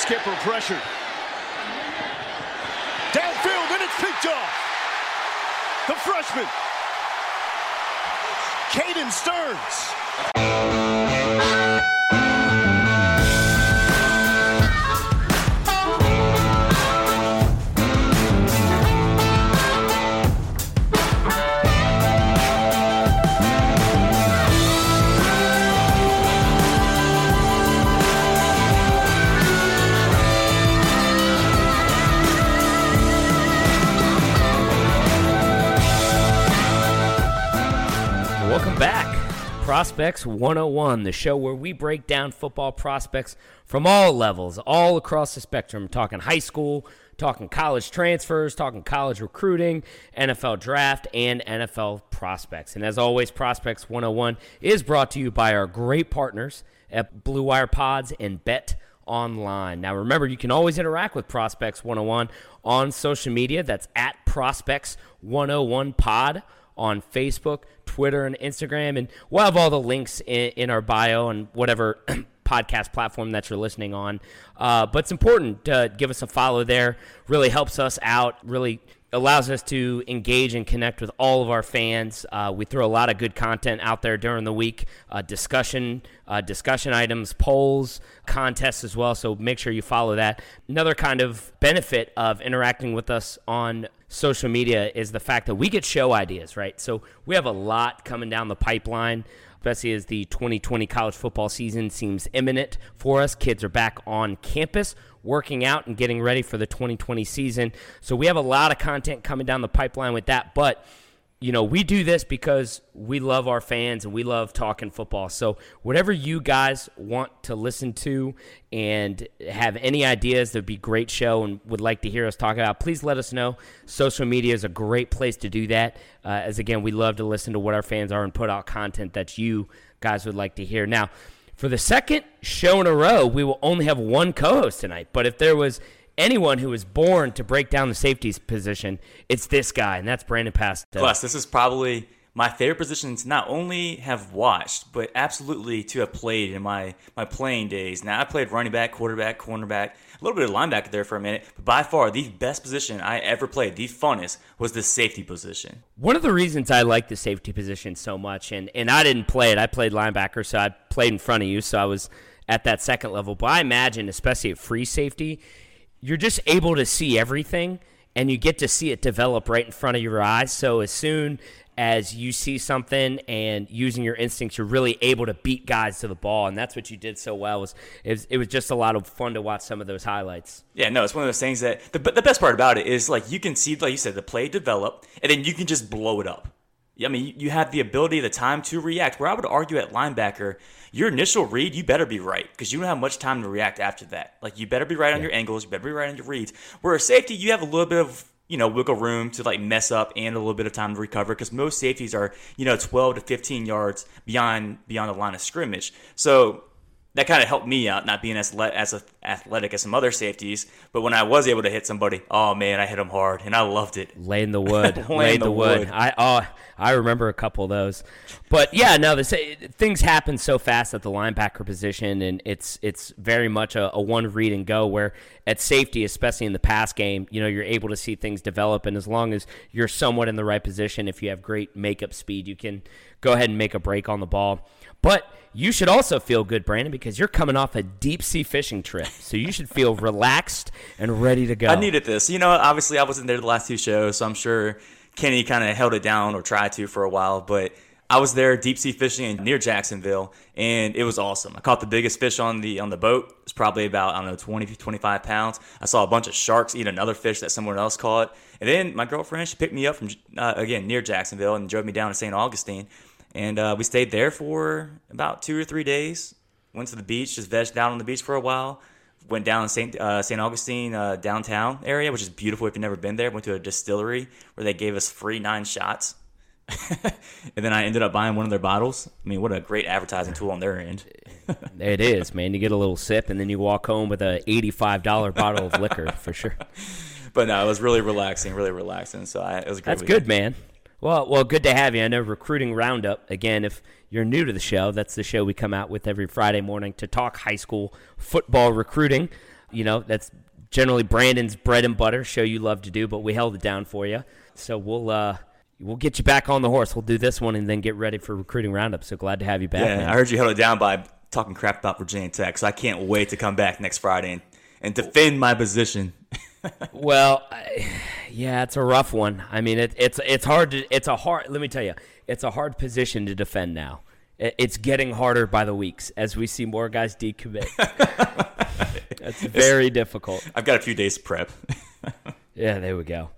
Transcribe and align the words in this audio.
Skipper 0.00 0.34
pressured. 0.40 0.80
Downfield, 3.12 3.70
and 3.70 3.82
it's 3.82 4.00
picked 4.00 4.26
off. 4.26 4.54
The 5.88 5.94
freshman, 5.94 6.46
Caden 8.72 9.10
Sterns. 9.12 10.99
Prospects 40.00 40.24
101, 40.24 41.02
the 41.02 41.12
show 41.12 41.36
where 41.36 41.54
we 41.54 41.74
break 41.74 42.06
down 42.06 42.32
football 42.32 42.72
prospects 42.72 43.36
from 43.66 43.86
all 43.86 44.14
levels, 44.14 44.56
all 44.56 44.96
across 44.96 45.34
the 45.34 45.42
spectrum. 45.42 45.88
Talking 45.88 46.20
high 46.20 46.38
school, 46.38 46.86
talking 47.18 47.50
college 47.50 47.90
transfers, 47.90 48.54
talking 48.54 48.82
college 48.82 49.20
recruiting, 49.20 49.82
NFL 50.16 50.58
draft, 50.58 51.06
and 51.12 51.44
NFL 51.44 52.00
prospects. 52.10 52.76
And 52.76 52.82
as 52.82 52.96
always, 52.96 53.30
Prospects 53.30 53.90
101 53.90 54.38
is 54.62 54.82
brought 54.82 55.10
to 55.10 55.18
you 55.18 55.30
by 55.30 55.54
our 55.54 55.66
great 55.66 56.08
partners 56.08 56.64
at 56.90 57.22
Blue 57.22 57.42
Wire 57.42 57.66
Pods 57.66 58.14
and 58.18 58.42
Bet 58.42 58.76
online. 59.04 59.82
Now, 59.82 59.94
remember, 59.94 60.26
you 60.26 60.38
can 60.38 60.50
always 60.50 60.78
interact 60.78 61.14
with 61.14 61.28
Prospects 61.28 61.84
101 61.84 62.30
on 62.64 62.90
social 62.90 63.34
media. 63.34 63.62
That's 63.62 63.88
at 63.94 64.16
Prospects 64.24 64.96
101 65.20 65.92
Pod 65.92 66.42
on 66.74 67.02
Facebook, 67.02 67.64
Twitter, 68.00 68.24
and 68.24 68.34
Instagram. 68.38 68.96
And 68.98 69.08
we'll 69.28 69.44
have 69.44 69.58
all 69.58 69.68
the 69.68 69.78
links 69.78 70.22
in, 70.26 70.52
in 70.56 70.70
our 70.70 70.80
bio 70.80 71.28
and 71.28 71.48
whatever 71.52 71.98
podcast 72.46 72.94
platform 72.94 73.32
that 73.32 73.50
you're 73.50 73.58
listening 73.58 73.92
on. 73.92 74.20
Uh, 74.56 74.86
but 74.86 75.00
it's 75.00 75.12
important 75.12 75.66
to 75.66 75.92
give 75.98 76.08
us 76.08 76.22
a 76.22 76.26
follow 76.26 76.64
there. 76.64 76.96
Really 77.28 77.50
helps 77.50 77.78
us 77.78 77.98
out, 78.00 78.38
really 78.42 78.80
allows 79.12 79.50
us 79.50 79.62
to 79.64 80.02
engage 80.08 80.54
and 80.54 80.66
connect 80.66 81.02
with 81.02 81.10
all 81.18 81.42
of 81.42 81.50
our 81.50 81.62
fans. 81.62 82.24
Uh, 82.32 82.50
we 82.56 82.64
throw 82.64 82.86
a 82.86 82.88
lot 82.88 83.10
of 83.10 83.18
good 83.18 83.34
content 83.34 83.82
out 83.82 84.00
there 84.00 84.16
during 84.16 84.44
the 84.44 84.52
week, 84.52 84.86
uh, 85.10 85.20
discussion, 85.20 86.00
uh, 86.26 86.40
discussion 86.40 86.94
items, 86.94 87.34
polls, 87.34 88.00
contests 88.24 88.82
as 88.82 88.96
well. 88.96 89.14
So 89.14 89.34
make 89.34 89.58
sure 89.58 89.74
you 89.74 89.82
follow 89.82 90.16
that. 90.16 90.40
Another 90.68 90.94
kind 90.94 91.20
of 91.20 91.52
benefit 91.60 92.14
of 92.16 92.40
interacting 92.40 92.94
with 92.94 93.10
us 93.10 93.38
on 93.46 93.88
social 94.10 94.50
media 94.50 94.90
is 94.94 95.12
the 95.12 95.20
fact 95.20 95.46
that 95.46 95.54
we 95.54 95.68
get 95.68 95.84
show 95.84 96.12
ideas, 96.12 96.56
right? 96.56 96.78
So 96.78 97.02
we 97.24 97.36
have 97.36 97.46
a 97.46 97.52
lot 97.52 98.04
coming 98.04 98.28
down 98.28 98.48
the 98.48 98.56
pipeline. 98.56 99.24
Especially 99.60 99.92
as 99.92 100.06
the 100.06 100.24
2020 100.24 100.86
college 100.86 101.14
football 101.14 101.50
season 101.50 101.90
seems 101.90 102.26
imminent 102.32 102.78
for 102.94 103.20
us. 103.20 103.34
Kids 103.34 103.62
are 103.62 103.68
back 103.68 103.98
on 104.06 104.36
campus 104.36 104.94
working 105.22 105.66
out 105.66 105.86
and 105.86 105.98
getting 105.98 106.22
ready 106.22 106.40
for 106.40 106.56
the 106.56 106.66
2020 106.66 107.24
season. 107.24 107.72
So 108.00 108.16
we 108.16 108.24
have 108.24 108.36
a 108.36 108.40
lot 108.40 108.72
of 108.72 108.78
content 108.78 109.22
coming 109.22 109.44
down 109.44 109.60
the 109.60 109.68
pipeline 109.68 110.14
with 110.14 110.24
that. 110.26 110.54
But, 110.54 110.82
you 111.42 111.52
know, 111.52 111.64
we 111.64 111.82
do 111.84 112.04
this 112.04 112.22
because 112.22 112.82
we 112.92 113.18
love 113.18 113.48
our 113.48 113.62
fans 113.62 114.04
and 114.04 114.12
we 114.12 114.22
love 114.24 114.52
talking 114.52 114.90
football. 114.90 115.30
So 115.30 115.56
whatever 115.80 116.12
you 116.12 116.38
guys 116.38 116.90
want 116.98 117.44
to 117.44 117.54
listen 117.54 117.94
to 117.94 118.34
and 118.70 119.26
have 119.48 119.76
any 119.76 120.04
ideas 120.04 120.52
that'd 120.52 120.66
be 120.66 120.76
great 120.76 121.10
show 121.10 121.44
and 121.44 121.58
would 121.64 121.80
like 121.80 122.02
to 122.02 122.10
hear 122.10 122.26
us 122.26 122.36
talk 122.36 122.58
about, 122.58 122.78
please 122.78 123.02
let 123.02 123.16
us 123.16 123.32
know. 123.32 123.56
Social 123.86 124.26
media 124.26 124.52
is 124.52 124.64
a 124.64 124.68
great 124.68 125.10
place 125.10 125.38
to 125.38 125.48
do 125.48 125.66
that. 125.68 125.96
Uh, 126.22 126.28
as 126.28 126.58
again, 126.58 126.82
we 126.82 126.90
love 126.90 127.16
to 127.16 127.24
listen 127.24 127.54
to 127.54 127.58
what 127.58 127.72
our 127.72 127.82
fans 127.82 128.12
are 128.12 128.22
and 128.22 128.34
put 128.34 128.50
out 128.50 128.66
content 128.66 129.14
that 129.14 129.38
you 129.38 129.66
guys 130.00 130.26
would 130.26 130.34
like 130.34 130.56
to 130.56 130.64
hear. 130.64 130.86
Now, 130.86 131.08
for 131.56 131.68
the 131.68 131.78
second 131.78 132.24
show 132.42 132.82
in 132.82 132.86
a 132.86 132.94
row, 132.94 133.26
we 133.26 133.44
will 133.44 133.58
only 133.62 133.86
have 133.86 133.98
one 133.98 134.34
co 134.34 134.60
host 134.60 134.80
tonight. 134.80 135.08
But 135.12 135.26
if 135.26 135.38
there 135.38 135.56
was 135.56 135.80
anyone 136.20 136.58
who 136.58 136.68
was 136.68 136.84
born 136.84 137.32
to 137.32 137.42
break 137.42 137.70
down 137.70 137.88
the 137.88 137.94
safeties 137.94 138.38
position, 138.38 139.00
it's 139.28 139.46
this 139.46 139.72
guy, 139.72 139.98
and 139.98 140.06
that's 140.06 140.22
Brandon 140.22 140.52
Pastel. 140.52 141.00
Plus, 141.00 141.20
this 141.20 141.34
is 141.34 141.46
probably 141.46 142.08
my 142.34 142.48
favorite 142.48 142.78
position 142.78 143.16
to 143.16 143.26
not 143.26 143.48
only 143.48 143.96
have 143.96 144.32
watched, 144.32 144.92
but 144.92 145.10
absolutely 145.16 145.82
to 145.82 146.00
have 146.00 146.12
played 146.12 146.52
in 146.52 146.62
my, 146.62 146.94
my 147.16 147.24
playing 147.24 147.68
days. 147.68 148.04
Now, 148.04 148.20
I 148.20 148.24
played 148.24 148.52
running 148.52 148.70
back, 148.70 148.92
quarterback, 148.92 149.40
cornerback, 149.40 149.90
a 149.90 150.24
little 150.24 150.36
bit 150.36 150.48
of 150.48 150.54
linebacker 150.54 150.90
there 150.90 151.04
for 151.04 151.16
a 151.16 151.20
minute, 151.20 151.44
but 151.56 151.64
by 151.64 151.82
far 151.82 152.10
the 152.10 152.28
best 152.28 152.62
position 152.62 153.00
I 153.00 153.18
ever 153.18 153.46
played, 153.48 153.74
the 153.74 153.88
funnest, 153.88 154.36
was 154.58 154.72
the 154.72 154.82
safety 154.82 155.24
position. 155.24 155.82
One 155.96 156.14
of 156.14 156.22
the 156.22 156.32
reasons 156.32 156.70
I 156.70 156.82
like 156.82 157.08
the 157.08 157.16
safety 157.16 157.52
position 157.52 157.96
so 157.96 158.16
much, 158.16 158.52
and, 158.52 158.70
and 158.74 158.90
I 158.90 159.02
didn't 159.02 159.26
play 159.26 159.50
it, 159.50 159.58
I 159.58 159.66
played 159.66 159.92
linebacker, 159.92 160.46
so 160.46 160.58
I 160.58 160.68
played 160.68 161.12
in 161.12 161.18
front 161.18 161.42
of 161.42 161.48
you, 161.48 161.60
so 161.60 161.78
I 161.78 161.84
was 161.86 162.10
at 162.48 162.64
that 162.64 162.80
second 162.80 163.10
level. 163.10 163.34
But 163.34 163.46
I 163.46 163.60
imagine, 163.60 164.08
especially 164.08 164.50
at 164.52 164.58
free 164.58 164.84
safety, 164.84 165.40
you're 166.00 166.16
just 166.16 166.40
able 166.46 166.76
to 166.76 166.86
see 166.86 167.18
everything 167.18 167.80
and 168.16 168.30
you 168.30 168.36
get 168.36 168.58
to 168.58 168.68
see 168.68 168.90
it 168.90 169.02
develop 169.02 169.48
right 169.48 169.64
in 169.64 169.72
front 169.72 169.96
of 169.96 170.02
your 170.02 170.20
eyes. 170.22 170.52
So 170.52 170.80
as 170.80 170.90
soon 170.90 171.38
as 171.78 172.14
you 172.14 172.32
see 172.32 172.58
something 172.58 173.20
and 173.28 173.70
using 173.70 174.04
your 174.04 174.14
instincts, 174.16 174.58
you're 174.58 174.66
really 174.66 174.98
able 175.00 175.24
to 175.26 175.34
beat 175.34 175.64
guys 175.64 176.00
to 176.00 176.08
the 176.08 176.14
ball, 176.14 176.46
and 176.46 176.58
that's 176.58 176.76
what 176.76 176.90
you 176.90 176.96
did 176.96 177.18
so 177.18 177.34
well. 177.34 177.60
Was 177.60 177.74
it, 178.04 178.10
was 178.10 178.24
it 178.28 178.36
was 178.36 178.48
just 178.48 178.70
a 178.70 178.74
lot 178.74 178.96
of 178.96 179.06
fun 179.06 179.34
to 179.34 179.40
watch 179.40 179.62
some 179.62 179.80
of 179.80 179.86
those 179.86 180.04
highlights. 180.04 180.64
Yeah, 180.74 180.90
no, 180.90 181.04
it's 181.04 181.14
one 181.14 181.24
of 181.24 181.28
those 181.28 181.40
things 181.40 181.60
that 181.60 181.80
the, 181.92 181.98
the 181.98 182.22
best 182.22 182.40
part 182.40 182.54
about 182.54 182.76
it 182.76 182.86
is 182.86 183.08
like 183.08 183.30
you 183.30 183.40
can 183.40 183.56
see, 183.56 183.76
like 183.76 183.92
you 183.92 183.96
said, 183.96 184.14
the 184.14 184.22
play 184.22 184.48
develop, 184.48 185.06
and 185.22 185.30
then 185.30 185.44
you 185.44 185.54
can 185.54 185.66
just 185.66 185.88
blow 185.88 186.20
it 186.20 186.26
up. 186.26 186.48
I 187.02 187.08
mean, 187.08 187.34
you 187.38 187.48
have 187.48 187.70
the 187.70 187.80
ability, 187.80 188.20
the 188.20 188.28
time 188.28 188.60
to 188.62 188.78
react. 188.78 189.18
Where 189.18 189.30
I 189.30 189.32
would 189.32 189.46
argue 189.46 189.78
at 189.78 189.90
linebacker, 189.90 190.56
your 190.92 191.08
initial 191.08 191.46
read, 191.46 191.74
you 191.74 191.84
better 191.84 192.06
be 192.06 192.20
right 192.20 192.50
because 192.50 192.72
you 192.72 192.78
don't 192.78 192.88
have 192.88 192.98
much 192.98 193.18
time 193.18 193.42
to 193.42 193.48
react 193.48 193.80
after 193.80 194.04
that. 194.06 194.34
Like 194.42 194.58
you 194.58 194.66
better 194.66 194.84
be 194.84 194.96
right 194.96 195.14
on 195.14 195.22
your 195.22 195.32
angles, 195.32 195.64
you 195.64 195.70
better 195.70 195.84
be 195.84 195.90
right 195.90 196.10
on 196.10 196.16
your 196.16 196.26
reads. 196.26 196.52
Where 196.80 196.94
a 196.94 197.00
safety, 197.00 197.34
you 197.34 197.50
have 197.52 197.62
a 197.62 197.66
little 197.66 197.86
bit 197.86 198.00
of 198.00 198.24
you 198.48 198.56
know 198.56 198.68
wiggle 198.68 198.96
room 198.96 199.30
to 199.30 199.42
like 199.44 199.60
mess 199.60 199.90
up 199.90 200.12
and 200.16 200.34
a 200.34 200.38
little 200.38 200.54
bit 200.54 200.66
of 200.66 200.72
time 200.72 200.94
to 200.94 201.00
recover 201.00 201.34
because 201.34 201.52
most 201.52 201.78
safeties 201.78 202.14
are 202.14 202.34
you 202.56 202.64
know 202.64 202.76
12 202.76 203.14
to 203.14 203.20
15 203.20 203.64
yards 203.64 204.06
beyond 204.26 204.78
beyond 204.88 205.14
the 205.14 205.18
line 205.18 205.34
of 205.34 205.40
scrimmage. 205.40 205.94
So 206.16 206.64
that 207.14 207.26
kind 207.26 207.42
of 207.42 207.48
helped 207.48 207.66
me 207.66 207.88
out, 207.88 208.06
not 208.06 208.22
being 208.22 208.36
as 208.36 208.54
as 208.54 209.02
athletic 209.22 209.74
as 209.74 209.82
some 209.82 209.94
other 209.94 210.12
safeties. 210.12 210.66
But 210.92 211.00
when 211.02 211.12
I 211.12 211.24
was 211.24 211.48
able 211.48 211.62
to 211.62 211.70
hit 211.70 211.86
somebody, 211.86 212.22
oh 212.30 212.54
man, 212.54 212.78
I 212.78 212.86
hit 212.86 212.96
them 212.96 213.08
hard, 213.08 213.42
and 213.44 213.54
I 213.54 213.62
loved 213.62 213.96
it. 213.96 214.20
Laying 214.20 214.52
the 214.52 214.60
wood, 214.60 214.96
laying, 215.08 215.40
the, 215.40 215.46
the 215.46 215.50
wood. 215.50 215.80
wood. 215.80 215.90
I 215.92 216.14
oh, 216.16 216.46
I 216.78 216.92
remember 216.92 217.28
a 217.28 217.34
couple 217.34 217.64
of 217.64 217.70
those. 217.70 218.04
But 218.48 218.72
yeah, 218.72 218.96
no, 218.96 219.16
the 219.16 219.24
things 219.24 220.00
happen 220.00 220.38
so 220.38 220.58
fast 220.58 220.94
at 220.94 221.02
the 221.02 221.10
linebacker 221.10 221.66
position, 221.66 222.22
and 222.22 222.42
it's 222.44 222.78
it's 222.80 223.12
very 223.18 223.48
much 223.48 223.74
a, 223.74 223.94
a 223.94 224.00
one 224.00 224.32
read 224.32 224.52
and 224.52 224.64
go. 224.64 224.86
Where 224.86 225.12
at 225.48 225.60
safety, 225.60 226.04
especially 226.04 226.46
in 226.46 226.52
the 226.52 226.60
pass 226.60 226.92
game, 226.92 227.26
you 227.30 227.40
know, 227.40 227.48
you're 227.48 227.64
able 227.64 227.88
to 227.88 227.96
see 227.96 228.14
things 228.14 228.40
develop, 228.40 228.86
and 228.86 228.96
as 228.96 229.08
long 229.08 229.32
as 229.32 229.48
you're 229.72 229.88
somewhat 229.88 230.28
in 230.28 230.36
the 230.36 230.44
right 230.44 230.62
position, 230.62 231.08
if 231.08 231.24
you 231.24 231.30
have 231.30 231.42
great 231.42 231.74
makeup 231.74 232.14
speed, 232.14 232.46
you 232.46 232.54
can 232.54 232.82
go 233.20 233.32
ahead 233.32 233.48
and 233.48 233.58
make 233.58 233.74
a 233.74 233.80
break 233.80 234.08
on 234.08 234.20
the 234.20 234.26
ball. 234.26 234.68
But 235.02 235.26
you 235.52 235.72
should 235.72 235.88
also 235.88 236.20
feel 236.20 236.44
good, 236.44 236.64
Brandon, 236.64 236.92
because 236.92 237.18
you're 237.18 237.28
coming 237.28 237.56
off 237.56 237.74
a 237.74 237.82
deep 237.82 238.22
sea 238.22 238.42
fishing 238.42 238.82
trip. 238.82 239.06
So 239.06 239.36
you 239.36 239.50
should 239.52 239.68
feel 239.68 239.94
relaxed 239.96 240.70
and 240.98 241.20
ready 241.20 241.46
to 241.46 241.56
go. 241.56 241.68
I 241.68 241.74
needed 241.74 242.04
this. 242.04 242.30
You 242.30 242.38
know, 242.38 242.50
obviously 242.50 242.98
I 242.98 243.02
wasn't 243.02 243.26
there 243.26 243.40
the 243.40 243.46
last 243.46 243.66
two 243.66 243.76
shows, 243.76 244.18
so 244.18 244.26
I'm 244.26 244.34
sure 244.34 244.78
Kenny 245.16 245.42
kind 245.42 245.64
of 245.64 245.76
held 245.76 245.94
it 245.94 246.02
down 246.02 246.34
or 246.34 246.42
tried 246.42 246.72
to 246.72 246.86
for 246.86 247.04
a 247.04 247.08
while, 247.10 247.40
but 247.40 247.72
I 248.10 248.18
was 248.18 248.34
there 248.34 248.56
deep 248.56 248.76
sea 248.76 248.90
fishing 248.90 249.36
near 249.44 249.56
Jacksonville, 249.56 250.34
and 250.56 250.96
it 250.96 251.04
was 251.04 251.16
awesome. 251.16 251.54
I 251.56 251.60
caught 251.60 251.80
the 251.80 251.86
biggest 251.86 252.18
fish 252.18 252.40
on 252.40 252.60
the 252.60 252.80
on 252.80 252.90
the 252.90 252.96
boat. 252.96 253.36
It's 253.44 253.52
probably 253.52 253.86
about 253.86 254.16
I 254.16 254.18
don't 254.18 254.30
know 254.30 254.36
20 254.36 254.66
25 254.66 255.22
pounds. 255.22 255.60
I 255.80 255.86
saw 255.86 256.02
a 256.02 256.08
bunch 256.08 256.26
of 256.26 256.34
sharks 256.34 256.74
eat 256.74 256.88
another 256.88 257.14
fish 257.14 257.38
that 257.40 257.52
someone 257.52 257.78
else 257.78 257.96
caught, 257.96 258.34
and 258.60 258.68
then 258.68 258.96
my 258.96 259.04
girlfriend 259.04 259.48
she 259.48 259.54
picked 259.54 259.72
me 259.72 259.86
up 259.86 259.94
from 259.94 260.08
uh, 260.36 260.54
again 260.56 260.88
near 260.88 261.02
Jacksonville 261.02 261.54
and 261.54 261.68
drove 261.68 261.84
me 261.84 261.92
down 261.92 262.10
to 262.10 262.14
St. 262.14 262.34
Augustine. 262.34 262.88
And 263.34 263.58
uh, 263.58 263.74
we 263.78 263.84
stayed 263.84 264.10
there 264.10 264.30
for 264.30 264.90
about 265.10 265.42
two 265.42 265.58
or 265.58 265.64
three 265.64 265.84
days. 265.84 266.34
Went 266.74 266.88
to 266.88 266.96
the 266.96 267.02
beach, 267.02 267.36
just 267.36 267.50
vegged 267.50 267.74
down 267.74 267.92
on 267.92 267.98
the 267.98 268.04
beach 268.04 268.22
for 268.22 268.34
a 268.34 268.40
while. 268.40 268.80
Went 269.28 269.44
down 269.44 269.68
St. 269.68 269.96
Uh, 269.96 270.22
St. 270.22 270.40
Augustine 270.40 270.94
uh, 270.94 271.16
downtown 271.16 271.78
area, 271.84 272.10
which 272.10 272.22
is 272.22 272.28
beautiful 272.28 272.66
if 272.66 272.74
you've 272.74 272.80
never 272.80 272.96
been 272.96 273.16
there. 273.16 273.30
Went 273.30 273.44
to 273.44 273.54
a 273.54 273.58
distillery 273.58 274.28
where 274.54 274.64
they 274.64 274.74
gave 274.74 274.96
us 274.96 275.10
free 275.10 275.38
nine 275.38 275.64
shots. 275.64 276.14
and 277.56 277.64
then 277.64 277.72
I 277.72 277.84
ended 277.84 278.02
up 278.02 278.12
buying 278.12 278.36
one 278.36 278.46
of 278.46 278.50
their 278.50 278.58
bottles. 278.60 279.08
I 279.08 279.28
mean, 279.28 279.40
what 279.40 279.52
a 279.52 279.60
great 279.60 279.86
advertising 279.86 280.34
tool 280.34 280.50
on 280.50 280.60
their 280.60 280.78
end. 280.78 281.04
it 281.78 282.00
is, 282.00 282.32
man. 282.32 282.54
You 282.54 282.60
get 282.60 282.72
a 282.72 282.76
little 282.76 282.96
sip, 282.96 283.30
and 283.30 283.40
then 283.40 283.48
you 283.48 283.58
walk 283.58 283.86
home 283.86 284.08
with 284.08 284.22
a 284.22 284.42
eighty-five 284.48 285.02
dollar 285.02 285.32
bottle 285.32 285.66
of 285.66 285.80
liquor 285.80 286.10
for 286.12 286.32
sure. 286.32 286.56
But 287.32 287.46
no, 287.46 287.62
it 287.62 287.68
was 287.68 287.80
really 287.80 288.00
relaxing, 288.00 288.54
really 288.54 288.72
relaxing. 288.72 289.24
So 289.24 289.40
I, 289.40 289.58
it 289.58 289.68
was 289.68 289.80
great. 289.80 289.92
That's 289.92 290.02
weekend. 290.02 290.22
good, 290.22 290.28
man. 290.28 290.54
Well, 291.00 291.26
well, 291.28 291.44
good 291.44 291.62
to 291.62 291.72
have 291.74 291.94
you. 291.94 292.02
I 292.02 292.08
know 292.08 292.20
recruiting 292.20 292.74
roundup 292.74 293.30
again. 293.30 293.64
If 293.64 293.82
you're 294.10 294.24
new 294.24 294.44
to 294.44 294.52
the 294.52 294.60
show, 294.60 294.92
that's 294.92 295.14
the 295.14 295.22
show 295.22 295.44
we 295.44 295.54
come 295.54 295.72
out 295.72 295.88
with 295.88 296.06
every 296.06 296.26
Friday 296.26 296.60
morning 296.60 296.92
to 296.94 297.06
talk 297.06 297.38
high 297.38 297.56
school 297.56 297.94
football 298.18 298.72
recruiting. 298.72 299.30
You 299.70 299.84
know, 299.84 300.00
that's 300.00 300.30
generally 300.70 301.02
Brandon's 301.02 301.56
bread 301.56 301.84
and 301.84 301.96
butter 301.96 302.22
show 302.22 302.42
you 302.42 302.58
love 302.58 302.82
to 302.82 302.90
do, 302.90 303.08
but 303.08 303.20
we 303.20 303.32
held 303.32 303.54
it 303.54 303.62
down 303.62 303.86
for 303.86 304.06
you. 304.06 304.24
So 304.54 304.76
we'll 304.76 305.08
uh, 305.08 305.38
we'll 305.78 305.96
get 305.96 306.18
you 306.18 306.24
back 306.24 306.48
on 306.48 306.60
the 306.60 306.68
horse. 306.68 306.94
We'll 306.94 307.02
do 307.02 307.16
this 307.18 307.40
one 307.40 307.56
and 307.56 307.68
then 307.68 307.80
get 307.80 307.94
ready 307.94 308.18
for 308.18 308.36
recruiting 308.36 308.72
roundup. 308.72 309.02
So 309.04 309.16
glad 309.16 309.40
to 309.40 309.46
have 309.46 309.62
you 309.62 309.68
back. 309.68 309.86
Yeah, 309.86 309.96
man. 309.98 310.08
I 310.08 310.12
heard 310.12 310.30
you 310.30 310.36
held 310.36 310.50
it 310.50 310.56
down 310.56 310.78
by 310.78 311.04
talking 311.30 311.54
crap 311.54 311.80
about 311.80 311.98
Virginia 311.98 312.28
Tech. 312.28 312.58
So 312.58 312.66
I 312.66 312.72
can't 312.72 313.00
wait 313.02 313.30
to 313.30 313.36
come 313.36 313.56
back 313.56 313.80
next 313.80 313.98
Friday 313.98 314.32
and, 314.32 314.42
and 314.82 314.94
defend 314.94 315.40
my 315.40 315.54
position. 315.54 316.12
Well, 316.92 317.46
I, 317.50 317.90
yeah, 318.30 318.62
it's 318.62 318.76
a 318.76 318.82
rough 318.82 319.12
one. 319.12 319.42
I 319.50 319.60
mean, 319.60 319.78
it, 319.78 319.92
it's 319.96 320.20
it's 320.24 320.44
hard 320.44 320.70
to 320.72 320.94
it's 320.94 321.08
a 321.08 321.16
hard. 321.16 321.46
Let 321.48 321.60
me 321.60 321.68
tell 321.68 321.82
you, 321.82 321.94
it's 322.26 322.44
a 322.44 322.50
hard 322.50 322.78
position 322.78 323.26
to 323.26 323.34
defend 323.34 323.74
now. 323.74 324.00
It, 324.40 324.54
it's 324.58 324.76
getting 324.76 325.12
harder 325.12 325.46
by 325.46 325.64
the 325.64 325.74
weeks 325.74 326.10
as 326.16 326.36
we 326.36 326.48
see 326.48 326.66
more 326.66 326.88
guys 326.88 327.14
decommit. 327.14 327.68
That's 329.20 329.42
very 329.42 329.86
it's, 329.86 329.94
difficult. 329.94 330.48
I've 330.54 330.64
got 330.64 330.76
a 330.76 330.82
few 330.82 330.94
days 330.94 331.18
prep. 331.18 331.52
yeah, 332.54 332.80
there 332.80 332.96
we 332.96 333.04
go. 333.04 333.30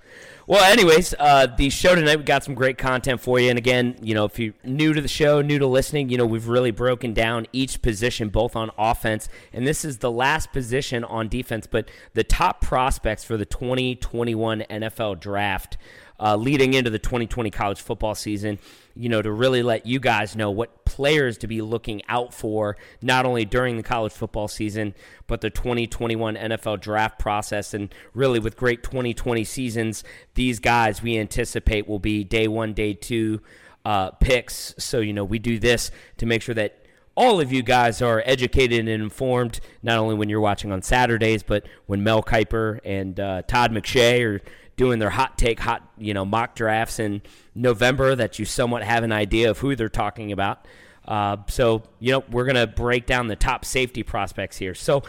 Well, 0.46 0.64
anyways, 0.64 1.14
uh, 1.20 1.46
the 1.46 1.70
show 1.70 1.94
tonight 1.94 2.16
we 2.16 2.24
got 2.24 2.42
some 2.42 2.54
great 2.54 2.76
content 2.76 3.20
for 3.20 3.38
you. 3.38 3.48
And 3.48 3.58
again, 3.58 3.96
you 4.02 4.12
know, 4.12 4.24
if 4.24 4.38
you're 4.40 4.54
new 4.64 4.92
to 4.92 5.00
the 5.00 5.08
show, 5.08 5.40
new 5.40 5.58
to 5.60 5.66
listening, 5.66 6.08
you 6.08 6.18
know, 6.18 6.26
we've 6.26 6.48
really 6.48 6.72
broken 6.72 7.14
down 7.14 7.46
each 7.52 7.80
position, 7.80 8.28
both 8.28 8.56
on 8.56 8.70
offense, 8.76 9.28
and 9.52 9.66
this 9.66 9.84
is 9.84 9.98
the 9.98 10.10
last 10.10 10.52
position 10.52 11.04
on 11.04 11.28
defense. 11.28 11.68
But 11.68 11.88
the 12.14 12.24
top 12.24 12.60
prospects 12.60 13.22
for 13.22 13.36
the 13.36 13.46
2021 13.46 14.64
NFL 14.68 15.20
Draft 15.20 15.76
uh, 16.22 16.36
leading 16.36 16.74
into 16.74 16.88
the 16.88 17.00
2020 17.00 17.50
college 17.50 17.80
football 17.80 18.14
season, 18.14 18.58
you 18.94 19.08
know, 19.08 19.20
to 19.20 19.32
really 19.32 19.62
let 19.62 19.86
you 19.86 19.98
guys 19.98 20.36
know 20.36 20.52
what 20.52 20.84
players 20.84 21.36
to 21.38 21.48
be 21.48 21.60
looking 21.60 22.00
out 22.08 22.32
for, 22.32 22.76
not 23.00 23.26
only 23.26 23.44
during 23.44 23.76
the 23.76 23.82
college 23.82 24.12
football 24.12 24.46
season, 24.46 24.94
but 25.26 25.40
the 25.40 25.50
2021 25.50 26.36
NFL 26.36 26.80
draft 26.80 27.18
process. 27.18 27.74
And 27.74 27.92
really, 28.14 28.38
with 28.38 28.56
great 28.56 28.84
2020 28.84 29.42
seasons, 29.42 30.04
these 30.34 30.60
guys 30.60 31.02
we 31.02 31.18
anticipate 31.18 31.88
will 31.88 31.98
be 31.98 32.22
day 32.22 32.46
one, 32.46 32.72
day 32.72 32.94
two 32.94 33.40
uh, 33.84 34.12
picks. 34.12 34.76
So, 34.78 35.00
you 35.00 35.12
know, 35.12 35.24
we 35.24 35.40
do 35.40 35.58
this 35.58 35.90
to 36.18 36.26
make 36.26 36.42
sure 36.42 36.54
that 36.54 36.78
all 37.14 37.40
of 37.40 37.52
you 37.52 37.62
guys 37.62 38.00
are 38.00 38.22
educated 38.24 38.78
and 38.78 38.88
informed, 38.88 39.60
not 39.82 39.98
only 39.98 40.14
when 40.14 40.28
you're 40.28 40.40
watching 40.40 40.72
on 40.72 40.82
Saturdays, 40.82 41.42
but 41.42 41.66
when 41.86 42.02
Mel 42.02 42.22
Kiper 42.22 42.80
and 42.84 43.18
uh, 43.18 43.42
Todd 43.42 43.72
McShay 43.72 44.24
are 44.24 44.40
doing 44.76 44.98
their 44.98 45.10
hot 45.10 45.38
take, 45.38 45.60
hot 45.60 45.82
you 45.98 46.14
know 46.14 46.24
mock 46.24 46.54
drafts 46.54 46.98
in 46.98 47.22
November 47.54 48.14
that 48.14 48.38
you 48.38 48.44
somewhat 48.44 48.82
have 48.82 49.04
an 49.04 49.12
idea 49.12 49.50
of 49.50 49.58
who 49.58 49.76
they're 49.76 49.88
talking 49.88 50.32
about. 50.32 50.66
Uh, 51.06 51.36
so 51.48 51.82
you 51.98 52.12
know 52.12 52.24
we're 52.30 52.44
gonna 52.44 52.66
break 52.66 53.06
down 53.06 53.28
the 53.28 53.36
top 53.36 53.64
safety 53.64 54.02
prospects 54.02 54.56
here. 54.56 54.74
So 54.74 55.02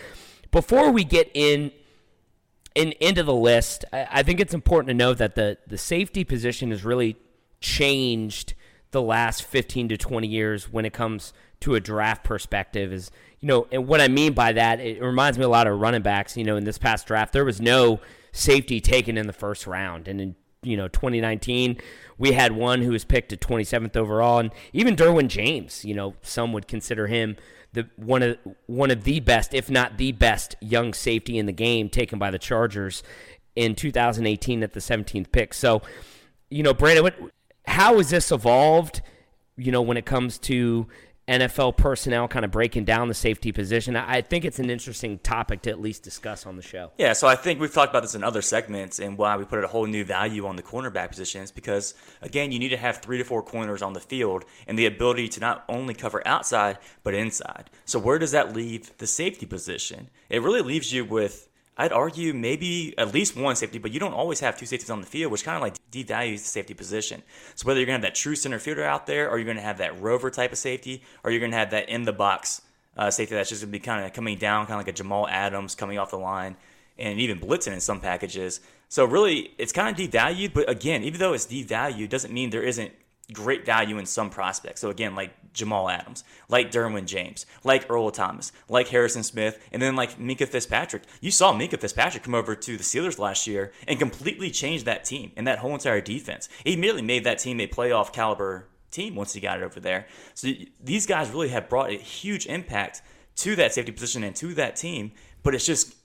before 0.51 0.91
we 0.91 1.03
get 1.03 1.29
in 1.33 1.71
in 2.75 2.93
into 2.93 3.23
the 3.23 3.33
list, 3.33 3.85
I, 3.93 4.07
I 4.11 4.23
think 4.23 4.39
it's 4.39 4.53
important 4.53 4.89
to 4.89 4.93
know 4.93 5.13
that 5.13 5.35
the 5.35 5.57
the 5.67 5.77
safety 5.77 6.23
position 6.23 6.71
has 6.71 6.83
really 6.83 7.17
changed 7.61 8.53
the 8.91 9.01
last 9.01 9.43
15 9.43 9.89
to 9.89 9.97
20 9.97 10.27
years 10.27 10.71
when 10.71 10.85
it 10.85 10.93
comes 10.93 11.33
to 11.61 11.75
a 11.75 11.79
draft 11.79 12.23
perspective 12.23 12.93
is 12.93 13.09
you 13.39 13.47
know 13.47 13.67
and 13.71 13.87
what 13.87 13.99
i 13.99 14.07
mean 14.07 14.33
by 14.33 14.53
that 14.53 14.79
it 14.79 15.01
reminds 15.01 15.37
me 15.37 15.43
a 15.43 15.49
lot 15.49 15.65
of 15.65 15.79
running 15.79 16.01
backs 16.03 16.37
you 16.37 16.43
know 16.43 16.57
in 16.57 16.63
this 16.63 16.77
past 16.77 17.07
draft 17.07 17.33
there 17.33 17.43
was 17.43 17.59
no 17.59 17.99
safety 18.33 18.81
taken 18.81 19.17
in 19.17 19.27
the 19.27 19.33
first 19.33 19.65
round. 19.65 20.09
And 20.09 20.19
in 20.19 20.35
you 20.61 20.75
know 20.75 20.89
2019, 20.89 21.77
we 22.17 22.33
had 22.33 22.51
one 22.51 22.81
who 22.81 22.91
was 22.91 23.05
picked 23.05 23.31
at 23.31 23.39
27th 23.39 23.95
overall, 23.95 24.39
and 24.39 24.51
even 24.73 24.97
Derwin 24.97 25.29
James. 25.29 25.85
You 25.85 25.95
know, 25.95 26.15
some 26.21 26.51
would 26.51 26.67
consider 26.67 27.07
him 27.07 27.37
the 27.71 27.87
one 27.95 28.21
of 28.21 28.37
one 28.65 28.91
of 28.91 29.03
the 29.03 29.19
best, 29.21 29.53
if 29.53 29.69
not 29.69 29.97
the 29.97 30.11
best, 30.11 30.55
young 30.59 30.93
safety 30.93 31.37
in 31.37 31.45
the 31.45 31.53
game, 31.53 31.89
taken 31.89 32.19
by 32.19 32.31
the 32.31 32.39
Chargers 32.39 33.03
in 33.55 33.75
2018 33.75 34.63
at 34.63 34.73
the 34.73 34.79
17th 34.79 35.31
pick. 35.31 35.53
So, 35.53 35.83
you 36.49 36.63
know, 36.63 36.73
Brandon, 36.73 37.03
what, 37.03 37.15
how 37.67 37.97
has 37.97 38.09
this 38.09 38.31
evolved? 38.31 39.01
You 39.57 39.71
know, 39.71 39.81
when 39.81 39.97
it 39.97 40.05
comes 40.05 40.39
to 40.39 40.87
NFL 41.27 41.77
personnel 41.77 42.27
kind 42.27 42.43
of 42.43 42.51
breaking 42.51 42.83
down 42.83 43.07
the 43.07 43.13
safety 43.13 43.51
position. 43.51 43.95
I 43.95 44.21
think 44.21 44.43
it's 44.43 44.59
an 44.59 44.69
interesting 44.69 45.19
topic 45.19 45.61
to 45.61 45.69
at 45.69 45.79
least 45.79 46.03
discuss 46.03 46.45
on 46.45 46.57
the 46.57 46.61
show. 46.61 46.91
Yeah, 46.97 47.13
so 47.13 47.27
I 47.27 47.35
think 47.35 47.61
we've 47.61 47.73
talked 47.73 47.91
about 47.91 48.01
this 48.01 48.15
in 48.15 48.23
other 48.23 48.41
segments 48.41 48.99
and 48.99 49.17
why 49.17 49.37
we 49.37 49.45
put 49.45 49.63
a 49.63 49.67
whole 49.67 49.85
new 49.85 50.03
value 50.03 50.45
on 50.45 50.57
the 50.57 50.63
cornerback 50.63 51.09
position 51.09 51.41
is 51.41 51.51
because, 51.51 51.93
again, 52.21 52.51
you 52.51 52.59
need 52.59 52.69
to 52.69 52.77
have 52.77 52.97
three 52.97 53.17
to 53.17 53.23
four 53.23 53.41
corners 53.41 53.81
on 53.81 53.93
the 53.93 54.01
field 54.01 54.43
and 54.67 54.77
the 54.77 54.85
ability 54.85 55.29
to 55.29 55.39
not 55.39 55.63
only 55.69 55.93
cover 55.93 56.21
outside, 56.27 56.77
but 57.03 57.13
inside. 57.13 57.69
So, 57.85 57.99
where 57.99 58.19
does 58.19 58.31
that 58.31 58.53
leave 58.53 58.97
the 58.97 59.07
safety 59.07 59.45
position? 59.45 60.09
It 60.29 60.41
really 60.41 60.61
leaves 60.61 60.91
you 60.91 61.05
with 61.05 61.47
I'd 61.75 61.91
argue 61.91 62.33
maybe 62.33 62.93
at 62.97 63.13
least 63.13 63.35
one 63.35 63.55
safety, 63.55 63.79
but 63.79 63.91
you 63.91 63.99
don't 63.99 64.13
always 64.13 64.39
have 64.41 64.57
two 64.57 64.65
safeties 64.65 64.91
on 64.91 65.01
the 65.01 65.07
field, 65.07 65.31
which 65.31 65.43
kind 65.43 65.55
of 65.55 65.61
like 65.63 65.75
devalues 65.91 66.39
the 66.39 66.47
safety 66.47 66.73
position. 66.73 67.23
So 67.55 67.65
whether 67.65 67.79
you're 67.79 67.87
going 67.87 67.99
to 67.99 68.05
have 68.05 68.13
that 68.13 68.17
true 68.17 68.35
center 68.35 68.59
fielder 68.59 68.83
out 68.83 69.07
there, 69.07 69.29
or 69.29 69.37
you're 69.37 69.45
going 69.45 69.57
to 69.57 69.63
have 69.63 69.79
that 69.79 69.99
rover 69.99 70.29
type 70.29 70.51
of 70.51 70.57
safety, 70.59 71.01
or 71.23 71.31
you're 71.31 71.39
going 71.39 71.51
to 71.51 71.57
have 71.57 71.71
that 71.71 71.89
in 71.89 72.03
the 72.03 72.13
box 72.13 72.61
uh, 72.95 73.09
safety 73.09 73.33
that's 73.33 73.49
just 73.49 73.61
going 73.61 73.71
to 73.71 73.79
be 73.79 73.83
kind 73.83 74.05
of 74.05 74.13
coming 74.13 74.37
down, 74.37 74.65
kind 74.67 74.79
of 74.79 74.85
like 74.85 74.87
a 74.87 74.97
Jamal 74.97 75.27
Adams 75.27 75.73
coming 75.73 75.97
off 75.97 76.11
the 76.11 76.17
line, 76.17 76.55
and 76.99 77.19
even 77.19 77.39
blitzing 77.39 77.73
in 77.73 77.79
some 77.79 77.99
packages. 77.99 78.59
So 78.87 79.05
really, 79.05 79.51
it's 79.57 79.71
kind 79.71 79.89
of 79.89 80.11
devalued. 80.11 80.53
But 80.53 80.69
again, 80.69 81.03
even 81.03 81.19
though 81.19 81.33
it's 81.33 81.47
devalued, 81.47 82.09
doesn't 82.09 82.31
mean 82.31 82.51
there 82.51 82.61
isn't 82.61 82.91
great 83.31 83.65
value 83.65 83.97
in 83.97 84.05
some 84.05 84.29
prospects. 84.29 84.79
So 84.81 84.91
again, 84.91 85.15
like 85.15 85.33
Jamal 85.53 85.89
Adams, 85.89 86.23
like 86.49 86.71
Derwin 86.71 87.05
James, 87.05 87.45
like 87.63 87.89
Earl 87.89 88.11
Thomas, 88.11 88.51
like 88.67 88.87
Harrison 88.87 89.23
Smith, 89.23 89.59
and 89.71 89.81
then 89.81 89.95
like 89.95 90.17
Minkah 90.19 90.47
Fitzpatrick. 90.47 91.03
You 91.21 91.31
saw 91.31 91.53
Minkah 91.53 91.79
Fitzpatrick 91.79 92.23
come 92.23 92.35
over 92.35 92.55
to 92.55 92.77
the 92.77 92.83
Steelers 92.83 93.19
last 93.19 93.47
year 93.47 93.71
and 93.87 93.99
completely 93.99 94.51
change 94.51 94.83
that 94.83 95.05
team 95.05 95.31
and 95.35 95.47
that 95.47 95.59
whole 95.59 95.73
entire 95.73 96.01
defense. 96.01 96.49
He 96.63 96.73
immediately 96.73 97.03
made 97.03 97.23
that 97.23 97.39
team 97.39 97.59
a 97.59 97.67
playoff 97.67 98.11
caliber 98.11 98.67
team 98.91 99.15
once 99.15 99.33
he 99.33 99.39
got 99.39 99.59
it 99.59 99.63
over 99.63 99.79
there. 99.79 100.07
So 100.33 100.49
these 100.81 101.05
guys 101.05 101.29
really 101.29 101.49
have 101.49 101.69
brought 101.69 101.89
a 101.89 101.93
huge 101.93 102.45
impact 102.45 103.01
to 103.37 103.55
that 103.55 103.73
safety 103.73 103.91
position 103.91 104.23
and 104.23 104.35
to 104.37 104.53
that 104.55 104.75
team. 104.75 105.11
But 105.41 105.55
it's 105.55 105.65
just, 105.65 105.95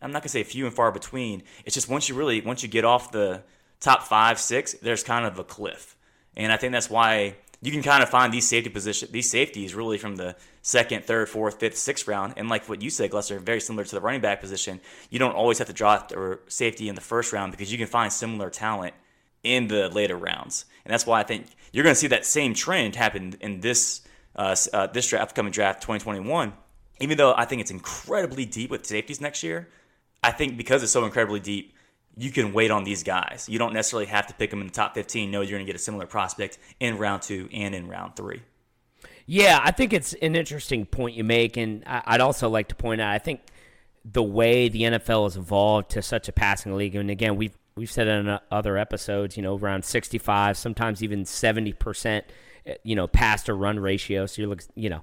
I'm 0.00 0.12
not 0.12 0.22
gonna 0.22 0.30
say 0.30 0.42
few 0.42 0.66
and 0.66 0.74
far 0.74 0.92
between. 0.92 1.42
It's 1.64 1.74
just 1.74 1.88
once 1.88 2.08
you 2.08 2.14
really, 2.14 2.40
once 2.40 2.62
you 2.62 2.68
get 2.68 2.84
off 2.84 3.12
the 3.12 3.42
top 3.80 4.02
five, 4.02 4.38
six, 4.38 4.74
there's 4.74 5.02
kind 5.02 5.26
of 5.26 5.38
a 5.38 5.44
cliff. 5.44 5.96
And 6.36 6.52
I 6.52 6.56
think 6.56 6.72
that's 6.72 6.90
why 6.90 7.36
you 7.62 7.70
can 7.70 7.82
kind 7.82 8.02
of 8.02 8.08
find 8.08 8.34
these 8.34 8.46
safety 8.46 8.68
position, 8.68 9.08
these 9.12 9.30
safeties 9.30 9.72
really 9.74 9.96
from 9.96 10.16
the 10.16 10.34
second, 10.62 11.04
third, 11.04 11.28
fourth, 11.28 11.60
fifth, 11.60 11.78
sixth 11.78 12.08
round. 12.08 12.34
And 12.36 12.48
like 12.48 12.68
what 12.68 12.82
you 12.82 12.90
said, 12.90 13.12
Glesser, 13.12 13.40
very 13.40 13.60
similar 13.60 13.84
to 13.84 13.94
the 13.94 14.00
running 14.00 14.20
back 14.20 14.40
position, 14.40 14.80
you 15.10 15.20
don't 15.20 15.34
always 15.34 15.58
have 15.58 15.68
to 15.68 15.72
draft 15.72 16.12
or 16.12 16.40
safety 16.48 16.88
in 16.88 16.96
the 16.96 17.00
first 17.00 17.32
round 17.32 17.52
because 17.52 17.70
you 17.70 17.78
can 17.78 17.86
find 17.86 18.12
similar 18.12 18.50
talent 18.50 18.94
in 19.44 19.68
the 19.68 19.88
later 19.88 20.16
rounds. 20.16 20.64
And 20.84 20.92
that's 20.92 21.06
why 21.06 21.20
I 21.20 21.22
think 21.22 21.46
you're 21.72 21.84
going 21.84 21.94
to 21.94 22.00
see 22.00 22.08
that 22.08 22.26
same 22.26 22.52
trend 22.52 22.96
happen 22.96 23.36
in 23.40 23.60
this 23.60 24.02
uh, 24.34 24.56
uh, 24.72 24.86
this 24.88 25.06
draft, 25.08 25.30
upcoming 25.30 25.52
draft 25.52 25.82
2021. 25.82 26.52
Even 27.00 27.16
though 27.16 27.34
I 27.36 27.44
think 27.44 27.60
it's 27.60 27.70
incredibly 27.70 28.44
deep 28.44 28.70
with 28.70 28.86
safeties 28.86 29.20
next 29.20 29.42
year, 29.42 29.68
I 30.22 30.32
think 30.32 30.56
because 30.56 30.82
it's 30.82 30.92
so 30.92 31.04
incredibly 31.04 31.40
deep, 31.40 31.74
you 32.16 32.30
can 32.30 32.52
wait 32.52 32.70
on 32.70 32.84
these 32.84 33.02
guys. 33.02 33.46
You 33.48 33.58
don't 33.58 33.72
necessarily 33.72 34.06
have 34.06 34.26
to 34.26 34.34
pick 34.34 34.50
them 34.50 34.60
in 34.60 34.66
the 34.66 34.72
top 34.72 34.94
15. 34.94 35.30
Know 35.30 35.40
you're 35.40 35.52
going 35.52 35.64
to 35.64 35.66
get 35.66 35.76
a 35.76 35.82
similar 35.82 36.06
prospect 36.06 36.58
in 36.78 36.98
round 36.98 37.22
two 37.22 37.48
and 37.52 37.74
in 37.74 37.88
round 37.88 38.16
three. 38.16 38.42
Yeah, 39.26 39.60
I 39.62 39.70
think 39.70 39.92
it's 39.92 40.14
an 40.14 40.36
interesting 40.36 40.84
point 40.84 41.16
you 41.16 41.24
make, 41.24 41.56
and 41.56 41.84
I'd 41.86 42.20
also 42.20 42.48
like 42.48 42.68
to 42.68 42.74
point 42.74 43.00
out 43.00 43.14
I 43.14 43.18
think 43.18 43.40
the 44.04 44.22
way 44.22 44.68
the 44.68 44.82
NFL 44.82 45.24
has 45.24 45.36
evolved 45.36 45.90
to 45.90 46.02
such 46.02 46.28
a 46.28 46.32
passing 46.32 46.76
league, 46.76 46.96
and 46.96 47.10
again, 47.10 47.36
we've 47.36 47.56
we've 47.76 47.90
said 47.90 48.08
in 48.08 48.38
other 48.50 48.76
episodes, 48.76 49.36
you 49.36 49.42
know, 49.42 49.56
around 49.56 49.84
65, 49.84 50.58
sometimes 50.58 51.02
even 51.02 51.24
70 51.24 51.72
percent, 51.74 52.26
eh, 52.66 52.74
you 52.82 52.96
know, 52.96 53.06
pass 53.06 53.44
to 53.44 53.54
run 53.54 53.78
ratio. 53.78 54.26
So 54.26 54.42
you 54.42 54.48
look, 54.48 54.64
you 54.74 54.90
know, 54.90 55.02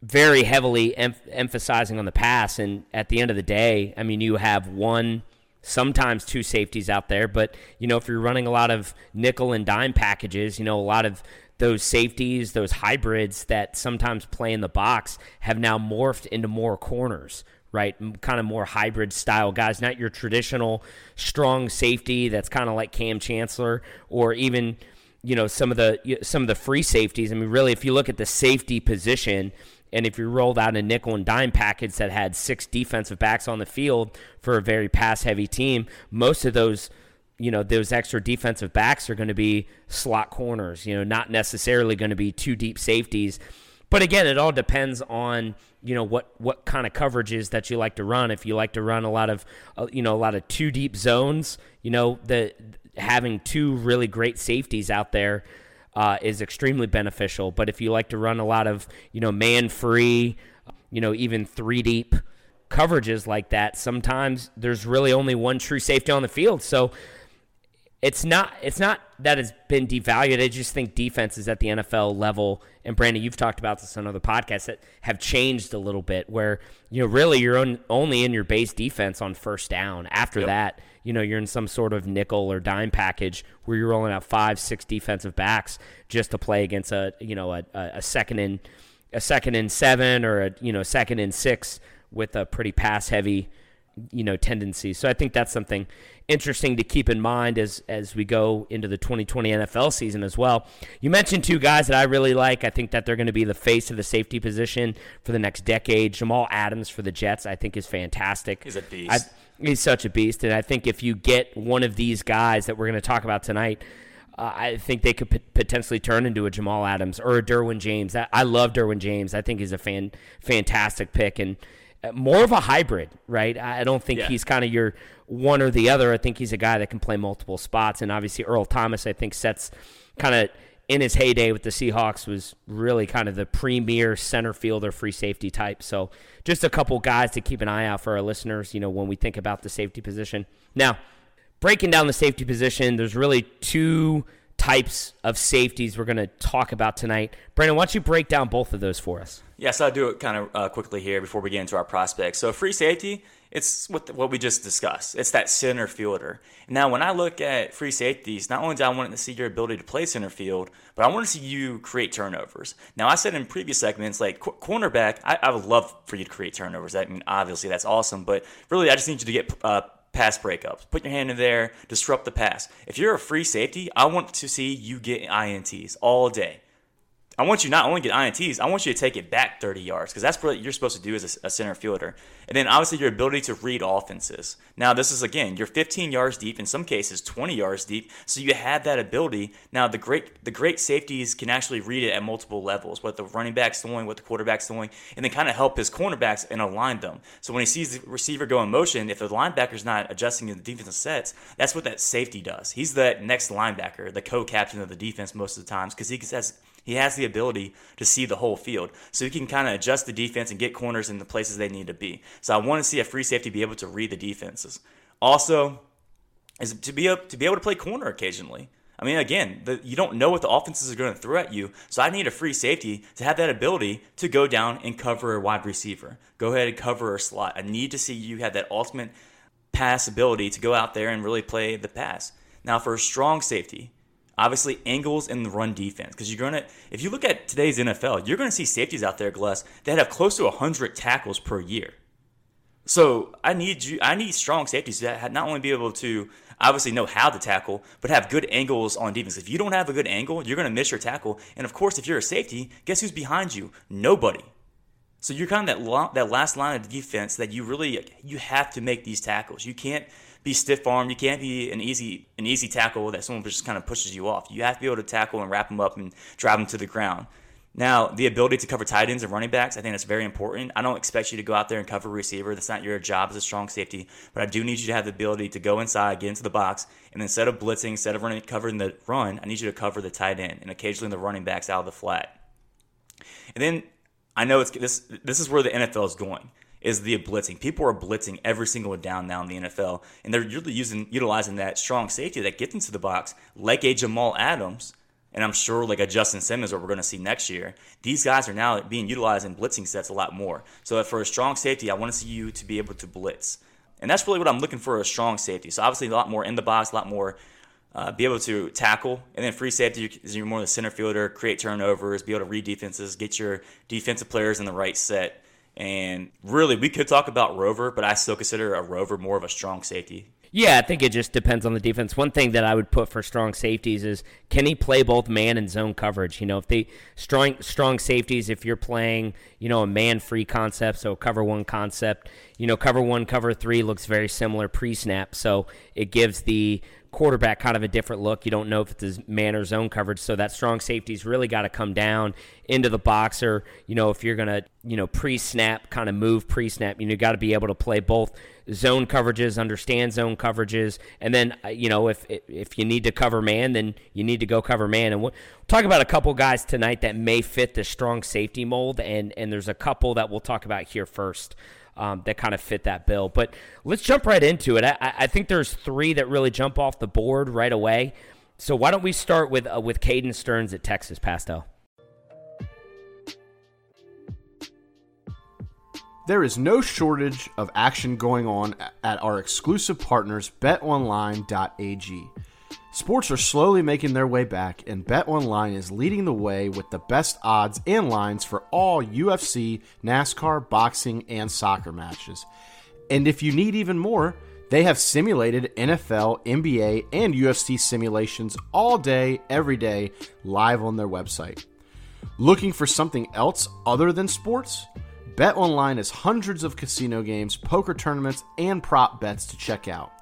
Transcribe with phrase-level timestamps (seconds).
[0.00, 4.02] very heavily em- emphasizing on the pass, and at the end of the day, I
[4.02, 5.22] mean, you have one
[5.62, 7.28] sometimes two safeties out there.
[7.28, 10.78] But, you know, if you're running a lot of nickel and dime packages, you know,
[10.78, 11.22] a lot of
[11.58, 16.76] those safeties, those hybrids that sometimes play in the box have now morphed into more
[16.76, 17.94] corners, right?
[18.20, 20.82] Kind of more hybrid style guys, not your traditional
[21.14, 24.76] strong safety that's kind of like Kam Chancellor or even
[25.22, 27.30] you know some of the some of the free safeties.
[27.30, 29.52] I mean, really, if you look at the safety position,
[29.92, 33.46] and if you rolled out a nickel and dime package that had six defensive backs
[33.46, 36.90] on the field for a very pass heavy team, most of those
[37.38, 41.30] you know those extra defensive backs are going to be slot corners you know not
[41.30, 43.38] necessarily going to be two deep safeties.
[43.90, 47.76] But again it all depends on you know what what kind of coverages that you
[47.76, 48.30] like to run.
[48.30, 49.44] If you like to run a lot of
[49.76, 52.54] uh, you know a lot of two deep zones you know the
[52.96, 55.44] having two really great safeties out there
[55.94, 57.50] uh, is extremely beneficial.
[57.50, 60.36] But if you like to run a lot of, you know, man free,
[60.90, 62.14] you know, even three deep
[62.70, 66.62] coverages like that, sometimes there's really only one true safety on the field.
[66.62, 66.92] So
[68.02, 70.42] it's not it's not that it's been devalued.
[70.42, 74.08] I just think defenses at the NFL level, and Brandon, you've talked about this on
[74.08, 76.28] other podcasts that have changed a little bit.
[76.28, 76.58] Where
[76.90, 80.08] you know really you're only in your base defense on first down.
[80.08, 80.46] After yep.
[80.48, 84.12] that, you know, you're in some sort of nickel or dime package where you're rolling
[84.12, 85.78] out five, six defensive backs
[86.08, 88.60] just to play against a, you know, a, a second in
[89.12, 91.80] a second in seven or a, you know, second in six
[92.10, 93.48] with a pretty pass heavy,
[94.10, 94.92] you know, tendency.
[94.92, 95.86] So I think that's something
[96.28, 100.38] interesting to keep in mind as as we go into the 2020 NFL season as
[100.38, 100.66] well.
[101.00, 102.64] You mentioned two guys that I really like.
[102.64, 104.94] I think that they're going to be the face of the safety position
[105.24, 106.14] for the next decade.
[106.14, 108.64] Jamal Adams for the Jets, I think, is fantastic.
[108.64, 109.10] He's a beast.
[109.12, 109.18] I,
[109.62, 112.76] He's such a beast, and I think if you get one of these guys that
[112.76, 113.82] we're going to talk about tonight,
[114.38, 117.78] uh, I think they could p- potentially turn into a Jamal Adams or a Derwin
[117.78, 118.16] James.
[118.16, 119.34] I, I love Derwin James.
[119.34, 121.56] I think he's a fan, fantastic pick and
[122.02, 123.56] uh, more of a hybrid, right?
[123.56, 124.28] I don't think yeah.
[124.28, 124.94] he's kind of your
[125.26, 126.12] one or the other.
[126.12, 129.12] I think he's a guy that can play multiple spots, and obviously Earl Thomas, I
[129.12, 129.70] think, sets
[130.18, 130.50] kind of
[130.92, 135.10] in his heyday with the Seahawks was really kind of the premier center fielder, free
[135.10, 135.82] safety type.
[135.82, 136.10] So
[136.44, 139.08] just a couple guys to keep an eye out for our listeners, you know, when
[139.08, 140.44] we think about the safety position.
[140.74, 140.98] Now,
[141.60, 144.26] breaking down the safety position, there's really two
[144.58, 147.34] types of safeties we're going to talk about tonight.
[147.54, 149.42] Brandon, why don't you break down both of those for us?
[149.56, 152.38] Yes, I'll do it kind of uh, quickly here before we get into our prospects.
[152.38, 155.14] So, free safety it's what, what we just discussed.
[155.14, 156.40] It's that center fielder.
[156.68, 159.46] Now, when I look at free safeties, not only do I want to see your
[159.46, 162.74] ability to play center field, but I want to see you create turnovers.
[162.96, 166.24] Now, I said in previous segments, like qu- cornerback, I, I, would love for you
[166.24, 166.94] to create turnovers.
[166.94, 169.82] I mean, obviously, that's awesome, but really, I just need you to get uh,
[170.12, 170.86] pass breakups.
[170.90, 172.70] Put your hand in there, disrupt the pass.
[172.86, 176.61] If you're a free safety, I want to see you get INTs all day.
[177.38, 179.80] I want you not only get INTs, I want you to take it back 30
[179.80, 182.14] yards because that's what you're supposed to do as a, a, center fielder.
[182.46, 184.58] And then obviously your ability to read offenses.
[184.76, 188.40] Now this is again, you're 15 yards deep, in some cases 20 yards deep, so
[188.42, 189.54] you have that ability.
[189.72, 193.24] Now the great the great safeties can actually read it at multiple levels, what the
[193.24, 196.60] running back's doing, what the quarterback's doing, and then kind of help his cornerbacks and
[196.60, 197.20] align them.
[197.40, 200.58] So when he sees the receiver go in motion, if the linebacker's not adjusting in
[200.58, 202.72] the defensive sets, that's what that safety does.
[202.72, 206.18] He's the next linebacker, the co-captain of the defense most of the times because he
[206.18, 208.90] has he has the ability to see the whole field.
[209.10, 211.68] So he can kind of adjust the defense and get corners in the places they
[211.68, 212.22] need to be.
[212.40, 214.80] So I want to see a free safety be able to read the defenses.
[215.20, 215.80] Also,
[216.60, 218.68] is to be able to be able to play corner occasionally.
[218.98, 221.52] I mean, again, the, you don't know what the offenses are going to throw at
[221.52, 224.96] you, so I need a free safety to have that ability to go down and
[224.96, 226.18] cover a wide receiver.
[226.38, 227.54] Go ahead and cover a slot.
[227.56, 229.10] I need to see you have that ultimate
[229.72, 232.30] pass ability to go out there and really play the pass.
[232.62, 233.90] Now, for a strong safety,
[234.38, 237.78] obviously angles in the run defense because you're going to if you look at today's
[237.78, 241.38] NFL, you're going to see safeties out there, Gless, that have close to 100 tackles
[241.38, 241.94] per year.
[242.84, 243.98] So I need you.
[244.02, 246.28] I need strong safeties that not only be able to
[246.60, 249.36] obviously know how to tackle, but have good angles on defense.
[249.36, 251.38] If you don't have a good angle, you're going to miss your tackle.
[251.56, 253.70] And of course, if you're a safety, guess who's behind you?
[253.88, 254.44] Nobody.
[255.20, 258.38] So you're kind of that lo- that last line of defense that you really you
[258.38, 259.64] have to make these tackles.
[259.64, 260.04] You can't
[260.42, 261.10] be stiff arm.
[261.10, 264.28] You can't be an easy an easy tackle that someone just kind of pushes you
[264.28, 264.48] off.
[264.50, 266.78] You have to be able to tackle and wrap them up and drive them to
[266.78, 267.26] the ground.
[267.74, 270.72] Now, the ability to cover tight ends and running backs, I think that's very important.
[270.76, 272.54] I don't expect you to go out there and cover a receiver.
[272.54, 274.08] That's not your job as a strong safety.
[274.34, 276.50] But I do need you to have the ability to go inside, get into the
[276.50, 279.76] box, and instead of blitzing, instead of running covering the run, I need you to
[279.76, 282.38] cover the tight end and occasionally the running backs out of the flat.
[283.54, 283.84] And then
[284.36, 285.10] I know it's this.
[285.24, 286.50] This is where the NFL is going.
[286.84, 287.58] Is the blitzing?
[287.58, 291.56] People are blitzing every single down now in the NFL, and they're really using utilizing
[291.56, 294.94] that strong safety that gets into the box, like a Jamal Adams,
[295.32, 297.74] and I'm sure like a Justin Simmons, what we're going to see next year.
[298.02, 300.64] These guys are now being utilized in blitzing sets a lot more.
[300.84, 303.58] So for a strong safety, I want to see you to be able to blitz,
[304.00, 305.70] and that's really what I'm looking for a strong safety.
[305.70, 307.36] So obviously a lot more in the box, a lot more
[307.94, 311.28] uh, be able to tackle, and then free safety is you're more the center fielder,
[311.28, 315.44] create turnovers, be able to read defenses, get your defensive players in the right set.
[315.76, 319.44] And really, we could talk about Rover, but I still consider a Rover more of
[319.44, 320.32] a strong safety.
[320.54, 322.14] Yeah, I think it just depends on the defense.
[322.14, 325.56] One thing that I would put for strong safeties is can he play both man
[325.56, 326.42] and zone coverage?
[326.42, 330.44] You know, if they strong strong safeties, if you're playing, you know, a man free
[330.44, 334.92] concept, so cover one concept, you know, cover one, cover three looks very similar pre
[334.92, 335.34] snap.
[335.34, 338.44] So it gives the quarterback kind of a different look.
[338.44, 341.62] You don't know if it's man or zone coverage, so that strong safety's really got
[341.62, 343.64] to come down into the boxer.
[343.86, 347.32] You know, if you're gonna, you know, pre-snap kind of move pre-snap, you know, got
[347.32, 348.32] to be able to play both
[348.72, 353.12] zone coverages, understand zone coverages, and then uh, you know if if you need to
[353.12, 355.12] cover man, then you need to go cover man.
[355.12, 355.34] And we'll
[355.68, 359.52] talk about a couple guys tonight that may fit the strong safety mold, and and
[359.52, 361.54] there's a couple that we'll talk about here first
[361.96, 363.28] um, that kind of fit that bill.
[363.28, 364.84] But let's jump right into it.
[364.84, 368.14] I, I, think there's three that really jump off the board right away.
[368.58, 371.66] So why don't we start with uh, with Caden Sterns at Texas Pastel?
[376.28, 382.30] There is no shortage of action going on at our exclusive partners, betonline.ag.
[382.92, 386.98] Sports are slowly making their way back, and BetOnline is leading the way with the
[386.98, 392.44] best odds and lines for all UFC, NASCAR, boxing, and soccer matches.
[393.10, 394.36] And if you need even more,
[394.70, 400.12] they have simulated NFL, NBA, and UFC simulations all day, every day,
[400.44, 401.66] live on their website.
[402.38, 404.86] Looking for something else other than sports?
[405.34, 410.12] BetOnline has hundreds of casino games, poker tournaments, and prop bets to check out.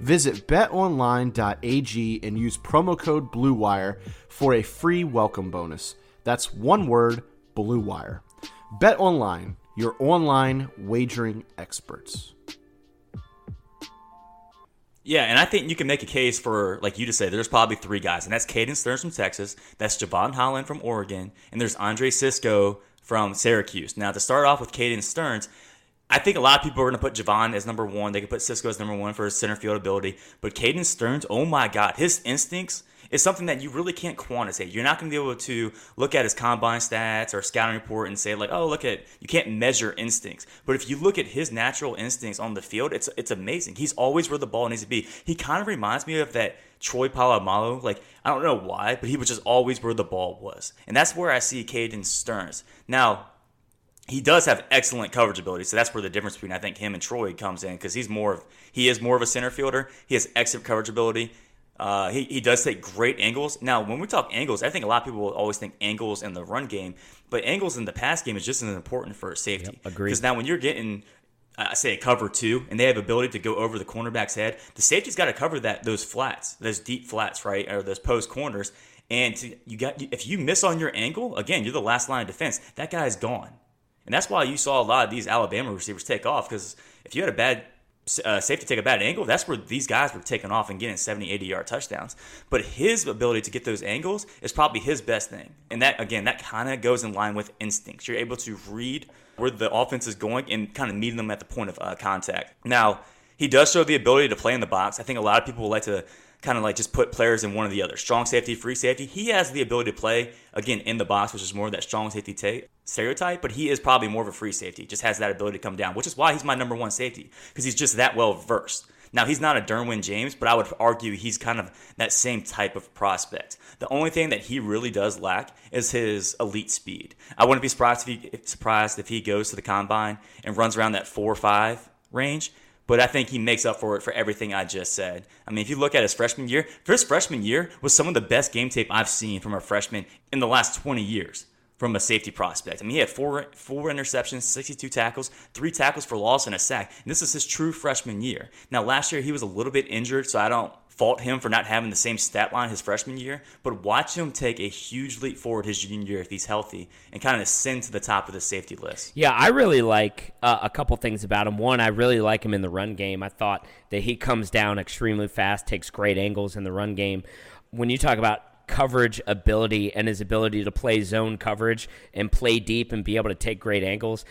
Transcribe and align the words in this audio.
Visit 0.00 0.46
betonline.ag 0.46 2.20
and 2.22 2.38
use 2.38 2.58
promo 2.58 2.98
code 2.98 3.32
BLUEWIRE 3.32 3.98
for 4.28 4.54
a 4.54 4.62
free 4.62 5.04
welcome 5.04 5.50
bonus. 5.50 5.94
That's 6.24 6.52
one 6.52 6.86
word, 6.86 7.22
BLUEWIRE. 7.54 8.20
BetOnline, 8.80 9.56
your 9.76 9.96
online 9.98 10.68
wagering 10.78 11.44
experts. 11.56 12.34
Yeah, 15.04 15.22
and 15.22 15.38
I 15.38 15.44
think 15.44 15.70
you 15.70 15.76
can 15.76 15.86
make 15.86 16.02
a 16.02 16.06
case 16.06 16.40
for, 16.40 16.80
like 16.82 16.98
you 16.98 17.06
just 17.06 17.16
said, 17.16 17.32
there's 17.32 17.46
probably 17.46 17.76
three 17.76 18.00
guys, 18.00 18.24
and 18.24 18.32
that's 18.32 18.44
Caden 18.44 18.74
Sterns 18.74 19.02
from 19.02 19.12
Texas, 19.12 19.54
that's 19.78 19.96
Jevon 19.96 20.34
Holland 20.34 20.66
from 20.66 20.80
Oregon, 20.82 21.30
and 21.52 21.60
there's 21.60 21.76
Andre 21.76 22.10
Cisco 22.10 22.80
from 23.02 23.32
Syracuse. 23.32 23.96
Now, 23.96 24.10
to 24.10 24.18
start 24.18 24.46
off 24.46 24.58
with 24.58 24.72
Caden 24.72 25.04
Sterns, 25.04 25.48
I 26.08 26.18
think 26.20 26.36
a 26.36 26.40
lot 26.40 26.60
of 26.60 26.64
people 26.64 26.82
are 26.82 26.90
going 26.90 26.98
to 26.98 27.00
put 27.00 27.14
Jevon 27.14 27.54
as 27.54 27.66
number 27.66 27.84
one. 27.84 28.12
They 28.12 28.20
could 28.20 28.30
put 28.30 28.42
Cisco 28.42 28.68
as 28.68 28.78
number 28.78 28.94
one 28.94 29.12
for 29.12 29.24
his 29.24 29.36
center 29.36 29.56
field 29.56 29.76
ability. 29.76 30.18
But 30.40 30.54
Caden 30.54 30.84
Sterns, 30.84 31.26
oh 31.28 31.44
my 31.44 31.66
God, 31.66 31.94
his 31.96 32.20
instincts 32.24 32.84
is 33.10 33.22
something 33.22 33.46
that 33.46 33.60
you 33.60 33.70
really 33.70 33.92
can't 33.92 34.16
quantitate. 34.16 34.72
You're 34.72 34.84
not 34.84 34.98
going 34.98 35.10
to 35.10 35.14
be 35.14 35.20
able 35.20 35.36
to 35.36 35.72
look 35.96 36.14
at 36.14 36.24
his 36.24 36.34
combine 36.34 36.80
stats 36.80 37.34
or 37.34 37.42
scouting 37.42 37.74
report 37.74 38.08
and 38.08 38.18
say 38.18 38.34
like, 38.34 38.50
oh, 38.52 38.66
look 38.66 38.84
at 38.84 39.04
you 39.20 39.28
can't 39.28 39.50
measure 39.50 39.94
instincts. 39.96 40.46
But 40.64 40.76
if 40.76 40.88
you 40.88 40.96
look 40.96 41.18
at 41.18 41.26
his 41.26 41.52
natural 41.52 41.94
instincts 41.94 42.38
on 42.38 42.54
the 42.54 42.62
field, 42.62 42.92
it's 42.92 43.08
it's 43.16 43.30
amazing. 43.30 43.76
He's 43.76 43.92
always 43.94 44.30
where 44.30 44.38
the 44.38 44.46
ball 44.46 44.68
needs 44.68 44.82
to 44.82 44.88
be. 44.88 45.06
He 45.24 45.34
kind 45.34 45.60
of 45.60 45.66
reminds 45.66 46.06
me 46.06 46.18
of 46.20 46.32
that 46.32 46.56
Troy 46.80 47.08
Polamalu. 47.08 47.82
Like 47.82 48.02
I 48.24 48.30
don't 48.30 48.42
know 48.42 48.58
why, 48.58 48.96
but 48.96 49.08
he 49.08 49.16
was 49.16 49.28
just 49.28 49.42
always 49.44 49.82
where 49.82 49.94
the 49.94 50.04
ball 50.04 50.38
was, 50.40 50.72
and 50.86 50.96
that's 50.96 51.16
where 51.16 51.30
I 51.30 51.38
see 51.38 51.64
Caden 51.64 52.04
Sterns 52.04 52.64
now 52.88 53.26
he 54.08 54.20
does 54.20 54.46
have 54.46 54.64
excellent 54.70 55.12
coverage 55.12 55.38
ability, 55.38 55.64
so 55.64 55.76
that's 55.76 55.92
where 55.92 56.02
the 56.02 56.10
difference 56.10 56.36
between 56.36 56.52
I 56.52 56.58
think 56.58 56.78
him 56.78 56.94
and 56.94 57.02
Troy 57.02 57.34
comes 57.34 57.64
in 57.64 57.72
because 57.72 57.92
he's 57.94 58.08
more 58.08 58.34
of 58.34 58.44
he 58.70 58.88
is 58.88 59.00
more 59.00 59.16
of 59.16 59.22
a 59.22 59.26
center 59.26 59.50
fielder. 59.50 59.88
He 60.06 60.14
has 60.14 60.28
excellent 60.36 60.64
coverage 60.64 60.88
ability. 60.88 61.32
Uh, 61.78 62.10
he, 62.10 62.24
he 62.24 62.40
does 62.40 62.64
take 62.64 62.80
great 62.80 63.18
angles. 63.20 63.60
Now, 63.60 63.82
when 63.82 63.98
we 64.00 64.06
talk 64.06 64.30
angles, 64.32 64.62
I 64.62 64.70
think 64.70 64.84
a 64.84 64.88
lot 64.88 65.02
of 65.02 65.04
people 65.04 65.20
will 65.20 65.34
always 65.34 65.58
think 65.58 65.74
angles 65.80 66.22
in 66.22 66.32
the 66.32 66.44
run 66.44 66.66
game, 66.66 66.94
but 67.28 67.44
angles 67.44 67.76
in 67.76 67.84
the 67.84 67.92
pass 67.92 68.22
game 68.22 68.36
is 68.36 68.46
just 68.46 68.62
as 68.62 68.74
important 68.74 69.16
for 69.16 69.34
safety. 69.34 69.66
Yep, 69.66 69.92
agree. 69.92 70.08
Because 70.08 70.22
now 70.22 70.34
when 70.34 70.46
you're 70.46 70.56
getting, 70.56 71.02
uh, 71.58 71.74
say, 71.74 71.92
a 71.92 71.98
cover 71.98 72.30
two, 72.30 72.64
and 72.70 72.80
they 72.80 72.84
have 72.84 72.96
ability 72.96 73.28
to 73.30 73.38
go 73.38 73.56
over 73.56 73.78
the 73.78 73.84
cornerback's 73.84 74.34
head, 74.34 74.58
the 74.74 74.82
safety's 74.82 75.16
got 75.16 75.26
to 75.26 75.34
cover 75.34 75.60
that 75.60 75.82
those 75.82 76.02
flats, 76.02 76.54
those 76.54 76.78
deep 76.78 77.06
flats, 77.06 77.44
right, 77.44 77.70
or 77.70 77.82
those 77.82 77.98
post 77.98 78.30
corners. 78.30 78.72
And 79.10 79.36
to, 79.36 79.54
you 79.66 79.76
got 79.76 80.00
if 80.00 80.26
you 80.26 80.38
miss 80.38 80.64
on 80.64 80.80
your 80.80 80.92
angle, 80.94 81.36
again, 81.36 81.62
you're 81.62 81.74
the 81.74 81.80
last 81.82 82.08
line 82.08 82.22
of 82.22 82.26
defense. 82.26 82.58
That 82.76 82.90
guy's 82.90 83.16
gone. 83.16 83.50
And 84.06 84.14
that's 84.14 84.30
why 84.30 84.44
you 84.44 84.56
saw 84.56 84.80
a 84.80 84.84
lot 84.84 85.04
of 85.04 85.10
these 85.10 85.26
Alabama 85.26 85.72
receivers 85.72 86.04
take 86.04 86.24
off 86.24 86.48
because 86.48 86.76
if 87.04 87.14
you 87.14 87.22
had 87.22 87.28
a 87.28 87.36
bad 87.36 87.64
uh, 88.24 88.40
safety 88.40 88.66
take 88.66 88.78
a 88.78 88.82
bad 88.82 89.02
angle, 89.02 89.24
that's 89.24 89.48
where 89.48 89.56
these 89.56 89.86
guys 89.86 90.14
were 90.14 90.20
taking 90.20 90.52
off 90.52 90.70
and 90.70 90.78
getting 90.78 90.96
70, 90.96 91.30
80 91.30 91.46
yard 91.46 91.66
touchdowns. 91.66 92.16
But 92.50 92.64
his 92.64 93.06
ability 93.06 93.42
to 93.42 93.50
get 93.50 93.64
those 93.64 93.82
angles 93.82 94.26
is 94.42 94.52
probably 94.52 94.80
his 94.80 95.02
best 95.02 95.30
thing. 95.30 95.52
And 95.70 95.82
that, 95.82 96.00
again, 96.00 96.24
that 96.24 96.42
kind 96.42 96.68
of 96.68 96.80
goes 96.80 97.02
in 97.02 97.12
line 97.12 97.34
with 97.34 97.52
instincts. 97.58 98.06
You're 98.06 98.16
able 98.18 98.36
to 98.38 98.56
read 98.68 99.06
where 99.36 99.50
the 99.50 99.70
offense 99.70 100.06
is 100.06 100.14
going 100.14 100.50
and 100.50 100.72
kind 100.72 100.90
of 100.90 100.96
meeting 100.96 101.16
them 101.16 101.30
at 101.30 101.40
the 101.40 101.44
point 101.44 101.68
of 101.68 101.78
uh, 101.80 101.96
contact. 101.96 102.54
Now, 102.64 103.00
he 103.36 103.48
does 103.48 103.72
show 103.72 103.84
the 103.84 103.96
ability 103.96 104.28
to 104.28 104.36
play 104.36 104.54
in 104.54 104.60
the 104.60 104.66
box. 104.66 104.98
I 105.00 105.02
think 105.02 105.18
a 105.18 105.22
lot 105.22 105.40
of 105.40 105.46
people 105.46 105.68
like 105.68 105.82
to 105.82 106.04
kind 106.42 106.58
of 106.58 106.64
like 106.64 106.76
just 106.76 106.92
put 106.92 107.12
players 107.12 107.44
in 107.44 107.54
one 107.54 107.66
or 107.66 107.68
the 107.68 107.82
other. 107.82 107.96
Strong 107.96 108.26
safety, 108.26 108.54
free 108.54 108.74
safety. 108.74 109.06
He 109.06 109.28
has 109.28 109.50
the 109.50 109.62
ability 109.62 109.90
to 109.92 109.96
play 109.96 110.32
again 110.52 110.80
in 110.80 110.98
the 110.98 111.04
box, 111.04 111.32
which 111.32 111.42
is 111.42 111.54
more 111.54 111.66
of 111.66 111.72
that 111.72 111.82
strong 111.82 112.10
safety 112.10 112.34
t- 112.34 112.64
stereotype. 112.84 113.42
But 113.42 113.52
he 113.52 113.68
is 113.68 113.80
probably 113.80 114.08
more 114.08 114.22
of 114.22 114.28
a 114.28 114.32
free 114.32 114.52
safety. 114.52 114.86
Just 114.86 115.02
has 115.02 115.18
that 115.18 115.30
ability 115.30 115.58
to 115.58 115.62
come 115.62 115.76
down, 115.76 115.94
which 115.94 116.06
is 116.06 116.16
why 116.16 116.32
he's 116.32 116.44
my 116.44 116.54
number 116.54 116.74
one 116.74 116.90
safety 116.90 117.30
because 117.48 117.64
he's 117.64 117.74
just 117.74 117.96
that 117.96 118.16
well 118.16 118.34
versed. 118.34 118.86
Now 119.12 119.24
he's 119.24 119.40
not 119.40 119.56
a 119.56 119.60
Derwin 119.60 120.02
James, 120.02 120.34
but 120.34 120.48
I 120.48 120.54
would 120.54 120.66
argue 120.78 121.12
he's 121.12 121.38
kind 121.38 121.58
of 121.58 121.70
that 121.96 122.12
same 122.12 122.42
type 122.42 122.76
of 122.76 122.92
prospect. 122.92 123.56
The 123.78 123.88
only 123.88 124.10
thing 124.10 124.30
that 124.30 124.40
he 124.40 124.60
really 124.60 124.90
does 124.90 125.20
lack 125.20 125.56
is 125.70 125.90
his 125.90 126.36
elite 126.40 126.70
speed. 126.70 127.14
I 127.38 127.44
wouldn't 127.44 127.62
be 127.62 127.68
surprised 127.68 128.08
if 128.08 128.22
he 128.22 128.30
surprised 128.44 128.98
if 128.98 129.08
he 129.08 129.20
goes 129.20 129.50
to 129.50 129.56
the 129.56 129.62
combine 129.62 130.18
and 130.44 130.56
runs 130.56 130.76
around 130.76 130.92
that 130.92 131.06
four 131.06 131.32
or 131.32 131.36
five 131.36 131.88
range 132.12 132.52
but 132.86 133.00
I 133.00 133.06
think 133.06 133.28
he 133.28 133.38
makes 133.38 133.64
up 133.64 133.80
for 133.80 133.96
it 133.96 134.02
for 134.02 134.12
everything 134.12 134.54
I 134.54 134.64
just 134.64 134.92
said. 134.92 135.26
I 135.46 135.50
mean, 135.50 135.62
if 135.62 135.70
you 135.70 135.76
look 135.76 135.94
at 135.94 136.02
his 136.02 136.14
freshman 136.14 136.48
year, 136.48 136.66
his 136.86 137.04
freshman 137.04 137.42
year 137.42 137.70
was 137.82 137.94
some 137.94 138.08
of 138.08 138.14
the 138.14 138.20
best 138.20 138.52
game 138.52 138.68
tape 138.68 138.88
I've 138.90 139.08
seen 139.08 139.40
from 139.40 139.54
a 139.54 139.60
freshman 139.60 140.06
in 140.32 140.38
the 140.40 140.46
last 140.46 140.80
20 140.82 141.02
years. 141.02 141.46
from 141.78 141.94
a 141.94 142.00
safety 142.00 142.30
prospect. 142.30 142.80
I 142.80 142.84
mean, 142.84 142.92
he 142.92 142.98
had 143.00 143.10
four 143.10 143.46
four 143.52 143.90
interceptions, 143.90 144.42
62 144.42 144.88
tackles, 144.88 145.28
three 145.52 145.70
tackles 145.70 146.06
for 146.06 146.16
loss, 146.16 146.46
and 146.46 146.54
a 146.54 146.58
sack. 146.58 146.90
And 147.04 147.10
this 147.10 147.20
is 147.20 147.34
his 147.34 147.46
true 147.46 147.70
freshman 147.72 148.22
year. 148.22 148.48
Now, 148.70 148.82
last 148.82 149.12
year 149.12 149.20
he 149.20 149.30
was 149.32 149.42
a 149.42 149.46
little 149.46 149.72
bit 149.72 149.86
injured, 149.90 150.26
so 150.26 150.38
I 150.38 150.48
don't 150.48 150.72
fault 150.96 151.20
him 151.20 151.38
for 151.40 151.48
not 151.48 151.66
having 151.66 151.90
the 151.90 151.96
same 151.96 152.18
stat 152.18 152.52
line 152.52 152.70
his 152.70 152.80
freshman 152.80 153.18
year. 153.18 153.42
But 153.62 153.84
watch 153.84 154.16
him 154.16 154.32
take 154.32 154.58
a 154.58 154.68
huge 154.68 155.20
leap 155.20 155.36
forward 155.36 155.66
his 155.66 155.78
junior 155.78 156.06
year 156.06 156.20
if 156.20 156.30
he's 156.30 156.46
healthy 156.46 156.88
and 157.12 157.22
kind 157.22 157.36
of 157.36 157.42
ascend 157.42 157.84
to 157.84 157.92
the 157.92 158.00
top 158.00 158.28
of 158.28 158.34
the 158.34 158.40
safety 158.40 158.76
list. 158.76 159.12
Yeah, 159.14 159.30
I 159.30 159.48
really 159.48 159.82
like 159.82 160.34
uh, 160.42 160.58
a 160.62 160.70
couple 160.70 160.96
things 160.96 161.22
about 161.22 161.46
him. 161.46 161.58
One, 161.58 161.80
I 161.80 161.88
really 161.88 162.20
like 162.20 162.44
him 162.44 162.54
in 162.54 162.62
the 162.62 162.70
run 162.70 162.94
game. 162.94 163.22
I 163.22 163.28
thought 163.28 163.66
that 163.90 164.02
he 164.02 164.16
comes 164.16 164.50
down 164.50 164.78
extremely 164.78 165.28
fast, 165.28 165.66
takes 165.66 165.90
great 165.90 166.18
angles 166.18 166.56
in 166.56 166.64
the 166.64 166.72
run 166.72 166.94
game. 166.94 167.22
When 167.70 167.90
you 167.90 167.98
talk 167.98 168.18
about 168.18 168.40
coverage 168.66 169.20
ability 169.26 169.94
and 169.94 170.08
his 170.08 170.20
ability 170.20 170.64
to 170.64 170.72
play 170.72 171.00
zone 171.00 171.38
coverage 171.38 171.88
and 172.12 172.32
play 172.32 172.58
deep 172.58 172.92
and 172.92 173.04
be 173.04 173.16
able 173.16 173.28
to 173.28 173.34
take 173.34 173.60
great 173.60 173.84
angles 173.84 174.24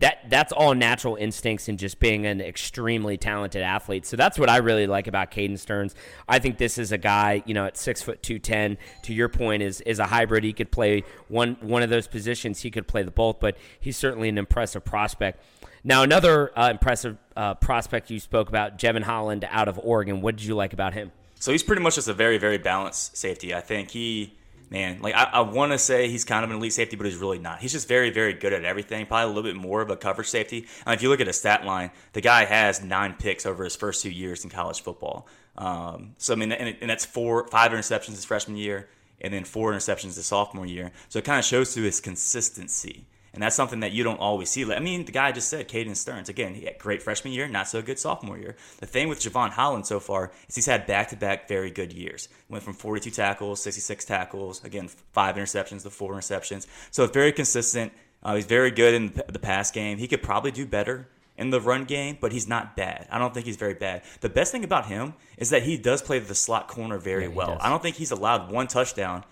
that 0.00 0.28
that's 0.28 0.52
all 0.52 0.74
natural 0.74 1.16
instincts 1.16 1.68
and 1.68 1.78
just 1.78 1.98
being 1.98 2.26
an 2.26 2.40
extremely 2.40 3.16
talented 3.16 3.62
athlete. 3.62 4.04
So 4.04 4.16
that's 4.16 4.38
what 4.38 4.50
I 4.50 4.58
really 4.58 4.86
like 4.86 5.06
about 5.06 5.30
Caden 5.30 5.58
Sterns. 5.58 5.94
I 6.28 6.38
think 6.38 6.58
this 6.58 6.76
is 6.76 6.92
a 6.92 6.98
guy, 6.98 7.42
you 7.46 7.54
know, 7.54 7.66
at 7.66 7.76
six 7.76 8.02
foot 8.02 8.22
two 8.22 8.38
ten. 8.38 8.76
To 9.04 9.14
your 9.14 9.28
point, 9.28 9.62
is 9.62 9.80
is 9.80 9.98
a 9.98 10.06
hybrid. 10.06 10.44
He 10.44 10.52
could 10.52 10.70
play 10.70 11.04
one 11.28 11.56
one 11.60 11.82
of 11.82 11.90
those 11.90 12.06
positions. 12.06 12.60
He 12.60 12.70
could 12.70 12.86
play 12.86 13.02
the 13.02 13.10
both, 13.10 13.40
but 13.40 13.56
he's 13.80 13.96
certainly 13.96 14.28
an 14.28 14.38
impressive 14.38 14.84
prospect. 14.84 15.42
Now, 15.84 16.02
another 16.02 16.56
uh, 16.56 16.70
impressive 16.70 17.16
uh, 17.36 17.54
prospect 17.54 18.10
you 18.10 18.20
spoke 18.20 18.48
about, 18.48 18.78
Jevon 18.78 19.02
Holland 19.02 19.46
out 19.50 19.66
of 19.66 19.80
Oregon. 19.82 20.20
What 20.20 20.36
did 20.36 20.44
you 20.44 20.54
like 20.54 20.72
about 20.72 20.94
him? 20.94 21.10
So 21.40 21.50
he's 21.50 21.64
pretty 21.64 21.82
much 21.82 21.96
just 21.96 22.06
a 22.06 22.12
very, 22.12 22.38
very 22.38 22.58
balanced 22.58 23.16
safety. 23.16 23.52
I 23.52 23.60
think 23.60 23.90
he, 23.90 24.32
man, 24.72 25.00
like 25.02 25.14
I, 25.14 25.24
I 25.24 25.40
want 25.42 25.70
to 25.72 25.78
say 25.78 26.08
he's 26.08 26.24
kind 26.24 26.44
of 26.44 26.50
an 26.50 26.56
elite 26.56 26.72
safety, 26.72 26.96
but 26.96 27.04
he's 27.04 27.18
really 27.18 27.38
not. 27.38 27.60
He's 27.60 27.72
just 27.72 27.86
very, 27.86 28.10
very 28.10 28.32
good 28.32 28.54
at 28.54 28.64
everything. 28.64 29.04
Probably 29.04 29.24
a 29.24 29.26
little 29.26 29.42
bit 29.42 29.54
more 29.54 29.82
of 29.82 29.90
a 29.90 29.96
coverage 29.96 30.28
safety. 30.28 30.66
And 30.86 30.94
if 30.94 31.02
you 31.02 31.10
look 31.10 31.20
at 31.20 31.26
his 31.26 31.38
stat 31.38 31.64
line, 31.64 31.90
the 32.14 32.22
guy 32.22 32.46
has 32.46 32.82
nine 32.82 33.14
picks 33.18 33.44
over 33.44 33.64
his 33.64 33.76
first 33.76 34.02
two 34.02 34.10
years 34.10 34.44
in 34.44 34.50
college 34.50 34.80
football. 34.80 35.28
Um, 35.58 36.14
so 36.16 36.32
I 36.32 36.36
mean, 36.36 36.50
and, 36.50 36.74
and 36.80 36.90
that's 36.90 37.04
four, 37.04 37.46
five 37.48 37.70
interceptions 37.70 38.16
his 38.16 38.24
freshman 38.24 38.56
year, 38.56 38.88
and 39.20 39.32
then 39.32 39.44
four 39.44 39.72
interceptions 39.72 40.16
his 40.16 40.26
sophomore 40.26 40.66
year. 40.66 40.90
So 41.10 41.18
it 41.18 41.26
kind 41.26 41.38
of 41.38 41.44
shows 41.44 41.74
to 41.74 41.82
his 41.82 42.00
consistency. 42.00 43.04
And 43.34 43.42
that's 43.42 43.56
something 43.56 43.80
that 43.80 43.92
you 43.92 44.04
don't 44.04 44.20
always 44.20 44.50
see. 44.50 44.70
I 44.70 44.78
mean, 44.78 45.06
the 45.06 45.12
guy 45.12 45.32
just 45.32 45.48
said, 45.48 45.66
Caden 45.68 45.96
Sterns. 45.96 46.28
Again, 46.28 46.52
he 46.54 46.66
had 46.66 46.78
great 46.78 47.02
freshman 47.02 47.32
year, 47.32 47.48
not 47.48 47.66
so 47.66 47.80
good 47.80 47.98
sophomore 47.98 48.36
year. 48.36 48.56
The 48.80 48.86
thing 48.86 49.08
with 49.08 49.20
Jevon 49.20 49.50
Holland 49.50 49.86
so 49.86 50.00
far 50.00 50.32
is 50.50 50.54
he's 50.54 50.66
had 50.66 50.86
back 50.86 51.08
to 51.08 51.16
back 51.16 51.48
very 51.48 51.70
good 51.70 51.94
years. 51.94 52.28
Went 52.50 52.62
from 52.62 52.74
42 52.74 53.10
tackles, 53.10 53.62
66 53.62 54.04
tackles, 54.04 54.62
again, 54.64 54.88
five 55.12 55.36
interceptions 55.36 55.82
to 55.84 55.90
four 55.90 56.12
interceptions. 56.12 56.66
So 56.90 57.04
it's 57.04 57.12
very 57.14 57.32
consistent. 57.32 57.92
Uh, 58.22 58.34
he's 58.36 58.44
very 58.46 58.70
good 58.70 58.92
in 58.92 59.12
the 59.28 59.38
pass 59.38 59.70
game. 59.70 59.96
He 59.96 60.08
could 60.08 60.22
probably 60.22 60.50
do 60.50 60.66
better 60.66 61.08
in 61.38 61.48
the 61.48 61.60
run 61.60 61.84
game, 61.84 62.18
but 62.20 62.32
he's 62.32 62.46
not 62.46 62.76
bad. 62.76 63.08
I 63.10 63.18
don't 63.18 63.32
think 63.32 63.46
he's 63.46 63.56
very 63.56 63.74
bad. 63.74 64.02
The 64.20 64.28
best 64.28 64.52
thing 64.52 64.62
about 64.62 64.86
him 64.86 65.14
is 65.38 65.48
that 65.50 65.62
he 65.62 65.78
does 65.78 66.02
play 66.02 66.18
the 66.18 66.34
slot 66.34 66.68
corner 66.68 66.98
very 66.98 67.22
Yeah, 67.24 67.28
well. 67.30 67.46
does. 67.54 67.62
I 67.62 67.70
don't 67.70 67.82
think 67.82 67.96
he's 67.96 68.10
allowed 68.10 68.52
one 68.52 68.66
touchdown 68.68 69.24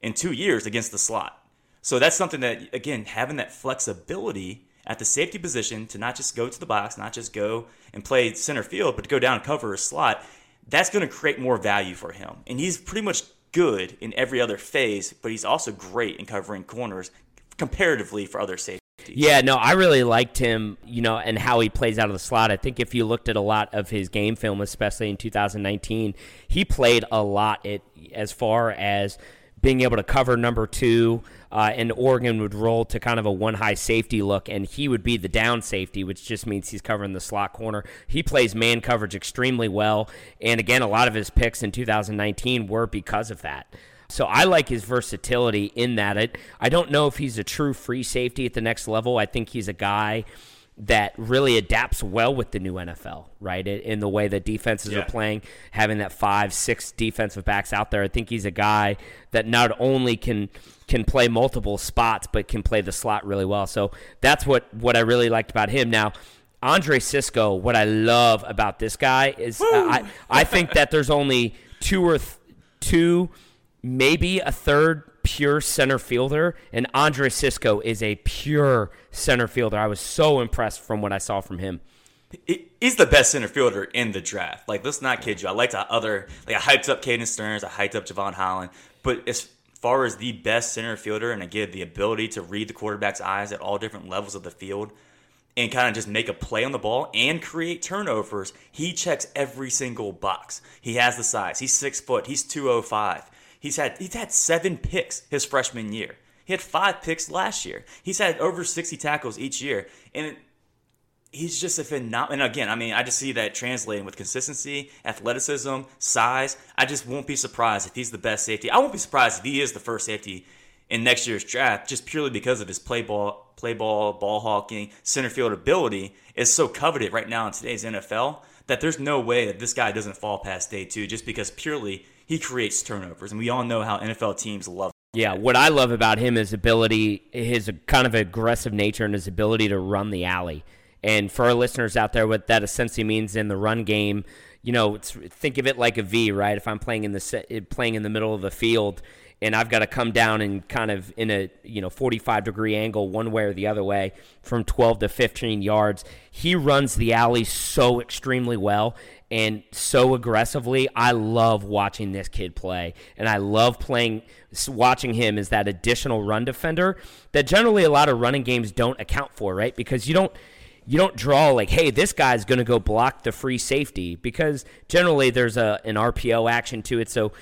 in 0.00 0.14
two 0.14 0.30
years 0.32 0.66
against 0.66 0.92
the 0.92 0.98
slot. 0.98 1.36
So 1.82 1.98
that's 1.98 2.16
something 2.16 2.40
that, 2.40 2.74
again, 2.74 3.04
having 3.04 3.36
that 3.36 3.52
flexibility 3.52 4.66
at 4.86 4.98
the 4.98 5.04
safety 5.04 5.38
position 5.38 5.86
to 5.88 5.98
not 5.98 6.16
just 6.16 6.36
go 6.36 6.48
to 6.48 6.60
the 6.60 6.66
box, 6.66 6.98
not 6.98 7.12
just 7.12 7.32
go 7.32 7.66
and 7.92 8.04
play 8.04 8.32
center 8.34 8.62
field, 8.62 8.96
but 8.96 9.02
to 9.02 9.08
go 9.08 9.18
down 9.18 9.36
and 9.36 9.44
cover 9.44 9.72
a 9.72 9.78
slot, 9.78 10.24
that's 10.68 10.90
going 10.90 11.06
to 11.06 11.12
create 11.12 11.38
more 11.38 11.56
value 11.56 11.94
for 11.94 12.12
him. 12.12 12.36
And 12.46 12.58
he's 12.58 12.76
pretty 12.76 13.04
much 13.04 13.22
good 13.52 13.96
in 14.00 14.14
every 14.14 14.40
other 14.40 14.56
phase, 14.56 15.12
but 15.12 15.30
he's 15.30 15.44
also 15.44 15.72
great 15.72 16.16
in 16.16 16.26
covering 16.26 16.64
corners 16.64 17.10
comparatively 17.56 18.26
for 18.26 18.40
other 18.40 18.56
safeties. 18.56 18.80
Yeah, 19.08 19.40
no, 19.40 19.56
I 19.56 19.72
really 19.72 20.04
liked 20.04 20.38
him, 20.38 20.76
you 20.84 21.02
know, 21.02 21.18
and 21.18 21.38
how 21.38 21.60
he 21.60 21.68
plays 21.68 21.98
out 21.98 22.06
of 22.06 22.12
the 22.12 22.18
slot. 22.18 22.50
I 22.50 22.56
think 22.56 22.78
if 22.78 22.94
you 22.94 23.04
looked 23.04 23.28
at 23.28 23.36
a 23.36 23.40
lot 23.40 23.74
of 23.74 23.90
his 23.90 24.08
game 24.08 24.36
film, 24.36 24.60
especially 24.60 25.10
in 25.10 25.16
2019, 25.16 26.14
he 26.46 26.64
played 26.64 27.04
a 27.10 27.22
lot 27.22 27.64
it, 27.64 27.82
as 28.14 28.30
far 28.30 28.70
as 28.70 29.18
being 29.62 29.82
able 29.82 29.96
to 29.96 30.02
cover 30.02 30.36
number 30.36 30.66
two, 30.66 31.22
uh, 31.52 31.72
and 31.74 31.92
Oregon 31.92 32.40
would 32.40 32.54
roll 32.54 32.84
to 32.86 33.00
kind 33.00 33.18
of 33.18 33.26
a 33.26 33.32
one 33.32 33.54
high 33.54 33.74
safety 33.74 34.22
look, 34.22 34.48
and 34.48 34.66
he 34.66 34.88
would 34.88 35.02
be 35.02 35.16
the 35.16 35.28
down 35.28 35.62
safety, 35.62 36.04
which 36.04 36.24
just 36.24 36.46
means 36.46 36.70
he's 36.70 36.80
covering 36.80 37.12
the 37.12 37.20
slot 37.20 37.52
corner. 37.52 37.84
He 38.06 38.22
plays 38.22 38.54
man 38.54 38.80
coverage 38.80 39.14
extremely 39.14 39.68
well, 39.68 40.08
and 40.40 40.60
again, 40.60 40.82
a 40.82 40.88
lot 40.88 41.08
of 41.08 41.14
his 41.14 41.30
picks 41.30 41.62
in 41.62 41.72
2019 41.72 42.66
were 42.66 42.86
because 42.86 43.30
of 43.30 43.42
that. 43.42 43.74
So 44.08 44.24
I 44.24 44.44
like 44.44 44.68
his 44.68 44.84
versatility 44.84 45.66
in 45.76 45.94
that. 45.96 46.36
I 46.60 46.68
don't 46.68 46.90
know 46.90 47.06
if 47.06 47.18
he's 47.18 47.38
a 47.38 47.44
true 47.44 47.72
free 47.72 48.02
safety 48.02 48.44
at 48.44 48.54
the 48.54 48.60
next 48.60 48.88
level. 48.88 49.18
I 49.18 49.26
think 49.26 49.50
he's 49.50 49.68
a 49.68 49.72
guy 49.72 50.24
that 50.86 51.12
really 51.16 51.56
adapts 51.58 52.02
well 52.02 52.34
with 52.34 52.52
the 52.52 52.58
new 52.58 52.74
NFL, 52.74 53.26
right? 53.38 53.66
In 53.66 54.00
the 54.00 54.08
way 54.08 54.28
that 54.28 54.44
defenses 54.44 54.92
Yeah. 54.92 55.00
are 55.00 55.04
playing, 55.04 55.42
having 55.72 55.98
that 55.98 56.10
five, 56.12 56.52
six 56.54 56.90
defensive 56.92 57.44
backs 57.44 57.72
out 57.72 57.90
there. 57.90 58.02
I 58.02 58.08
think 58.08 58.30
he's 58.30 58.44
a 58.46 58.50
guy 58.50 58.96
that 59.32 59.46
not 59.46 59.72
only 59.78 60.16
can 60.16 60.48
can 60.88 61.04
play 61.04 61.28
multiple 61.28 61.78
spots, 61.78 62.26
but 62.32 62.48
can 62.48 62.62
play 62.64 62.80
the 62.80 62.90
slot 62.92 63.24
really 63.24 63.44
well. 63.44 63.66
So 63.66 63.90
that's 64.20 64.44
what 64.46 64.72
what 64.74 64.96
I 64.96 65.00
really 65.00 65.28
liked 65.28 65.50
about 65.50 65.70
him. 65.70 65.90
Now. 65.90 66.12
Andre 66.62 66.98
Cisco, 66.98 67.54
what 67.54 67.74
I 67.74 67.84
love 67.84 68.44
about 68.46 68.78
this 68.80 68.94
guy 68.94 69.34
is 69.38 69.62
uh, 69.62 69.64
I, 69.72 70.04
I 70.28 70.44
think 70.44 70.72
that 70.72 70.90
there's 70.90 71.08
only 71.08 71.54
two 71.80 72.06
or 72.06 72.18
th- 72.18 72.32
two, 72.80 73.30
maybe 73.82 74.40
a 74.40 74.52
third 74.52 75.09
pure 75.22 75.60
center 75.60 75.98
fielder, 75.98 76.54
and 76.72 76.86
Andre 76.94 77.28
Cisco 77.28 77.80
is 77.80 78.02
a 78.02 78.16
pure 78.16 78.90
center 79.10 79.46
fielder. 79.48 79.78
I 79.78 79.86
was 79.86 80.00
so 80.00 80.40
impressed 80.40 80.80
from 80.80 81.00
what 81.02 81.12
I 81.12 81.18
saw 81.18 81.40
from 81.40 81.58
him. 81.58 81.80
He- 82.46 82.66
He's 82.80 82.96
the 82.96 83.04
best 83.06 83.32
center 83.32 83.48
fielder 83.48 83.84
in 83.84 84.12
the 84.12 84.22
draft. 84.22 84.66
Like, 84.66 84.82
let's 84.84 85.02
not 85.02 85.20
kid 85.20 85.42
you. 85.42 85.48
I 85.48 85.52
liked 85.52 85.72
the 85.72 85.90
other, 85.92 86.28
like, 86.46 86.56
I 86.56 86.60
hyped 86.60 86.88
up 86.88 87.02
Caden 87.02 87.26
Sterns, 87.26 87.62
I 87.62 87.68
hyped 87.68 87.94
up 87.94 88.06
Jevon 88.06 88.32
Holland. 88.34 88.70
But 89.02 89.28
as 89.28 89.48
far 89.80 90.04
as 90.06 90.16
the 90.16 90.32
best 90.32 90.72
center 90.72 90.96
fielder, 90.96 91.30
and 91.32 91.42
again, 91.42 91.70
the 91.72 91.82
ability 91.82 92.28
to 92.28 92.42
read 92.42 92.68
the 92.68 92.72
quarterback's 92.72 93.20
eyes 93.20 93.52
at 93.52 93.60
all 93.60 93.76
different 93.78 94.08
levels 94.08 94.34
of 94.34 94.42
the 94.44 94.50
field 94.50 94.92
and 95.56 95.70
kind 95.72 95.88
of 95.88 95.94
just 95.94 96.08
make 96.08 96.28
a 96.28 96.32
play 96.32 96.64
on 96.64 96.72
the 96.72 96.78
ball 96.78 97.10
and 97.12 97.42
create 97.42 97.82
turnovers, 97.82 98.52
he 98.72 98.92
checks 98.94 99.26
every 99.36 99.68
single 99.68 100.12
box. 100.12 100.62
He 100.80 100.94
has 100.94 101.16
the 101.18 101.24
size. 101.24 101.58
He's 101.58 101.72
six 101.74 102.00
foot. 102.00 102.26
He's 102.28 102.42
205. 102.42 103.30
He's 103.60 103.76
had 103.76 103.98
he's 103.98 104.14
had 104.14 104.32
seven 104.32 104.78
picks 104.78 105.20
his 105.30 105.44
freshman 105.44 105.92
year. 105.92 106.16
He 106.44 106.52
had 106.52 106.60
five 106.60 107.02
picks 107.02 107.30
last 107.30 107.64
year. 107.64 107.84
He's 108.02 108.18
had 108.18 108.38
over 108.38 108.64
60 108.64 108.96
tackles 108.96 109.38
each 109.38 109.62
year. 109.62 109.86
And 110.12 110.36
he's 111.30 111.60
just 111.60 111.78
a 111.78 111.84
phenomenal. 111.84 112.32
And 112.32 112.42
again, 112.42 112.68
I 112.68 112.74
mean, 112.74 112.92
I 112.92 113.04
just 113.04 113.18
see 113.18 113.32
that 113.32 113.54
translating 113.54 114.04
with 114.04 114.16
consistency, 114.16 114.90
athleticism, 115.04 115.82
size. 115.98 116.56
I 116.76 116.86
just 116.86 117.06
won't 117.06 117.28
be 117.28 117.36
surprised 117.36 117.86
if 117.86 117.94
he's 117.94 118.10
the 118.10 118.18
best 118.18 118.44
safety. 118.44 118.70
I 118.70 118.78
won't 118.78 118.92
be 118.92 118.98
surprised 118.98 119.38
if 119.38 119.44
he 119.44 119.60
is 119.60 119.72
the 119.72 119.78
first 119.78 120.06
safety 120.06 120.44
in 120.88 121.04
next 121.04 121.28
year's 121.28 121.44
draft, 121.44 121.88
just 121.88 122.04
purely 122.04 122.30
because 122.30 122.60
of 122.60 122.66
his 122.66 122.80
play 122.80 123.02
ball, 123.02 123.52
play 123.54 123.74
ball, 123.74 124.14
ball 124.14 124.40
hawking, 124.40 124.90
center 125.04 125.30
field 125.30 125.52
ability 125.52 126.14
is 126.34 126.52
so 126.52 126.66
coveted 126.66 127.12
right 127.12 127.28
now 127.28 127.46
in 127.46 127.52
today's 127.52 127.84
NFL 127.84 128.40
that 128.66 128.80
there's 128.80 128.98
no 128.98 129.20
way 129.20 129.46
that 129.46 129.58
this 129.58 129.72
guy 129.72 129.92
doesn't 129.92 130.16
fall 130.16 130.38
past 130.38 130.70
day 130.70 130.84
two, 130.84 131.06
just 131.06 131.24
because 131.24 131.50
purely 131.52 132.04
he 132.30 132.38
creates 132.38 132.80
turnovers, 132.80 133.32
and 133.32 133.40
we 133.40 133.48
all 133.48 133.64
know 133.64 133.82
how 133.82 133.98
NFL 133.98 134.38
teams 134.38 134.68
love. 134.68 134.92
Yeah, 135.14 135.34
what 135.34 135.56
I 135.56 135.66
love 135.66 135.90
about 135.90 136.18
him 136.18 136.36
is 136.36 136.52
ability, 136.52 137.24
his 137.32 137.68
kind 137.86 138.06
of 138.06 138.14
aggressive 138.14 138.72
nature, 138.72 139.04
and 139.04 139.14
his 139.14 139.26
ability 139.26 139.66
to 139.66 139.78
run 139.80 140.10
the 140.10 140.24
alley. 140.24 140.64
And 141.02 141.32
for 141.32 141.46
our 141.46 141.54
listeners 141.54 141.96
out 141.96 142.12
there, 142.12 142.28
what 142.28 142.46
that 142.46 142.62
essentially 142.62 143.02
means 143.02 143.34
in 143.34 143.48
the 143.48 143.56
run 143.56 143.82
game, 143.82 144.22
you 144.62 144.72
know, 144.72 144.94
it's, 144.94 145.10
think 145.10 145.58
of 145.58 145.66
it 145.66 145.76
like 145.76 145.98
a 145.98 146.04
V, 146.04 146.30
right? 146.30 146.56
If 146.56 146.68
I'm 146.68 146.78
playing 146.78 147.02
in 147.02 147.10
the 147.10 147.44
eh, 147.50 147.62
playing 147.68 147.96
in 147.96 148.04
the 148.04 148.08
middle 148.08 148.32
of 148.32 148.42
the 148.42 148.52
field, 148.52 149.02
and 149.42 149.56
I've 149.56 149.68
got 149.68 149.80
to 149.80 149.88
come 149.88 150.12
down 150.12 150.40
and 150.40 150.68
kind 150.68 150.92
of 150.92 151.12
in 151.16 151.32
a 151.32 151.50
you 151.64 151.80
know 151.80 151.90
45 151.90 152.44
degree 152.44 152.76
angle 152.76 153.08
one 153.08 153.32
way 153.32 153.42
or 153.42 153.52
the 153.52 153.66
other 153.66 153.82
way 153.82 154.12
from 154.40 154.62
12 154.62 155.00
to 155.00 155.08
15 155.08 155.62
yards. 155.62 156.04
He 156.30 156.54
runs 156.54 156.94
the 156.94 157.12
alley 157.12 157.42
so 157.42 158.00
extremely 158.00 158.56
well 158.56 158.94
and 159.30 159.62
so 159.72 160.14
aggressively. 160.14 160.88
I 160.94 161.12
love 161.12 161.64
watching 161.64 162.12
this 162.12 162.28
kid 162.28 162.56
play, 162.56 162.94
and 163.16 163.28
I 163.28 163.36
love 163.36 163.78
playing 163.78 164.22
watching 164.68 165.14
him 165.14 165.38
as 165.38 165.50
that 165.50 165.68
additional 165.68 166.22
run 166.22 166.44
defender 166.44 166.96
that 167.32 167.46
generally 167.46 167.84
a 167.84 167.90
lot 167.90 168.08
of 168.08 168.20
running 168.20 168.42
games 168.42 168.72
don't 168.72 169.00
account 169.00 169.32
for, 169.34 169.54
right? 169.54 169.74
Because 169.74 170.08
you 170.08 170.14
don't 170.14 170.32
you 170.86 170.98
don't 170.98 171.14
draw 171.14 171.50
like, 171.50 171.70
hey, 171.70 171.90
this 171.90 172.12
guy's 172.12 172.44
going 172.44 172.58
to 172.58 172.64
go 172.64 172.78
block 172.78 173.22
the 173.22 173.32
free 173.32 173.58
safety 173.58 174.16
because 174.16 174.64
generally 174.88 175.30
there's 175.30 175.56
a 175.56 175.80
an 175.84 175.94
RPO 175.94 176.50
action 176.50 176.82
to 176.82 176.98
it. 176.98 177.08
So 177.08 177.32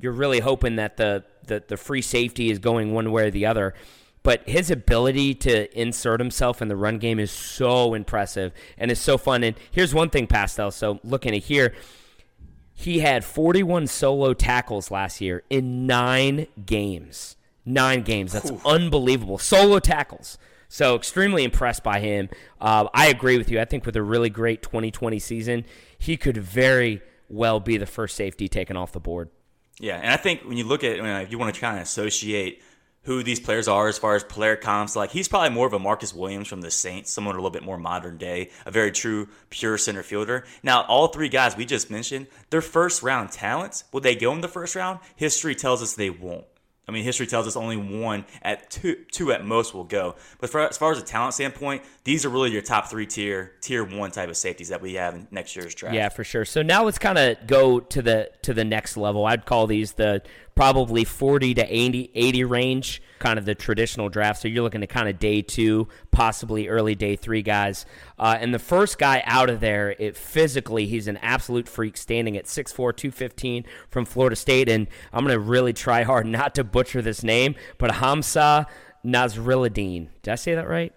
you're 0.00 0.12
really 0.12 0.40
hoping 0.40 0.76
that 0.76 0.96
the 0.96 1.24
the, 1.46 1.62
the 1.66 1.76
free 1.76 2.02
safety 2.02 2.50
is 2.50 2.58
going 2.58 2.92
one 2.92 3.12
way 3.12 3.28
or 3.28 3.30
the 3.30 3.46
other. 3.46 3.74
But 4.26 4.42
his 4.48 4.72
ability 4.72 5.34
to 5.34 5.80
insert 5.80 6.18
himself 6.18 6.60
in 6.60 6.66
the 6.66 6.74
run 6.74 6.98
game 6.98 7.20
is 7.20 7.30
so 7.30 7.94
impressive 7.94 8.52
and 8.76 8.90
it's 8.90 9.00
so 9.00 9.18
fun. 9.18 9.44
And 9.44 9.54
here's 9.70 9.94
one 9.94 10.10
thing, 10.10 10.26
Pastel. 10.26 10.72
So 10.72 10.98
looking 11.04 11.32
at 11.32 11.44
here, 11.44 11.76
he 12.74 12.98
had 12.98 13.24
41 13.24 13.86
solo 13.86 14.34
tackles 14.34 14.90
last 14.90 15.20
year 15.20 15.44
in 15.48 15.86
nine 15.86 16.48
games. 16.66 17.36
nine 17.64 18.02
games. 18.02 18.32
That's 18.32 18.50
unbelievable. 18.64 19.38
Solo 19.38 19.78
tackles. 19.78 20.38
So 20.68 20.96
extremely 20.96 21.44
impressed 21.44 21.84
by 21.84 22.00
him. 22.00 22.28
Uh, 22.60 22.88
I 22.92 23.06
agree 23.06 23.38
with 23.38 23.48
you. 23.48 23.60
I 23.60 23.64
think 23.64 23.86
with 23.86 23.94
a 23.94 24.02
really 24.02 24.28
great 24.28 24.60
2020 24.60 25.20
season, 25.20 25.64
he 26.00 26.16
could 26.16 26.36
very 26.36 27.00
well 27.28 27.60
be 27.60 27.76
the 27.76 27.86
first 27.86 28.16
safety 28.16 28.48
taken 28.48 28.76
off 28.76 28.90
the 28.90 28.98
board. 28.98 29.30
Yeah, 29.78 29.98
and 29.98 30.10
I 30.10 30.16
think 30.16 30.42
when 30.42 30.56
you 30.56 30.64
look 30.64 30.82
at, 30.82 30.96
you 30.96 31.02
know, 31.04 31.20
if 31.20 31.30
you 31.30 31.38
want 31.38 31.54
to 31.54 31.60
kind 31.60 31.76
of 31.76 31.84
associate 31.84 32.60
who 33.06 33.22
these 33.22 33.40
players 33.40 33.68
are 33.68 33.86
as 33.86 33.98
far 33.98 34.16
as 34.16 34.24
player 34.24 34.56
comps, 34.56 34.96
like 34.96 35.12
he's 35.12 35.28
probably 35.28 35.50
more 35.50 35.66
of 35.66 35.72
a 35.72 35.78
Marcus 35.78 36.12
Williams 36.12 36.48
from 36.48 36.60
the 36.60 36.70
Saints, 36.72 37.10
someone 37.10 37.34
a 37.34 37.38
little 37.38 37.50
bit 37.50 37.62
more 37.62 37.78
modern 37.78 38.18
day, 38.18 38.50
a 38.66 38.70
very 38.70 38.90
true, 38.90 39.28
pure 39.48 39.78
center 39.78 40.02
fielder. 40.02 40.44
Now, 40.64 40.82
all 40.82 41.08
three 41.08 41.28
guys 41.28 41.56
we 41.56 41.64
just 41.64 41.88
mentioned, 41.88 42.26
they're 42.50 42.60
first 42.60 43.04
round 43.04 43.30
talents. 43.30 43.84
Will 43.92 44.00
they 44.00 44.16
go 44.16 44.32
in 44.32 44.40
the 44.40 44.48
first 44.48 44.74
round? 44.74 44.98
History 45.14 45.54
tells 45.54 45.82
us 45.82 45.94
they 45.94 46.10
won't. 46.10 46.44
I 46.88 46.92
mean, 46.92 47.02
history 47.02 47.26
tells 47.26 47.48
us 47.48 47.56
only 47.56 47.76
one 47.76 48.24
at 48.42 48.70
two, 48.70 48.96
two 49.10 49.32
at 49.32 49.44
most 49.44 49.74
will 49.74 49.84
go. 49.84 50.14
But 50.38 50.50
for, 50.50 50.60
as 50.60 50.78
far 50.78 50.92
as 50.92 50.98
a 50.98 51.02
talent 51.02 51.34
standpoint, 51.34 51.82
these 52.04 52.24
are 52.24 52.28
really 52.28 52.52
your 52.52 52.62
top 52.62 52.88
three 52.88 53.06
tier, 53.06 53.54
tier 53.60 53.82
one 53.82 54.12
type 54.12 54.28
of 54.28 54.36
safeties 54.36 54.68
that 54.68 54.80
we 54.80 54.94
have 54.94 55.16
in 55.16 55.26
next 55.32 55.56
year's 55.56 55.74
draft. 55.74 55.96
Yeah, 55.96 56.08
for 56.10 56.22
sure. 56.22 56.44
So 56.44 56.62
now 56.62 56.84
let's 56.84 56.98
kind 56.98 57.18
of 57.18 57.44
go 57.48 57.80
to 57.80 58.02
the 58.02 58.30
to 58.42 58.54
the 58.54 58.64
next 58.64 58.96
level. 58.96 59.26
I'd 59.26 59.46
call 59.46 59.66
these 59.66 59.94
the 59.94 60.22
probably 60.56 61.04
40 61.04 61.54
to 61.54 61.62
80, 61.62 62.10
80 62.14 62.44
range, 62.44 63.02
kind 63.18 63.38
of 63.38 63.44
the 63.44 63.54
traditional 63.54 64.08
draft. 64.08 64.40
So 64.40 64.48
you're 64.48 64.64
looking 64.64 64.82
at 64.82 64.88
kind 64.88 65.08
of 65.08 65.18
day 65.18 65.42
two, 65.42 65.86
possibly 66.10 66.66
early 66.66 66.94
day 66.94 67.14
three 67.14 67.42
guys. 67.42 67.84
Uh, 68.18 68.38
and 68.40 68.52
the 68.52 68.58
first 68.58 68.98
guy 68.98 69.22
out 69.26 69.50
of 69.50 69.60
there, 69.60 69.94
it 69.98 70.16
physically, 70.16 70.86
he's 70.86 71.06
an 71.06 71.18
absolute 71.18 71.68
freak, 71.68 71.96
standing 71.96 72.36
at 72.36 72.46
6'4", 72.46 72.74
215 72.74 73.64
from 73.90 74.06
Florida 74.06 74.34
State. 74.34 74.68
And 74.68 74.88
I'm 75.12 75.24
going 75.24 75.34
to 75.34 75.40
really 75.40 75.74
try 75.74 76.02
hard 76.02 76.26
not 76.26 76.54
to 76.56 76.64
butcher 76.64 77.02
this 77.02 77.22
name, 77.22 77.54
but 77.76 77.90
Hamsah 77.92 78.66
Nasirildeen. 79.04 80.08
Did 80.22 80.32
I 80.32 80.36
say 80.36 80.54
that 80.54 80.66
right? 80.66 80.92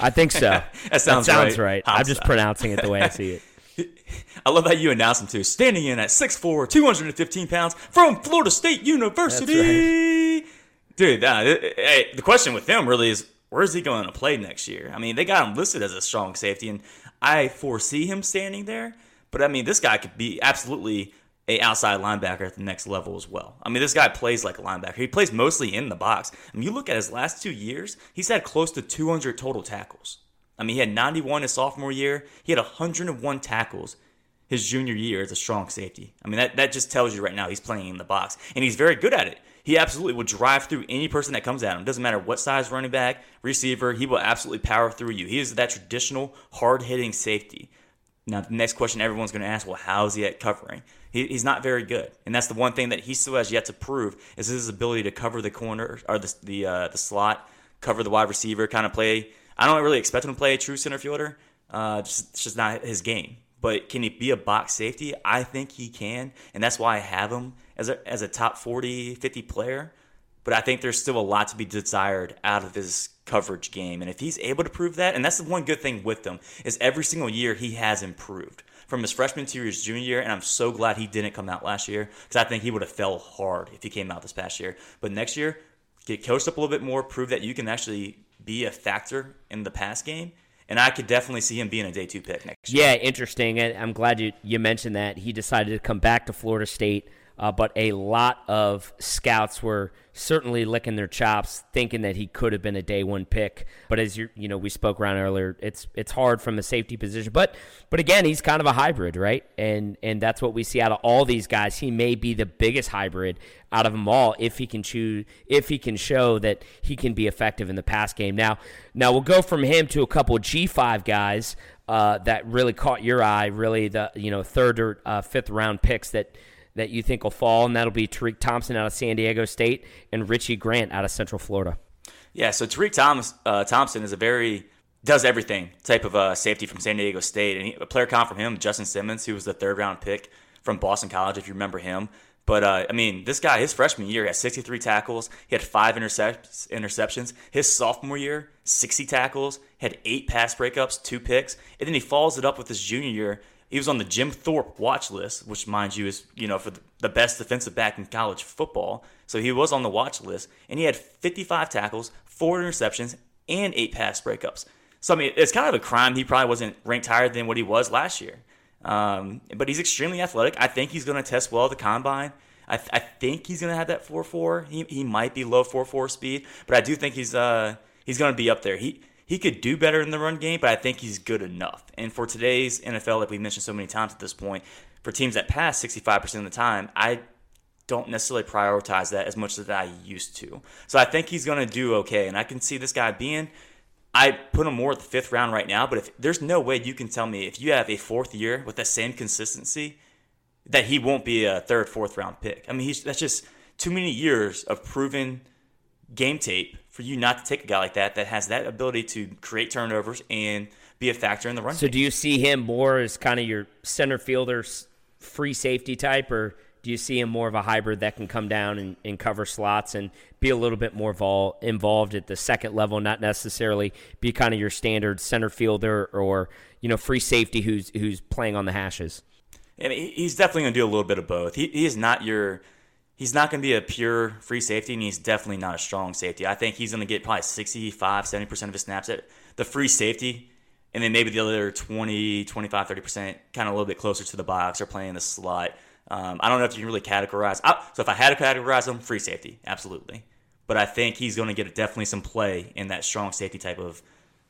I 0.00 0.08
think 0.08 0.32
so. 0.32 0.40
that 0.90 1.02
sounds, 1.02 1.26
that 1.26 1.32
sounds 1.32 1.58
right. 1.58 1.84
right. 1.86 1.98
I'm 1.98 2.06
just 2.06 2.22
pronouncing 2.22 2.72
it 2.72 2.80
the 2.80 2.88
way 2.88 3.02
I 3.02 3.08
see 3.10 3.32
it. 3.32 3.42
I 4.46 4.50
love 4.50 4.64
how 4.64 4.72
you 4.72 4.90
announce 4.90 5.20
him 5.20 5.26
too. 5.26 5.44
Standing 5.44 5.86
in 5.86 5.98
at 5.98 6.08
6'4", 6.08 6.68
215 6.68 7.48
pounds 7.48 7.74
from 7.74 8.20
Florida 8.22 8.50
State 8.50 8.82
University. 8.82 10.40
Right. 10.40 10.46
Dude, 10.96 11.24
uh, 11.24 11.40
hey, 11.42 12.12
the 12.14 12.22
question 12.22 12.52
with 12.52 12.68
him 12.68 12.88
really 12.88 13.10
is 13.10 13.26
where 13.48 13.62
is 13.62 13.74
he 13.74 13.82
going 13.82 14.04
to 14.04 14.12
play 14.12 14.36
next 14.36 14.68
year? 14.68 14.90
I 14.94 14.98
mean, 14.98 15.16
they 15.16 15.24
got 15.24 15.46
him 15.46 15.54
listed 15.54 15.82
as 15.82 15.92
a 15.92 16.00
strong 16.00 16.34
safety, 16.34 16.68
and 16.68 16.80
I 17.20 17.48
foresee 17.48 18.06
him 18.06 18.22
standing 18.22 18.64
there. 18.64 18.94
But 19.30 19.42
I 19.42 19.48
mean, 19.48 19.64
this 19.64 19.80
guy 19.80 19.98
could 19.98 20.16
be 20.16 20.40
absolutely 20.42 21.12
a 21.48 21.60
outside 21.60 22.00
linebacker 22.00 22.46
at 22.46 22.54
the 22.54 22.62
next 22.62 22.86
level 22.86 23.16
as 23.16 23.28
well. 23.28 23.56
I 23.62 23.68
mean, 23.68 23.82
this 23.82 23.94
guy 23.94 24.08
plays 24.08 24.44
like 24.44 24.58
a 24.58 24.62
linebacker. 24.62 24.94
He 24.94 25.06
plays 25.06 25.32
mostly 25.32 25.74
in 25.74 25.88
the 25.88 25.96
box. 25.96 26.30
I 26.32 26.56
mean, 26.56 26.64
you 26.64 26.72
look 26.72 26.88
at 26.88 26.96
his 26.96 27.10
last 27.10 27.42
two 27.42 27.50
years, 27.50 27.96
he's 28.14 28.28
had 28.28 28.44
close 28.44 28.70
to 28.72 28.82
200 28.82 29.36
total 29.36 29.62
tackles. 29.62 30.18
I 30.62 30.64
mean, 30.64 30.74
he 30.74 30.80
had 30.80 30.94
91 30.94 31.42
his 31.42 31.50
sophomore 31.50 31.90
year. 31.90 32.24
He 32.44 32.52
had 32.52 32.58
101 32.60 33.40
tackles 33.40 33.96
his 34.46 34.64
junior 34.68 34.94
year 34.94 35.20
as 35.20 35.32
a 35.32 35.36
strong 35.36 35.68
safety. 35.68 36.14
I 36.24 36.28
mean, 36.28 36.36
that, 36.36 36.54
that 36.54 36.70
just 36.70 36.92
tells 36.92 37.16
you 37.16 37.20
right 37.20 37.34
now 37.34 37.48
he's 37.48 37.58
playing 37.58 37.88
in 37.88 37.96
the 37.96 38.04
box. 38.04 38.38
And 38.54 38.62
he's 38.62 38.76
very 38.76 38.94
good 38.94 39.12
at 39.12 39.26
it. 39.26 39.38
He 39.64 39.76
absolutely 39.76 40.12
will 40.12 40.22
drive 40.22 40.66
through 40.66 40.84
any 40.88 41.08
person 41.08 41.32
that 41.32 41.42
comes 41.42 41.64
at 41.64 41.76
him. 41.76 41.84
Doesn't 41.84 42.02
matter 42.02 42.18
what 42.20 42.38
size 42.38 42.70
running 42.70 42.92
back, 42.92 43.24
receiver, 43.42 43.92
he 43.92 44.06
will 44.06 44.20
absolutely 44.20 44.60
power 44.60 44.92
through 44.92 45.10
you. 45.10 45.26
He 45.26 45.40
is 45.40 45.56
that 45.56 45.70
traditional, 45.70 46.32
hard 46.52 46.82
hitting 46.82 47.12
safety. 47.12 47.68
Now, 48.24 48.42
the 48.42 48.54
next 48.54 48.74
question 48.74 49.00
everyone's 49.00 49.32
going 49.32 49.42
to 49.42 49.48
ask, 49.48 49.66
well, 49.66 49.74
how 49.74 50.06
is 50.06 50.14
he 50.14 50.24
at 50.24 50.38
covering? 50.38 50.82
He, 51.10 51.26
he's 51.26 51.44
not 51.44 51.64
very 51.64 51.82
good, 51.82 52.12
and 52.24 52.32
that's 52.32 52.46
the 52.46 52.54
one 52.54 52.72
thing 52.72 52.90
that 52.90 53.00
he 53.00 53.14
still 53.14 53.34
has 53.34 53.50
yet 53.50 53.64
to 53.64 53.72
prove 53.72 54.16
is 54.36 54.46
his 54.46 54.68
ability 54.68 55.02
to 55.02 55.10
cover 55.10 55.42
the 55.42 55.50
corner 55.50 55.98
or 56.08 56.18
the 56.18 56.34
the 56.42 56.66
uh, 56.66 56.88
the 56.88 56.98
slot, 56.98 57.50
cover 57.80 58.02
the 58.02 58.10
wide 58.10 58.28
receiver, 58.28 58.66
kind 58.66 58.86
of 58.86 58.92
play. 58.92 59.30
I 59.56 59.66
don't 59.66 59.82
really 59.82 59.98
expect 59.98 60.24
him 60.24 60.34
to 60.34 60.38
play 60.38 60.54
a 60.54 60.58
true 60.58 60.76
center 60.76 60.98
fielder. 60.98 61.38
Uh, 61.70 62.02
just, 62.02 62.30
it's 62.30 62.44
just 62.44 62.56
not 62.56 62.84
his 62.84 63.02
game. 63.02 63.36
But 63.60 63.88
can 63.88 64.02
he 64.02 64.08
be 64.08 64.30
a 64.30 64.36
box 64.36 64.74
safety? 64.74 65.14
I 65.24 65.44
think 65.44 65.70
he 65.72 65.88
can, 65.88 66.32
and 66.52 66.62
that's 66.62 66.78
why 66.78 66.96
I 66.96 66.98
have 66.98 67.30
him 67.30 67.54
as 67.76 67.88
a 67.88 68.06
as 68.08 68.20
a 68.20 68.28
top 68.28 68.58
40, 68.58 69.14
50 69.14 69.42
player. 69.42 69.92
But 70.44 70.54
I 70.54 70.60
think 70.60 70.80
there's 70.80 71.00
still 71.00 71.16
a 71.16 71.22
lot 71.22 71.48
to 71.48 71.56
be 71.56 71.64
desired 71.64 72.34
out 72.42 72.64
of 72.64 72.74
his 72.74 73.10
coverage 73.24 73.70
game. 73.70 74.02
And 74.02 74.10
if 74.10 74.18
he's 74.18 74.38
able 74.40 74.64
to 74.64 74.70
prove 74.70 74.96
that, 74.96 75.14
and 75.14 75.24
that's 75.24 75.38
the 75.38 75.48
one 75.48 75.64
good 75.64 75.80
thing 75.80 76.02
with 76.02 76.26
him, 76.26 76.40
is 76.64 76.76
every 76.80 77.04
single 77.04 77.30
year 77.30 77.54
he 77.54 77.72
has 77.74 78.02
improved. 78.02 78.64
From 78.88 79.02
his 79.02 79.12
freshman 79.12 79.46
to 79.46 79.62
his 79.62 79.82
junior 79.82 80.02
year, 80.02 80.20
and 80.20 80.30
I'm 80.30 80.42
so 80.42 80.70
glad 80.70 80.96
he 80.96 81.06
didn't 81.06 81.32
come 81.32 81.48
out 81.48 81.64
last 81.64 81.88
year 81.88 82.10
because 82.24 82.36
I 82.36 82.44
think 82.44 82.62
he 82.62 82.70
would 82.70 82.82
have 82.82 82.90
fell 82.90 83.18
hard 83.18 83.70
if 83.72 83.82
he 83.82 83.88
came 83.88 84.10
out 84.10 84.20
this 84.20 84.32
past 84.32 84.60
year. 84.60 84.76
But 85.00 85.12
next 85.12 85.36
year, 85.36 85.58
get 86.04 86.26
coached 86.26 86.48
up 86.48 86.56
a 86.56 86.60
little 86.60 86.76
bit 86.76 86.82
more, 86.82 87.02
prove 87.02 87.30
that 87.30 87.42
you 87.42 87.54
can 87.54 87.68
actually 87.68 88.18
be 88.44 88.64
a 88.64 88.70
factor 88.70 89.36
in 89.50 89.62
the 89.62 89.70
pass 89.70 90.02
game. 90.02 90.32
And 90.68 90.78
I 90.80 90.90
could 90.90 91.06
definitely 91.06 91.42
see 91.42 91.60
him 91.60 91.68
being 91.68 91.84
a 91.84 91.92
day 91.92 92.06
two 92.06 92.22
pick 92.22 92.46
next 92.46 92.72
year. 92.72 92.84
Yeah, 92.84 92.94
interesting. 92.94 93.60
I'm 93.60 93.92
glad 93.92 94.20
you, 94.20 94.32
you 94.42 94.58
mentioned 94.58 94.96
that. 94.96 95.18
He 95.18 95.32
decided 95.32 95.72
to 95.72 95.78
come 95.78 95.98
back 95.98 96.26
to 96.26 96.32
Florida 96.32 96.64
State, 96.66 97.08
uh, 97.38 97.52
but 97.52 97.72
a 97.76 97.92
lot 97.92 98.38
of 98.48 98.92
scouts 98.98 99.62
were 99.62 99.92
certainly 100.12 100.64
licking 100.64 100.96
their 100.96 101.06
chops, 101.06 101.64
thinking 101.72 102.02
that 102.02 102.16
he 102.16 102.26
could 102.26 102.52
have 102.52 102.62
been 102.62 102.76
a 102.76 102.82
day 102.82 103.02
one 103.02 103.24
pick. 103.24 103.66
But 103.88 103.98
as 103.98 104.16
you 104.16 104.28
you 104.34 104.48
know, 104.48 104.58
we 104.58 104.68
spoke 104.68 105.00
around 105.00 105.16
earlier, 105.16 105.56
it's 105.60 105.86
it's 105.94 106.12
hard 106.12 106.42
from 106.42 106.58
a 106.58 106.62
safety 106.62 106.96
position. 106.96 107.32
But 107.32 107.54
but 107.90 108.00
again, 108.00 108.24
he's 108.24 108.40
kind 108.40 108.60
of 108.60 108.66
a 108.66 108.72
hybrid, 108.72 109.16
right? 109.16 109.44
And 109.56 109.96
and 110.02 110.20
that's 110.20 110.42
what 110.42 110.54
we 110.54 110.62
see 110.64 110.80
out 110.80 110.92
of 110.92 110.98
all 111.02 111.24
these 111.24 111.46
guys. 111.46 111.78
He 111.78 111.90
may 111.90 112.14
be 112.14 112.34
the 112.34 112.46
biggest 112.46 112.90
hybrid 112.90 113.38
out 113.72 113.86
of 113.86 113.92
them 113.92 114.06
all 114.06 114.34
if 114.38 114.58
he 114.58 114.66
can 114.66 114.82
choose 114.82 115.24
if 115.46 115.68
he 115.68 115.78
can 115.78 115.96
show 115.96 116.38
that 116.38 116.62
he 116.82 116.94
can 116.94 117.14
be 117.14 117.26
effective 117.26 117.70
in 117.70 117.76
the 117.76 117.82
pass 117.82 118.12
game. 118.12 118.36
Now 118.36 118.58
now 118.94 119.12
we'll 119.12 119.22
go 119.22 119.42
from 119.42 119.62
him 119.62 119.86
to 119.88 120.02
a 120.02 120.06
couple 120.06 120.38
G 120.38 120.66
five 120.66 121.04
guys 121.04 121.56
uh, 121.88 122.18
that 122.18 122.46
really 122.46 122.72
caught 122.72 123.02
your 123.02 123.22
eye, 123.22 123.46
really 123.46 123.88
the 123.88 124.10
you 124.14 124.30
know 124.30 124.42
third 124.42 124.78
or 124.78 125.00
uh, 125.06 125.22
fifth 125.22 125.50
round 125.50 125.82
picks 125.82 126.10
that 126.10 126.36
that 126.74 126.90
you 126.90 127.02
think 127.02 127.24
will 127.24 127.30
fall, 127.30 127.66
and 127.66 127.76
that'll 127.76 127.92
be 127.92 128.08
Tariq 128.08 128.38
Thompson 128.38 128.76
out 128.76 128.86
of 128.86 128.92
San 128.92 129.16
Diego 129.16 129.44
State 129.44 129.84
and 130.12 130.28
Richie 130.28 130.56
Grant 130.56 130.92
out 130.92 131.04
of 131.04 131.10
Central 131.10 131.38
Florida. 131.38 131.78
Yeah, 132.32 132.50
so 132.50 132.66
Tariq 132.66 132.92
Thomas, 132.92 133.34
uh, 133.44 133.64
Thompson 133.64 134.02
is 134.02 134.12
a 134.12 134.16
very 134.16 134.66
does 135.04 135.24
everything 135.24 135.70
type 135.82 136.04
of 136.04 136.14
uh, 136.14 136.34
safety 136.34 136.66
from 136.66 136.80
San 136.80 136.96
Diego 136.96 137.20
State, 137.20 137.56
and 137.56 137.66
he, 137.66 137.74
a 137.74 137.86
player 137.86 138.06
comp 138.06 138.28
from 138.28 138.38
him, 138.38 138.58
Justin 138.58 138.86
Simmons, 138.86 139.26
who 139.26 139.34
was 139.34 139.44
the 139.44 139.52
third 139.52 139.78
round 139.78 140.00
pick 140.00 140.30
from 140.62 140.78
Boston 140.78 141.08
College, 141.08 141.38
if 141.38 141.48
you 141.48 141.54
remember 141.54 141.78
him. 141.78 142.08
But 142.44 142.64
uh, 142.64 142.86
I 142.88 142.92
mean, 142.92 143.24
this 143.24 143.38
guy, 143.38 143.60
his 143.60 143.72
freshman 143.72 144.08
year, 144.08 144.22
he 144.22 144.28
had 144.28 144.36
63 144.36 144.78
tackles. 144.80 145.30
He 145.46 145.54
had 145.54 145.62
five 145.62 145.96
intercept- 145.96 146.48
interceptions. 146.70 147.32
His 147.50 147.72
sophomore 147.72 148.16
year, 148.16 148.50
60 148.64 149.06
tackles, 149.06 149.60
had 149.78 149.98
eight 150.04 150.26
pass 150.26 150.54
breakups, 150.54 151.00
two 151.02 151.20
picks, 151.20 151.56
and 151.78 151.86
then 151.86 151.94
he 151.94 152.00
follows 152.00 152.38
it 152.38 152.44
up 152.44 152.58
with 152.58 152.68
his 152.68 152.82
junior 152.82 153.10
year 153.10 153.42
he 153.72 153.78
was 153.78 153.88
on 153.88 153.96
the 153.96 154.04
Jim 154.04 154.30
Thorpe 154.30 154.78
watch 154.78 155.10
list, 155.10 155.48
which, 155.48 155.66
mind 155.66 155.96
you, 155.96 156.06
is 156.06 156.24
you 156.34 156.46
know 156.46 156.58
for 156.58 156.72
the 156.98 157.08
best 157.08 157.38
defensive 157.38 157.74
back 157.74 157.96
in 157.96 158.04
college 158.04 158.42
football. 158.42 159.02
So 159.26 159.40
he 159.40 159.50
was 159.50 159.72
on 159.72 159.82
the 159.82 159.88
watch 159.88 160.20
list, 160.20 160.50
and 160.68 160.78
he 160.78 160.84
had 160.84 160.94
55 160.94 161.70
tackles, 161.70 162.10
four 162.26 162.60
interceptions, 162.60 163.16
and 163.48 163.72
eight 163.74 163.92
pass 163.92 164.20
breakups. 164.20 164.66
So 165.00 165.14
I 165.14 165.16
mean, 165.16 165.32
it's 165.36 165.52
kind 165.52 165.66
of 165.66 165.74
a 165.74 165.78
crime 165.78 166.14
he 166.14 166.22
probably 166.22 166.50
wasn't 166.50 166.76
ranked 166.84 167.06
higher 167.06 167.30
than 167.30 167.46
what 167.46 167.56
he 167.56 167.62
was 167.62 167.90
last 167.90 168.20
year. 168.20 168.40
Um, 168.84 169.40
but 169.56 169.68
he's 169.68 169.80
extremely 169.80 170.20
athletic. 170.20 170.54
I 170.58 170.66
think 170.66 170.90
he's 170.90 171.06
going 171.06 171.22
to 171.22 171.28
test 171.28 171.50
well 171.50 171.64
at 171.64 171.70
the 171.70 171.76
combine. 171.76 172.34
I, 172.68 172.76
th- 172.76 172.90
I 172.92 172.98
think 172.98 173.46
he's 173.46 173.62
going 173.62 173.70
to 173.70 173.76
have 173.76 173.86
that 173.86 174.06
4-4. 174.06 174.68
He, 174.68 174.84
he 174.86 175.02
might 175.02 175.34
be 175.34 175.44
low 175.44 175.64
4-4 175.64 176.10
speed, 176.10 176.46
but 176.66 176.76
I 176.76 176.82
do 176.82 176.94
think 176.94 177.14
he's 177.14 177.34
uh, 177.34 177.76
he's 178.04 178.18
going 178.18 178.34
to 178.34 178.36
be 178.36 178.50
up 178.50 178.60
there. 178.60 178.76
He 178.76 179.00
he 179.32 179.38
could 179.38 179.62
do 179.62 179.78
better 179.78 180.02
in 180.02 180.10
the 180.10 180.18
run 180.18 180.36
game, 180.36 180.60
but 180.60 180.68
I 180.68 180.76
think 180.76 181.00
he's 181.00 181.18
good 181.18 181.40
enough. 181.40 181.86
And 181.96 182.12
for 182.12 182.26
today's 182.26 182.82
NFL, 182.82 183.20
like 183.20 183.30
we've 183.30 183.40
mentioned 183.40 183.62
so 183.62 183.72
many 183.72 183.86
times 183.86 184.12
at 184.12 184.18
this 184.18 184.34
point, 184.34 184.62
for 185.02 185.10
teams 185.10 185.36
that 185.36 185.48
pass 185.48 185.82
65% 185.82 186.34
of 186.34 186.44
the 186.44 186.50
time, 186.50 186.90
I 186.94 187.20
don't 187.86 188.10
necessarily 188.10 188.42
prioritize 188.42 189.10
that 189.12 189.26
as 189.26 189.34
much 189.34 189.56
as 189.56 189.70
I 189.70 189.90
used 190.04 190.36
to. 190.36 190.60
So 190.86 190.98
I 190.98 191.06
think 191.06 191.30
he's 191.30 191.46
going 191.46 191.66
to 191.66 191.74
do 191.74 191.94
okay. 191.94 192.28
And 192.28 192.36
I 192.36 192.44
can 192.44 192.60
see 192.60 192.76
this 192.76 192.92
guy 192.92 193.10
being, 193.10 193.48
I 194.12 194.32
put 194.32 194.66
him 194.66 194.74
more 194.74 194.92
at 194.92 194.98
the 194.98 195.04
fifth 195.04 195.32
round 195.32 195.54
right 195.54 195.66
now, 195.66 195.86
but 195.86 195.96
if 195.96 196.14
there's 196.18 196.42
no 196.42 196.60
way 196.60 196.82
you 196.82 196.92
can 196.92 197.08
tell 197.08 197.26
me 197.26 197.46
if 197.46 197.58
you 197.58 197.72
have 197.72 197.88
a 197.88 197.96
fourth 197.96 198.34
year 198.34 198.62
with 198.66 198.76
the 198.76 198.84
same 198.84 199.14
consistency 199.14 199.96
that 200.66 200.84
he 200.84 200.98
won't 200.98 201.24
be 201.24 201.46
a 201.46 201.62
third, 201.62 201.88
fourth 201.88 202.18
round 202.18 202.42
pick. 202.42 202.66
I 202.68 202.72
mean, 202.72 202.86
he's, 202.86 203.02
that's 203.02 203.20
just 203.20 203.46
too 203.78 203.92
many 203.92 204.10
years 204.10 204.62
of 204.64 204.84
proven 204.84 205.40
game 206.14 206.38
tape 206.38 206.76
for 206.92 207.02
you 207.02 207.16
not 207.16 207.38
to 207.38 207.44
take 207.44 207.64
a 207.64 207.66
guy 207.66 207.78
like 207.78 207.94
that 207.94 208.14
that 208.14 208.26
has 208.26 208.48
that 208.48 208.66
ability 208.66 209.02
to 209.02 209.28
create 209.40 209.70
turnovers 209.70 210.22
and 210.28 210.68
be 210.98 211.08
a 211.08 211.14
factor 211.14 211.48
in 211.48 211.56
the 211.56 211.62
run. 211.62 211.74
So, 211.74 211.86
game. 211.86 211.92
do 211.92 211.98
you 211.98 212.10
see 212.10 212.38
him 212.38 212.60
more 212.60 212.98
as 212.98 213.16
kind 213.16 213.40
of 213.40 213.48
your 213.48 213.66
center 213.82 214.18
fielder, 214.18 214.62
free 215.18 215.54
safety 215.54 215.96
type, 215.96 216.30
or 216.30 216.54
do 216.82 216.90
you 216.90 216.98
see 216.98 217.18
him 217.18 217.30
more 217.30 217.48
of 217.48 217.54
a 217.54 217.62
hybrid 217.62 218.00
that 218.00 218.16
can 218.16 218.28
come 218.28 218.46
down 218.46 218.78
and, 218.78 218.96
and 219.06 219.18
cover 219.18 219.46
slots 219.46 219.94
and 219.94 220.10
be 220.38 220.50
a 220.50 220.56
little 220.56 220.76
bit 220.76 220.94
more 220.94 221.14
vol- 221.14 221.56
involved 221.62 222.14
at 222.14 222.26
the 222.26 222.36
second 222.36 222.74
level, 222.74 223.00
not 223.00 223.22
necessarily 223.22 223.92
be 224.20 224.30
kind 224.30 224.52
of 224.52 224.60
your 224.60 224.70
standard 224.70 225.18
center 225.18 225.48
fielder 225.48 226.10
or 226.12 226.50
you 226.82 226.90
know 226.90 226.98
free 226.98 227.20
safety 227.20 227.62
who's 227.62 227.90
who's 227.90 228.20
playing 228.20 228.54
on 228.54 228.66
the 228.66 228.72
hashes? 228.72 229.22
I 229.82 229.88
mean, 229.88 230.12
he's 230.14 230.36
definitely 230.36 230.62
going 230.62 230.74
to 230.74 230.80
do 230.80 230.84
a 230.84 230.90
little 230.90 231.04
bit 231.04 231.18
of 231.18 231.26
both. 231.26 231.54
He, 231.54 231.68
he 231.68 231.86
is 231.86 231.96
not 231.96 232.22
your 232.22 232.60
he's 233.16 233.34
not 233.34 233.50
going 233.50 233.60
to 233.60 233.66
be 233.66 233.74
a 233.74 233.80
pure 233.80 234.36
free 234.40 234.60
safety, 234.60 234.94
and 234.94 235.02
he's 235.02 235.18
definitely 235.18 235.58
not 235.58 235.74
a 235.74 235.78
strong 235.78 236.14
safety. 236.14 236.46
I 236.46 236.54
think 236.54 236.76
he's 236.76 236.92
going 236.92 237.00
to 237.00 237.06
get 237.06 237.22
probably 237.22 237.42
65, 237.42 238.24
70% 238.24 238.62
of 238.62 238.72
his 238.72 238.82
snaps 238.82 239.08
at 239.08 239.24
the 239.56 239.64
free 239.64 239.88
safety, 239.88 240.50
and 240.94 241.02
then 241.02 241.12
maybe 241.12 241.30
the 241.30 241.40
other 241.40 241.70
20, 241.70 242.44
25, 242.44 242.88
30% 242.88 243.34
kind 243.52 243.68
of 243.68 243.74
a 243.74 243.76
little 243.76 243.86
bit 243.86 243.98
closer 243.98 244.24
to 244.24 244.36
the 244.36 244.44
box 244.44 244.80
or 244.80 244.86
playing 244.86 245.14
the 245.14 245.20
slot. 245.20 245.70
Um, 246.10 246.40
I 246.40 246.48
don't 246.48 246.58
know 246.58 246.64
if 246.64 246.72
you 246.72 246.78
can 246.78 246.86
really 246.86 247.00
categorize. 247.00 247.60
I, 247.64 247.82
so 247.94 248.02
if 248.02 248.08
I 248.08 248.14
had 248.14 248.36
to 248.36 248.42
categorize 248.42 248.88
him, 248.88 248.98
free 248.98 249.18
safety, 249.18 249.60
absolutely. 249.66 250.24
But 250.66 250.76
I 250.76 250.86
think 250.86 251.16
he's 251.16 251.36
going 251.36 251.48
to 251.48 251.54
get 251.54 251.74
definitely 251.74 252.06
some 252.06 252.22
play 252.22 252.72
in 252.74 252.88
that 252.88 253.04
strong 253.04 253.32
safety 253.32 253.58
type 253.58 253.78
of 253.78 254.02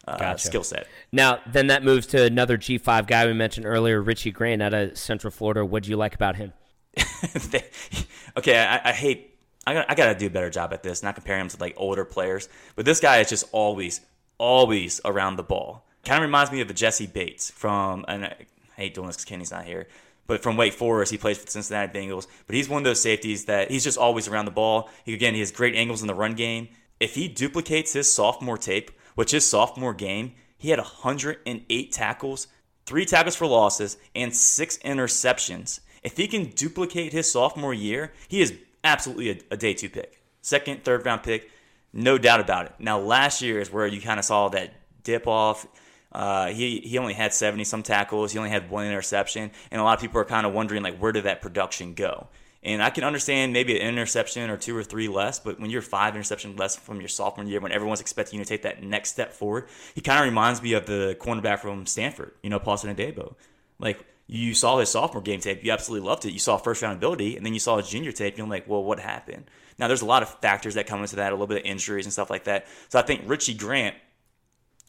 uh, 0.07 0.19
Gotcha. 0.19 0.47
skill 0.47 0.65
set. 0.65 0.87
Now, 1.13 1.41
then 1.47 1.69
that 1.69 1.85
moves 1.85 2.07
to 2.09 2.25
another 2.25 2.59
G5 2.59 3.07
guy 3.07 3.27
we 3.27 3.33
mentioned 3.33 3.67
earlier, 3.67 4.01
Richie 4.01 4.31
Grant 4.31 4.63
out 4.63 4.75
of 4.75 4.99
Central 4.99 5.31
Florida. 5.31 5.65
What 5.65 5.85
do 5.85 5.91
you 5.91 5.97
like 5.97 6.15
about 6.15 6.37
him? 6.37 6.53
okay, 8.37 8.59
I, 8.59 8.91
I 8.91 8.93
hate. 8.93 9.39
I 9.67 9.75
got, 9.75 9.91
I 9.91 9.95
got 9.95 10.07
to 10.13 10.19
do 10.19 10.27
a 10.27 10.31
better 10.31 10.51
job 10.51 10.73
at 10.73 10.83
this, 10.83 11.03
not 11.03 11.15
comparing 11.15 11.43
him 11.43 11.49
to 11.49 11.61
like 11.61 11.75
older 11.77 12.05
players. 12.05 12.49
But 12.75 12.85
this 12.85 13.01
guy 13.01 13.19
is 13.19 13.29
just 13.29 13.45
always, 13.53 14.01
always 14.39 15.01
around 15.05 15.37
the 15.37 15.45
ball. 15.45 15.87
Kind 16.05 16.19
of 16.19 16.27
reminds 16.27 16.51
me 16.51 16.61
of 16.61 16.69
the 16.69 16.75
Jessie 16.75 17.07
Bates 17.07 17.51
from. 17.51 18.05
And 18.09 18.25
I 18.25 18.37
hate 18.77 18.95
doing 18.95 19.07
this 19.07 19.17
because 19.17 19.25
Kenny's 19.25 19.53
not 19.53 19.65
here. 19.65 19.87
But 20.27 20.43
from 20.43 20.57
Wake 20.57 20.73
Forest, 20.73 21.13
he 21.13 21.19
plays 21.19 21.39
for 21.39 21.45
the 21.45 21.51
Cincinnati 21.51 21.97
Bengals. 21.97 22.27
But 22.47 22.57
he's 22.57 22.69
one 22.69 22.79
of 22.79 22.85
those 22.85 23.01
safeties 23.01 23.45
that 23.47 23.71
he's 23.71 23.85
just 23.85 23.99
always 23.99 24.29
around 24.29 24.47
the 24.47 24.51
ball. 24.51 24.89
He, 25.05 25.15
again, 25.15 25.35
he 25.35 25.41
has 25.41 25.51
great 25.51 25.75
angles 25.75 26.01
in 26.01 26.09
the 26.09 26.15
run 26.15 26.35
game. 26.35 26.69
If 27.01 27.15
he 27.15 27.29
duplicates 27.29 27.93
his 27.93 28.11
sophomore 28.11 28.59
tape, 28.59 28.91
which 29.15 29.33
his 29.33 29.49
sophomore 29.49 29.95
game, 29.95 30.35
he 30.57 30.71
had 30.71 30.79
108 30.79 31.93
tackles, 31.93 32.47
three 32.87 33.05
tackles 33.05 33.35
for 33.35 33.47
losses, 33.47 33.97
and 34.15 34.35
six 34.35 34.79
interceptions. 34.79 35.81
If 36.03 36.17
he 36.17 36.27
can 36.27 36.47
duplicate 36.47 37.13
his 37.13 37.31
sophomore 37.31 37.75
year, 37.75 38.13
he 38.29 38.41
is 38.41 38.55
absolutely 38.85 39.31
a, 39.31 39.39
a 39.53 39.57
day 39.57 39.75
two 39.75 39.89
pick. 39.89 40.21
Second, 40.41 40.85
third 40.85 41.07
round 41.07 41.23
pick, 41.23 41.51
no 41.93 42.19
doubt 42.19 42.41
about 42.41 42.67
it. 42.67 42.73
Now, 42.79 42.99
last 42.99 43.43
year 43.43 43.61
is 43.61 43.73
where 43.73 43.87
you 43.87 44.01
kind 44.01 44.19
of 44.19 44.25
saw 44.25 44.49
that 44.49 44.75
dip 45.05 45.27
off. 45.27 45.67
Uh, 46.11 46.49
he 46.49 46.81
he 46.81 46.99
only 46.99 47.15
had 47.15 47.33
70 47.33 47.65
some 47.65 47.83
tackles. 47.83 48.33
He 48.33 48.39
only 48.39 48.51
had 48.51 48.71
one 48.71 48.87
interception, 48.87 49.51
and 49.71 49.81
a 49.81 49.85
lot 49.85 49.95
of 49.95 50.01
people 50.01 50.21
are 50.21 50.25
kind 50.25 50.47
of 50.47 50.53
wondering 50.53 50.83
like, 50.83 50.99
where 50.99 51.13
did 51.13 51.25
that 51.25 51.41
production 51.41 51.95
go? 51.95 52.29
And 52.65 52.81
I 52.81 52.91
can 52.91 53.03
understand 53.03 53.53
maybe 53.53 53.81
an 53.81 53.89
interception 53.89 54.49
or 54.49 54.57
two 54.57 54.77
or 54.77 54.85
three 54.85 55.09
less, 55.09 55.41
but 55.41 55.59
when 55.59 55.71
you're 55.71 55.83
five 55.83 56.15
interceptions 56.15 56.59
less 56.59 56.77
from 56.77 57.01
your 57.01 57.09
sophomore 57.09 57.45
year, 57.45 57.61
when 57.61 57.73
everyone's 57.73 58.01
expecting 58.01 58.39
you 58.39 58.45
to 58.45 58.49
take 58.49 58.63
that 58.63 58.85
next 58.85 59.11
step 59.11 59.33
forward, 59.33 59.67
he 59.97 60.01
kind 60.01 60.21
of 60.21 60.25
reminds 60.25 60.63
me 60.63 60.75
of 60.75 60.87
the 60.87 61.17
cornerback 61.21 61.59
from 61.59 61.87
Stanford, 61.87 62.33
you 62.41 62.51
know, 62.51 62.61
Paulson 62.61 62.95
Adebo. 62.95 63.35
Like 63.81 64.05
you 64.33 64.55
saw 64.55 64.79
his 64.79 64.89
sophomore 64.89 65.23
game 65.23 65.41
tape, 65.41 65.63
you 65.63 65.71
absolutely 65.73 66.09
loved 66.09 66.25
it. 66.25 66.33
You 66.33 66.39
saw 66.39 66.57
first 66.57 66.81
round 66.81 66.97
ability, 66.97 67.37
and 67.37 67.45
then 67.45 67.53
you 67.53 67.61
saw 67.61 67.77
his 67.77 67.91
junior 67.91 68.13
tape, 68.13 68.35
and 68.35 68.39
you're 68.39 68.47
like, 68.47 68.67
well, 68.67 68.83
what 68.83 68.99
happened? 68.99 69.45
Now 69.79 69.89
there's 69.89 70.01
a 70.01 70.07
lot 70.07 70.23
of 70.23 70.41
factors 70.41 70.75
that 70.75 70.87
come 70.87 71.01
into 71.01 71.17
that, 71.17 71.33
a 71.33 71.35
little 71.35 71.47
bit 71.47 71.59
of 71.59 71.67
injuries 71.67 72.07
and 72.07 72.13
stuff 72.13 72.31
like 72.31 72.45
that. 72.45 72.67
So 72.89 72.99
I 72.99 73.03
think 73.03 73.23
Richie 73.27 73.53
Grant 73.53 73.95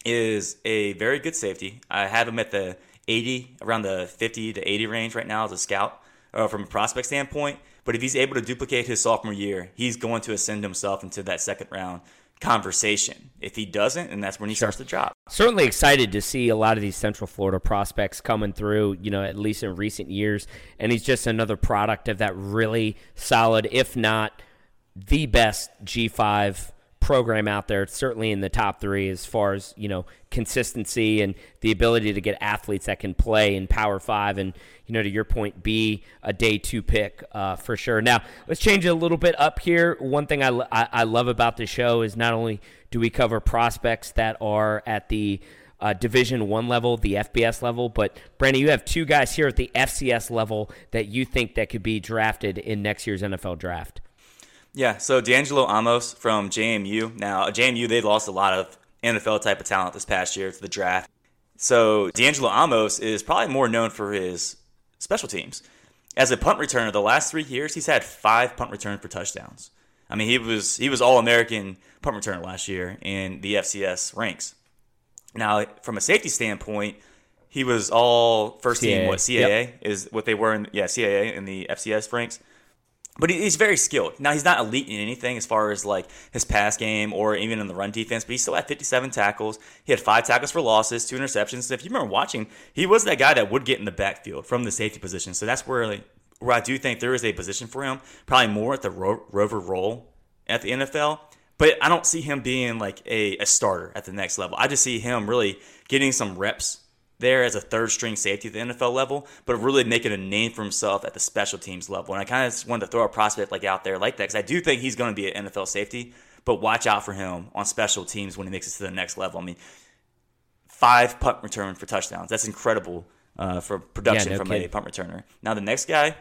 is 0.04 0.56
a 0.64 0.94
very 0.94 1.18
good 1.18 1.36
safety. 1.36 1.82
I 1.90 2.06
have 2.06 2.26
him 2.26 2.38
at 2.38 2.52
the 2.52 2.78
80, 3.06 3.56
around 3.60 3.82
the 3.82 4.06
50 4.16 4.54
to 4.54 4.60
80 4.62 4.86
range 4.86 5.14
right 5.14 5.26
now 5.26 5.44
as 5.44 5.52
a 5.52 5.58
scout 5.58 6.00
uh, 6.32 6.48
from 6.48 6.62
a 6.62 6.66
prospect 6.66 7.06
standpoint. 7.06 7.58
But 7.84 7.94
if 7.94 8.00
he's 8.00 8.16
able 8.16 8.34
to 8.34 8.40
duplicate 8.40 8.86
his 8.86 9.02
sophomore 9.02 9.34
year, 9.34 9.70
he's 9.74 9.98
going 9.98 10.22
to 10.22 10.32
ascend 10.32 10.62
himself 10.62 11.02
into 11.02 11.22
that 11.24 11.42
second 11.42 11.66
round 11.70 12.00
conversation. 12.44 13.30
If 13.40 13.56
he 13.56 13.66
doesn't, 13.66 14.10
and 14.10 14.24
that's 14.24 14.40
when 14.40 14.48
he 14.48 14.54
starts 14.54 14.78
to 14.78 14.84
drop. 14.84 15.12
Certainly 15.28 15.64
excited 15.64 16.12
to 16.12 16.22
see 16.22 16.48
a 16.48 16.56
lot 16.56 16.78
of 16.78 16.82
these 16.82 16.96
Central 16.96 17.26
Florida 17.26 17.60
prospects 17.60 18.22
coming 18.22 18.54
through, 18.54 18.96
you 19.02 19.10
know, 19.10 19.22
at 19.22 19.36
least 19.36 19.62
in 19.62 19.76
recent 19.76 20.10
years. 20.10 20.46
And 20.78 20.90
he's 20.90 21.02
just 21.02 21.26
another 21.26 21.56
product 21.56 22.08
of 22.08 22.18
that 22.18 22.34
really 22.36 22.96
solid, 23.14 23.68
if 23.70 23.96
not 23.96 24.40
the 24.96 25.26
best 25.26 25.70
G5 25.84 26.70
program 27.04 27.46
out 27.46 27.68
there, 27.68 27.86
certainly 27.86 28.30
in 28.30 28.40
the 28.40 28.48
top 28.48 28.80
three 28.80 29.10
as 29.10 29.26
far 29.26 29.52
as 29.52 29.74
you 29.76 29.88
know 29.88 30.06
consistency 30.30 31.20
and 31.20 31.34
the 31.60 31.70
ability 31.70 32.14
to 32.14 32.20
get 32.20 32.36
athletes 32.40 32.86
that 32.86 32.98
can 32.98 33.12
play 33.12 33.54
in 33.54 33.66
Power 33.66 34.00
Five, 34.00 34.38
and 34.38 34.54
you 34.86 34.94
know 34.94 35.02
to 35.02 35.08
your 35.08 35.24
point, 35.24 35.62
be 35.62 36.02
a 36.22 36.32
day 36.32 36.56
two 36.56 36.82
pick 36.82 37.22
uh, 37.32 37.56
for 37.56 37.76
sure. 37.76 38.00
Now 38.00 38.22
let's 38.48 38.60
change 38.60 38.86
it 38.86 38.88
a 38.88 38.94
little 38.94 39.18
bit 39.18 39.38
up 39.38 39.60
here. 39.60 39.98
One 40.00 40.26
thing 40.26 40.42
I, 40.42 40.48
I, 40.72 40.88
I 40.92 41.02
love 41.04 41.28
about 41.28 41.58
the 41.58 41.66
show 41.66 42.00
is 42.00 42.16
not 42.16 42.32
only 42.32 42.58
do 42.90 42.98
we 42.98 43.10
cover 43.10 43.38
prospects 43.38 44.12
that 44.12 44.38
are 44.40 44.82
at 44.86 45.10
the 45.10 45.40
uh, 45.80 45.92
Division 45.92 46.48
One 46.48 46.68
level, 46.68 46.96
the 46.96 47.14
FBS 47.14 47.60
level. 47.60 47.90
But 47.90 48.16
Brandon, 48.38 48.62
you 48.62 48.70
have 48.70 48.86
two 48.86 49.04
guys 49.04 49.36
here 49.36 49.48
at 49.48 49.56
the 49.56 49.70
FCS 49.74 50.30
level 50.30 50.70
that 50.92 51.08
you 51.08 51.26
think 51.26 51.56
that 51.56 51.68
could 51.68 51.82
be 51.82 52.00
drafted 52.00 52.56
in 52.56 52.80
next 52.80 53.06
year's 53.06 53.20
NFL 53.20 53.58
draft. 53.58 54.00
Yeah, 54.74 54.98
so 54.98 55.20
D'Angelo 55.20 55.70
Amos 55.70 56.12
from 56.14 56.50
JMU. 56.50 57.16
Now, 57.18 57.48
JMU, 57.48 57.88
they 57.88 58.00
lost 58.00 58.26
a 58.26 58.32
lot 58.32 58.52
of 58.54 58.76
NFL 59.04 59.40
type 59.42 59.60
of 59.60 59.66
talent 59.66 59.94
this 59.94 60.04
past 60.04 60.36
year 60.36 60.50
to 60.50 60.60
the 60.60 60.68
draft. 60.68 61.08
So 61.56 62.10
D'Angelo 62.10 62.50
Amos 62.50 62.98
is 62.98 63.22
probably 63.22 63.52
more 63.52 63.68
known 63.68 63.90
for 63.90 64.12
his 64.12 64.56
special 64.98 65.28
teams. 65.28 65.62
As 66.16 66.30
a 66.32 66.36
punt 66.36 66.58
returner, 66.58 66.92
the 66.92 67.00
last 67.00 67.30
three 67.30 67.44
years, 67.44 67.74
he's 67.74 67.86
had 67.86 68.02
five 68.02 68.56
punt 68.56 68.72
returns 68.72 69.00
for 69.00 69.08
touchdowns. 69.08 69.70
I 70.10 70.16
mean, 70.16 70.28
he 70.28 70.38
was 70.38 70.76
he 70.76 70.88
was 70.88 71.00
All 71.00 71.18
American 71.18 71.76
punt 72.02 72.16
returner 72.16 72.44
last 72.44 72.68
year 72.68 72.98
in 73.00 73.40
the 73.40 73.54
FCS 73.54 74.16
ranks. 74.16 74.54
Now, 75.34 75.64
from 75.82 75.96
a 75.96 76.00
safety 76.00 76.28
standpoint, 76.28 76.96
he 77.48 77.64
was 77.64 77.90
all 77.90 78.58
first 78.62 78.80
team. 78.82 79.06
What 79.06 79.18
CAA 79.18 79.38
Yep. 79.48 79.78
is 79.82 80.08
what 80.10 80.24
they 80.24 80.34
were 80.34 80.54
in? 80.54 80.68
Yeah, 80.72 80.84
CAA 80.84 81.34
in 81.34 81.44
the 81.44 81.66
FCS 81.70 82.12
ranks 82.12 82.40
but 83.18 83.30
he's 83.30 83.56
very 83.56 83.76
skilled. 83.76 84.18
Now 84.18 84.32
he's 84.32 84.44
not 84.44 84.58
elite 84.58 84.88
in 84.88 84.98
anything 85.00 85.36
as 85.36 85.46
far 85.46 85.70
as 85.70 85.84
like 85.84 86.06
his 86.32 86.44
pass 86.44 86.76
game 86.76 87.12
or 87.12 87.36
even 87.36 87.60
in 87.60 87.68
the 87.68 87.74
run 87.74 87.92
defense, 87.92 88.24
but 88.24 88.32
he 88.32 88.38
still 88.38 88.54
had 88.54 88.66
57 88.66 89.10
tackles. 89.10 89.58
He 89.84 89.92
had 89.92 90.00
five 90.00 90.26
tackles 90.26 90.50
for 90.50 90.60
losses, 90.60 91.06
two 91.06 91.16
interceptions. 91.16 91.70
If 91.70 91.84
you 91.84 91.90
remember 91.90 92.10
watching, 92.10 92.48
he 92.72 92.86
was 92.86 93.04
that 93.04 93.18
guy 93.18 93.34
that 93.34 93.50
would 93.50 93.64
get 93.64 93.78
in 93.78 93.84
the 93.84 93.92
backfield 93.92 94.46
from 94.46 94.64
the 94.64 94.72
safety 94.72 94.98
position. 94.98 95.34
So 95.34 95.46
that's 95.46 95.66
where 95.66 95.86
like, 95.86 96.04
where 96.40 96.56
I 96.56 96.60
do 96.60 96.76
think 96.76 97.00
there 97.00 97.14
is 97.14 97.24
a 97.24 97.32
position 97.32 97.68
for 97.68 97.84
him, 97.84 98.00
probably 98.26 98.52
more 98.52 98.74
at 98.74 98.82
the 98.82 98.90
ro- 98.90 99.22
rover 99.30 99.60
role 99.60 100.12
at 100.48 100.62
the 100.62 100.72
NFL. 100.72 101.20
But 101.56 101.78
I 101.80 101.88
don't 101.88 102.04
see 102.04 102.20
him 102.20 102.40
being 102.40 102.78
like 102.80 103.00
a, 103.06 103.36
a 103.38 103.46
starter 103.46 103.92
at 103.94 104.06
the 104.06 104.12
next 104.12 104.38
level. 104.38 104.56
I 104.58 104.66
just 104.66 104.82
see 104.82 104.98
him 104.98 105.30
really 105.30 105.58
getting 105.88 106.10
some 106.10 106.36
reps 106.36 106.80
there 107.18 107.44
as 107.44 107.54
a 107.54 107.60
third 107.60 107.90
string 107.90 108.16
safety 108.16 108.48
at 108.48 108.54
the 108.54 108.60
NFL 108.60 108.92
level, 108.92 109.26
but 109.46 109.56
really 109.56 109.84
making 109.84 110.12
a 110.12 110.16
name 110.16 110.52
for 110.52 110.62
himself 110.62 111.04
at 111.04 111.14
the 111.14 111.20
special 111.20 111.58
teams 111.58 111.88
level. 111.88 112.14
And 112.14 112.20
I 112.20 112.24
kind 112.24 112.46
of 112.46 112.52
just 112.52 112.66
wanted 112.66 112.86
to 112.86 112.90
throw 112.90 113.04
a 113.04 113.08
prospect 113.08 113.52
like 113.52 113.64
out 113.64 113.84
there 113.84 113.98
like 113.98 114.16
that 114.16 114.24
because 114.24 114.34
I 114.34 114.42
do 114.42 114.60
think 114.60 114.80
he's 114.80 114.96
going 114.96 115.14
to 115.14 115.16
be 115.16 115.30
an 115.32 115.46
NFL 115.46 115.68
safety, 115.68 116.12
but 116.44 116.56
watch 116.60 116.86
out 116.86 117.04
for 117.04 117.12
him 117.12 117.48
on 117.54 117.64
special 117.64 118.04
teams 118.04 118.36
when 118.36 118.46
he 118.46 118.50
makes 118.50 118.66
it 118.68 118.76
to 118.78 118.82
the 118.84 118.90
next 118.90 119.16
level. 119.16 119.40
I 119.40 119.44
mean, 119.44 119.56
five 120.68 121.20
punt 121.20 121.38
return 121.42 121.74
for 121.74 121.86
touchdowns. 121.86 122.28
That's 122.30 122.46
incredible 122.46 123.06
uh, 123.38 123.60
for 123.60 123.78
production 123.78 124.30
Yeah, 124.32 124.38
no 124.38 124.44
from 124.44 124.48
kidding. 124.48 124.66
a 124.66 124.68
punt 124.68 124.86
returner. 124.86 125.22
Now 125.42 125.54
the 125.54 125.60
next 125.60 125.86
guy, 125.86 126.16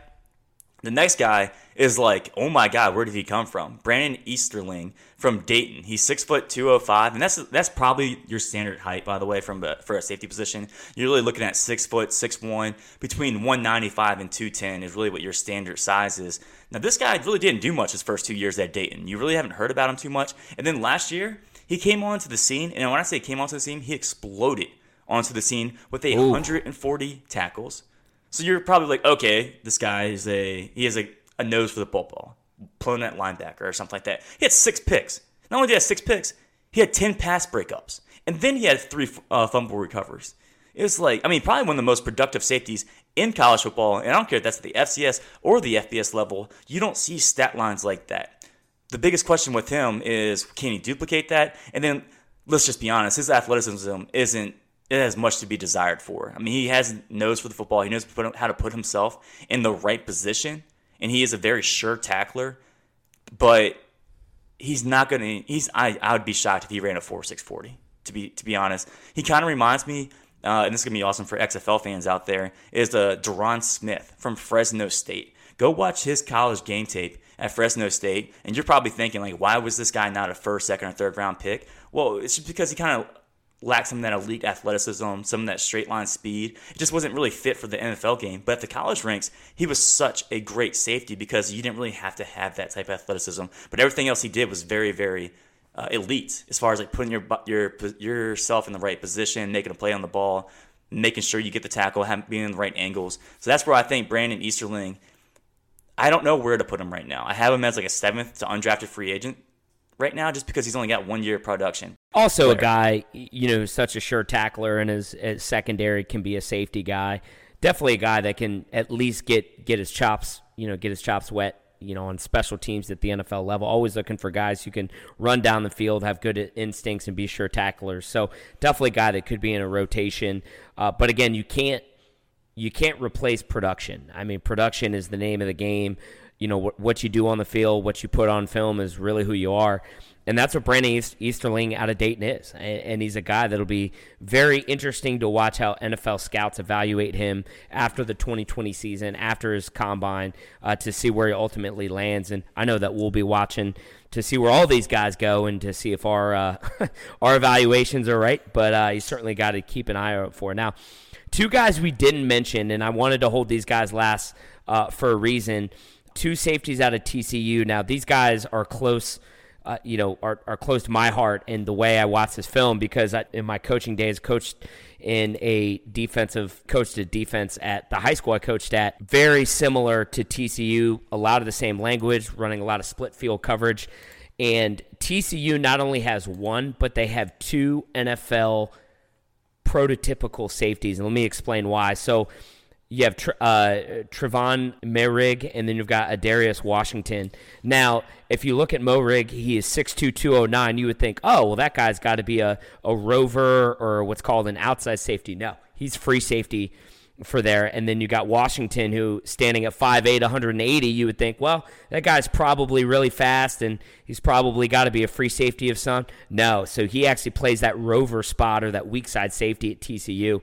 the 0.83 0.91
next 0.91 1.17
guy 1.17 1.51
is 1.75 1.97
like, 1.97 2.31
oh 2.35 2.49
my 2.49 2.67
god, 2.67 2.93
where 2.93 3.05
did 3.05 3.15
he 3.15 3.23
come 3.23 3.45
from? 3.45 3.79
Brandon 3.83 4.21
Easterling 4.25 4.93
from 5.17 5.39
Dayton. 5.39 5.83
He's 5.83 6.01
six 6.01 6.23
foot 6.23 6.49
two 6.49 6.69
oh 6.69 6.77
five, 6.77 7.13
and 7.13 7.21
that's 7.21 7.35
that's 7.35 7.69
probably 7.69 8.21
your 8.27 8.39
standard 8.39 8.79
height, 8.79 9.05
by 9.05 9.17
the 9.17 9.25
way, 9.25 9.39
from 9.39 9.63
a, 9.63 9.77
for 9.83 9.95
a 9.95 10.01
safety 10.01 10.27
position. 10.27 10.67
You're 10.95 11.07
really 11.07 11.21
looking 11.21 11.43
at 11.43 11.55
six 11.55 11.85
foot 11.85 12.11
six 12.11 12.41
one, 12.41 12.75
between 12.99 13.43
one 13.43 13.63
ninety 13.63 13.89
five 13.89 14.19
and 14.19 14.31
two 14.31 14.49
ten 14.49 14.83
is 14.83 14.95
really 14.95 15.09
what 15.09 15.21
your 15.21 15.33
standard 15.33 15.79
size 15.79 16.19
is. 16.19 16.41
Now 16.69 16.79
this 16.79 16.97
guy 16.97 17.15
really 17.17 17.39
didn't 17.39 17.61
do 17.61 17.71
much 17.71 17.93
his 17.93 18.03
first 18.03 18.25
two 18.25 18.35
years 18.35 18.59
at 18.59 18.73
Dayton. 18.73 19.07
You 19.07 19.17
really 19.17 19.35
haven't 19.35 19.51
heard 19.51 19.71
about 19.71 19.89
him 19.89 19.95
too 19.95 20.09
much, 20.09 20.33
and 20.57 20.67
then 20.67 20.81
last 20.81 21.11
year 21.11 21.39
he 21.65 21.77
came 21.77 22.03
onto 22.03 22.27
the 22.27 22.37
scene, 22.37 22.71
and 22.73 22.91
when 22.91 22.99
I 22.99 23.03
say 23.03 23.21
came 23.21 23.39
onto 23.39 23.55
the 23.55 23.61
scene, 23.61 23.81
he 23.81 23.93
exploded 23.93 24.67
onto 25.07 25.33
the 25.33 25.41
scene 25.41 25.77
with 25.91 26.03
a 26.03 26.17
140 26.17 27.23
tackles. 27.29 27.83
So 28.33 28.41
you're 28.41 28.61
probably 28.61 28.87
like, 28.87 29.05
okay, 29.05 29.57
this 29.63 29.77
guy 29.77 30.05
is 30.05 30.27
a 30.27 30.71
he 30.73 30.85
has 30.85 30.97
a, 30.97 31.07
a 31.37 31.43
nose 31.43 31.69
for 31.69 31.81
the 31.81 31.85
football, 31.85 32.35
pulling 32.79 33.01
that 33.01 33.15
linebacker 33.15 33.61
or 33.61 33.73
something 33.73 33.95
like 33.95 34.05
that. 34.05 34.23
He 34.39 34.45
had 34.45 34.51
six 34.51 34.79
picks. 34.79 35.21
Not 35.51 35.57
only 35.57 35.67
did 35.67 35.73
he 35.73 35.75
have 35.75 35.83
six 35.83 36.01
picks, 36.01 36.33
he 36.71 36.79
had 36.79 36.93
ten 36.93 37.13
pass 37.13 37.45
breakups, 37.45 38.01
and 38.25 38.41
then 38.41 38.55
he 38.55 38.65
had 38.65 38.79
three 38.79 39.07
uh, 39.29 39.45
fumble 39.45 39.77
recoveries. 39.77 40.33
It 40.73 40.81
was 40.81 40.97
like, 40.97 41.21
I 41.23 41.27
mean, 41.27 41.41
probably 41.41 41.67
one 41.67 41.75
of 41.75 41.77
the 41.77 41.83
most 41.83 42.03
productive 42.03 42.43
safeties 42.43 42.85
in 43.15 43.33
college 43.33 43.61
football. 43.61 43.99
And 43.99 44.09
I 44.09 44.13
don't 44.13 44.27
care 44.27 44.37
if 44.37 44.43
that's 44.43 44.57
at 44.57 44.63
the 44.63 44.73
FCS 44.75 45.21
or 45.43 45.61
the 45.61 45.75
FBS 45.75 46.15
level. 46.15 46.49
You 46.67 46.79
don't 46.79 46.97
see 46.97 47.19
stat 47.19 47.55
lines 47.55 47.85
like 47.85 48.07
that. 48.07 48.49
The 48.89 48.97
biggest 48.97 49.27
question 49.27 49.53
with 49.53 49.69
him 49.69 50.01
is, 50.01 50.45
can 50.45 50.71
he 50.71 50.79
duplicate 50.79 51.29
that? 51.29 51.55
And 51.75 51.83
then 51.83 52.03
let's 52.47 52.65
just 52.65 52.81
be 52.81 52.89
honest, 52.89 53.17
his 53.17 53.29
athleticism 53.29 54.05
isn't 54.11 54.55
it 54.93 55.01
has 55.01 55.17
much 55.17 55.39
to 55.39 55.45
be 55.47 55.57
desired 55.57 56.01
for. 56.01 56.33
I 56.35 56.39
mean, 56.39 56.53
he 56.53 56.67
has 56.67 56.95
nose 57.09 57.39
for 57.39 57.47
the 57.47 57.55
football. 57.55 57.81
He 57.81 57.89
knows 57.89 58.05
how 58.35 58.47
to 58.47 58.53
put 58.53 58.73
himself 58.73 59.45
in 59.49 59.63
the 59.63 59.71
right 59.71 60.05
position, 60.05 60.63
and 60.99 61.09
he 61.09 61.23
is 61.23 61.33
a 61.33 61.37
very 61.37 61.63
sure 61.63 61.97
tackler. 61.97 62.59
But 63.35 63.75
he's 64.59 64.85
not 64.85 65.09
gonna. 65.09 65.41
He's 65.47 65.69
I, 65.73 65.97
I 66.01 66.13
would 66.13 66.25
be 66.25 66.33
shocked 66.33 66.65
if 66.65 66.69
he 66.69 66.79
ran 66.79 66.95
a 66.95 67.01
four 67.01 67.23
six 67.23 67.41
forty. 67.41 67.79
To 68.05 68.13
be 68.13 68.29
to 68.29 68.45
be 68.45 68.55
honest, 68.55 68.87
he 69.15 69.23
kind 69.23 69.43
of 69.43 69.47
reminds 69.47 69.87
me, 69.87 70.09
uh, 70.43 70.63
and 70.65 70.73
this 70.73 70.81
is 70.81 70.85
gonna 70.85 70.93
be 70.93 71.03
awesome 71.03 71.25
for 71.25 71.39
XFL 71.39 71.81
fans 71.81 72.05
out 72.05 72.27
there. 72.27 72.51
Is 72.71 72.89
the 72.89 73.19
Derron 73.23 73.63
Smith 73.63 74.13
from 74.17 74.35
Fresno 74.35 74.89
State. 74.89 75.35
Go 75.57 75.71
watch 75.71 76.03
his 76.03 76.21
college 76.21 76.63
game 76.65 76.85
tape 76.85 77.17
at 77.39 77.51
Fresno 77.51 77.89
State, 77.89 78.33
and 78.43 78.55
you're 78.55 78.63
probably 78.63 78.91
thinking 78.91 79.21
like, 79.21 79.39
why 79.39 79.57
was 79.57 79.77
this 79.77 79.91
guy 79.91 80.09
not 80.09 80.29
a 80.29 80.35
first, 80.35 80.67
second, 80.67 80.89
or 80.89 80.91
third 80.91 81.17
round 81.17 81.39
pick? 81.39 81.67
Well, 81.91 82.17
it's 82.17 82.35
just 82.35 82.47
because 82.47 82.69
he 82.69 82.75
kind 82.75 83.01
of 83.01 83.07
lacked 83.63 83.87
some 83.87 83.99
of 83.99 84.01
that 84.03 84.13
elite 84.13 84.43
athleticism, 84.43 85.23
some 85.23 85.41
of 85.41 85.45
that 85.47 85.59
straight 85.59 85.89
line 85.89 86.07
speed. 86.07 86.57
It 86.71 86.77
just 86.77 86.91
wasn't 86.91 87.13
really 87.13 87.29
fit 87.29 87.57
for 87.57 87.67
the 87.67 87.77
NFL 87.77 88.19
game. 88.19 88.41
But 88.43 88.53
at 88.53 88.61
the 88.61 88.67
college 88.67 89.03
ranks, 89.03 89.31
he 89.55 89.65
was 89.65 89.79
such 89.79 90.25
a 90.31 90.41
great 90.41 90.75
safety 90.75 91.15
because 91.15 91.51
you 91.51 91.61
didn't 91.61 91.77
really 91.77 91.91
have 91.91 92.15
to 92.17 92.23
have 92.23 92.55
that 92.57 92.71
type 92.71 92.87
of 92.87 92.95
athleticism. 92.95 93.45
But 93.69 93.79
everything 93.79 94.07
else 94.07 94.21
he 94.21 94.29
did 94.29 94.49
was 94.49 94.63
very, 94.63 94.91
very 94.91 95.31
uh, 95.75 95.87
elite 95.91 96.43
as 96.49 96.59
far 96.59 96.73
as 96.73 96.79
like 96.79 96.91
putting 96.91 97.11
your 97.11 97.25
your 97.47 97.73
yourself 97.97 98.67
in 98.67 98.73
the 98.73 98.79
right 98.79 98.99
position, 98.99 99.51
making 99.51 99.71
a 99.71 99.75
play 99.75 99.93
on 99.93 100.01
the 100.01 100.07
ball, 100.07 100.51
making 100.91 101.23
sure 101.23 101.39
you 101.39 101.51
get 101.51 101.63
the 101.63 101.69
tackle, 101.69 102.03
having, 102.03 102.25
being 102.29 102.43
in 102.43 102.51
the 102.51 102.57
right 102.57 102.73
angles. 102.75 103.17
So 103.39 103.49
that's 103.49 103.65
where 103.65 103.75
I 103.75 103.83
think 103.83 104.09
Brandon 104.09 104.41
Easterling. 104.41 104.99
I 105.95 106.09
don't 106.09 106.23
know 106.23 106.35
where 106.35 106.57
to 106.57 106.63
put 106.63 106.81
him 106.81 106.91
right 106.91 107.07
now. 107.07 107.23
I 107.25 107.33
have 107.33 107.53
him 107.53 107.63
as 107.63 107.75
like 107.75 107.85
a 107.85 107.89
seventh 107.89 108.39
to 108.39 108.45
undrafted 108.45 108.87
free 108.87 109.11
agent 109.11 109.37
right 109.97 110.15
now 110.15 110.31
just 110.31 110.47
because 110.47 110.65
he's 110.65 110.75
only 110.75 110.87
got 110.87 111.05
one 111.07 111.23
year 111.23 111.35
of 111.35 111.43
production. 111.43 111.95
Also, 112.13 112.51
a 112.51 112.55
guy, 112.55 113.03
you 113.13 113.47
know, 113.47 113.65
such 113.65 113.95
a 113.95 113.99
sure 113.99 114.23
tackler 114.23 114.79
and 114.79 114.89
his, 114.89 115.11
his, 115.11 115.43
secondary 115.43 116.03
can 116.03 116.21
be 116.21 116.35
a 116.35 116.41
safety 116.41 116.83
guy. 116.83 117.21
Definitely 117.61 117.93
a 117.93 117.97
guy 117.97 118.21
that 118.21 118.37
can 118.37 118.65
at 118.73 118.91
least 118.91 119.25
get, 119.25 119.65
get 119.65 119.79
his 119.79 119.91
chops, 119.91 120.41
you 120.55 120.67
know, 120.67 120.77
get 120.77 120.89
his 120.89 121.01
chops 121.01 121.31
wet, 121.31 121.59
you 121.79 121.95
know, 121.95 122.05
on 122.05 122.17
special 122.17 122.57
teams 122.57 122.91
at 122.91 123.01
the 123.01 123.09
NFL 123.09 123.45
level. 123.45 123.67
Always 123.67 123.95
looking 123.95 124.17
for 124.17 124.31
guys 124.31 124.63
who 124.63 124.71
can 124.71 124.91
run 125.17 125.41
down 125.41 125.63
the 125.63 125.69
field, 125.69 126.03
have 126.03 126.21
good 126.21 126.51
instincts, 126.55 127.07
and 127.07 127.15
be 127.15 127.27
sure 127.27 127.47
tacklers. 127.47 128.05
So 128.05 128.29
definitely 128.59 128.89
a 128.89 128.93
guy 128.93 129.11
that 129.11 129.25
could 129.25 129.41
be 129.41 129.53
in 129.53 129.61
a 129.61 129.67
rotation. 129.67 130.43
Uh, 130.77 130.91
but 130.91 131.09
again, 131.09 131.33
you 131.33 131.43
can't 131.43 131.83
you 132.55 132.69
can't 132.69 133.01
replace 133.01 133.41
production. 133.41 134.11
I 134.13 134.23
mean, 134.23 134.39
production 134.39 134.93
is 134.93 135.07
the 135.07 135.17
name 135.17 135.41
of 135.41 135.47
the 135.47 135.53
game. 135.53 135.97
You 136.43 136.49
know, 136.49 136.57
what, 136.57 136.77
what 136.77 137.03
you 137.03 137.07
do 137.09 137.27
on 137.27 137.37
the 137.37 137.45
field, 137.45 137.85
what 137.85 138.03
you 138.03 138.09
put 138.09 138.27
on 138.27 138.47
film 138.47 138.81
is 138.81 138.99
really 138.99 139.23
who 139.23 139.31
you 139.31 139.53
are. 139.53 139.81
And 140.27 140.37
that's 140.37 140.53
what 140.53 140.65
Brandon 140.65 141.01
Easterling 141.19 141.73
out 141.73 141.89
of 141.89 141.97
Dayton 141.97 142.23
is. 142.23 142.51
And, 142.53 142.81
and, 142.81 143.01
he's 143.01 143.15
a 143.15 143.21
guy 143.21 143.47
that'll 143.47 143.65
be 143.65 143.93
very 144.19 144.59
interesting 144.59 145.19
to 145.19 145.29
watch 145.29 145.57
how 145.57 145.75
NFL 145.81 146.19
scouts 146.19 146.59
evaluate 146.59 147.15
him 147.15 147.45
after 147.71 148.03
the 148.03 148.13
2020 148.13 148.73
season, 148.73 149.15
after 149.15 149.53
his 149.53 149.69
combine, 149.69 150.33
uh, 150.61 150.75
to 150.77 150.91
see 150.91 151.09
where 151.09 151.27
he 151.27 151.33
ultimately 151.33 151.87
lands. 151.87 152.29
And 152.29 152.43
I 152.57 152.65
know 152.65 152.77
that 152.77 152.93
we'll 152.93 153.11
be 153.11 153.23
watching 153.23 153.75
to 154.11 154.21
see 154.21 154.37
where 154.37 154.51
all 154.51 154.67
these 154.67 154.87
guys 154.87 155.15
go 155.15 155.45
and 155.45 155.61
to 155.61 155.73
see 155.73 155.93
if 155.93 156.05
our 156.05 156.35
uh, 156.35 156.57
our 157.21 157.37
evaluations 157.37 158.09
are 158.09 158.19
right. 158.19 158.41
But 158.53 158.73
uh, 158.73 158.91
you 158.93 158.99
certainly 158.99 159.35
got 159.35 159.51
to 159.51 159.61
keep 159.61 159.87
an 159.89 159.95
eye 159.95 160.15
out 160.15 160.35
for. 160.35 160.53
Now, 160.53 160.73
Two 161.33 161.49
guys 161.49 161.81
we 161.81 161.89
didn't 161.89 162.27
mention, 162.27 162.69
and 162.69 162.83
I 162.83 162.91
wanted 162.91 163.21
to 163.21 163.29
hold 163.31 163.49
these 163.49 163.65
guys 163.65 163.91
last 163.91 164.35
uh, 164.67 164.91
for 164.91 165.09
a 165.09 165.15
reason. 165.15 165.71
Two 166.13 166.35
safeties 166.35 166.79
out 166.79 166.93
of 166.93 167.03
TCU. 167.03 167.65
Now 167.65 167.81
these 167.81 168.05
guys 168.05 168.45
are 168.45 168.65
close. 168.65 169.19
Uh, 169.65 169.77
you 169.83 169.95
know, 169.95 170.19
are, 170.21 170.41
are 170.45 170.57
close 170.57 170.83
to 170.83 170.91
my 170.91 171.09
heart 171.09 171.41
in 171.47 171.63
the 171.63 171.71
way 171.71 171.97
I 171.97 172.03
watch 172.03 172.35
this 172.35 172.45
film 172.45 172.79
because 172.79 173.13
I, 173.13 173.23
in 173.31 173.45
my 173.45 173.57
coaching 173.57 173.95
days, 173.95 174.19
coached 174.19 174.57
in 174.99 175.37
a 175.41 175.77
defensive, 175.89 176.63
coached 176.67 176.97
a 176.97 177.05
defense 177.05 177.57
at 177.61 177.89
the 177.89 177.95
high 177.97 178.13
school 178.13 178.33
I 178.33 178.39
coached 178.39 178.73
at, 178.73 178.99
very 178.99 179.45
similar 179.45 180.03
to 180.03 180.23
TCU, 180.25 180.99
a 181.13 181.17
lot 181.17 181.41
of 181.41 181.45
the 181.45 181.53
same 181.53 181.79
language, 181.79 182.31
running 182.31 182.59
a 182.59 182.65
lot 182.65 182.81
of 182.81 182.85
split 182.85 183.15
field 183.15 183.41
coverage. 183.41 183.87
And 184.39 184.81
TCU 184.99 185.59
not 185.59 185.79
only 185.79 186.01
has 186.01 186.27
one, 186.27 186.75
but 186.79 186.95
they 186.95 187.07
have 187.07 187.37
two 187.39 187.85
NFL 187.93 188.69
prototypical 189.65 190.49
safeties, 190.49 190.99
and 190.99 191.07
let 191.07 191.13
me 191.13 191.23
explain 191.23 191.67
why. 191.67 191.93
So 191.93 192.27
you 192.93 193.05
have 193.05 193.15
uh, 193.41 194.05
Trevon 194.11 194.75
Moehrig, 194.83 195.49
and 195.55 195.67
then 195.67 195.75
you've 195.75 195.87
got 195.87 196.11
Ar'Darius 196.11 196.63
Washington. 196.63 197.31
Now, 197.63 198.03
if 198.29 198.45
you 198.45 198.55
look 198.55 198.71
at 198.71 198.81
Moehrig, 198.81 199.31
he 199.31 199.57
is 199.57 199.65
6'2", 199.65 200.13
209. 200.13 200.77
You 200.77 200.85
would 200.85 200.99
think, 200.99 201.19
oh, 201.23 201.47
well, 201.47 201.55
that 201.55 201.73
guy's 201.73 201.97
got 201.97 202.17
to 202.17 202.23
be 202.23 202.39
a, 202.39 202.59
a 202.83 202.95
rover 202.95 203.73
or 203.73 204.03
what's 204.03 204.21
called 204.21 204.47
an 204.47 204.57
outside 204.57 204.99
safety. 204.99 205.33
No, 205.33 205.55
he's 205.73 205.95
free 205.95 206.19
safety 206.19 206.71
for 207.23 207.41
there. 207.41 207.65
And 207.65 207.89
then 207.89 207.99
you 207.99 208.07
got 208.07 208.27
Washington, 208.27 208.91
who 208.91 209.23
standing 209.25 209.65
at 209.65 209.73
5'8", 209.73 210.21
180, 210.21 210.87
you 210.87 211.07
would 211.07 211.17
think, 211.17 211.41
well, 211.41 211.65
that 211.89 212.03
guy's 212.03 212.27
probably 212.27 212.85
really 212.85 213.09
fast 213.09 213.63
and 213.63 213.79
he's 214.05 214.19
probably 214.19 214.67
got 214.67 214.83
to 214.83 214.91
be 214.91 215.01
a 215.01 215.07
free 215.07 215.29
safety 215.29 215.71
of 215.71 215.79
some. 215.79 216.05
No, 216.29 216.65
so 216.65 216.85
he 216.85 217.07
actually 217.07 217.31
plays 217.31 217.61
that 217.61 217.75
rover 217.75 218.21
spot 218.21 218.63
or 218.63 218.69
that 218.69 218.87
weak 218.87 219.07
side 219.07 219.33
safety 219.33 219.71
at 219.71 219.79
TCU. 219.79 220.41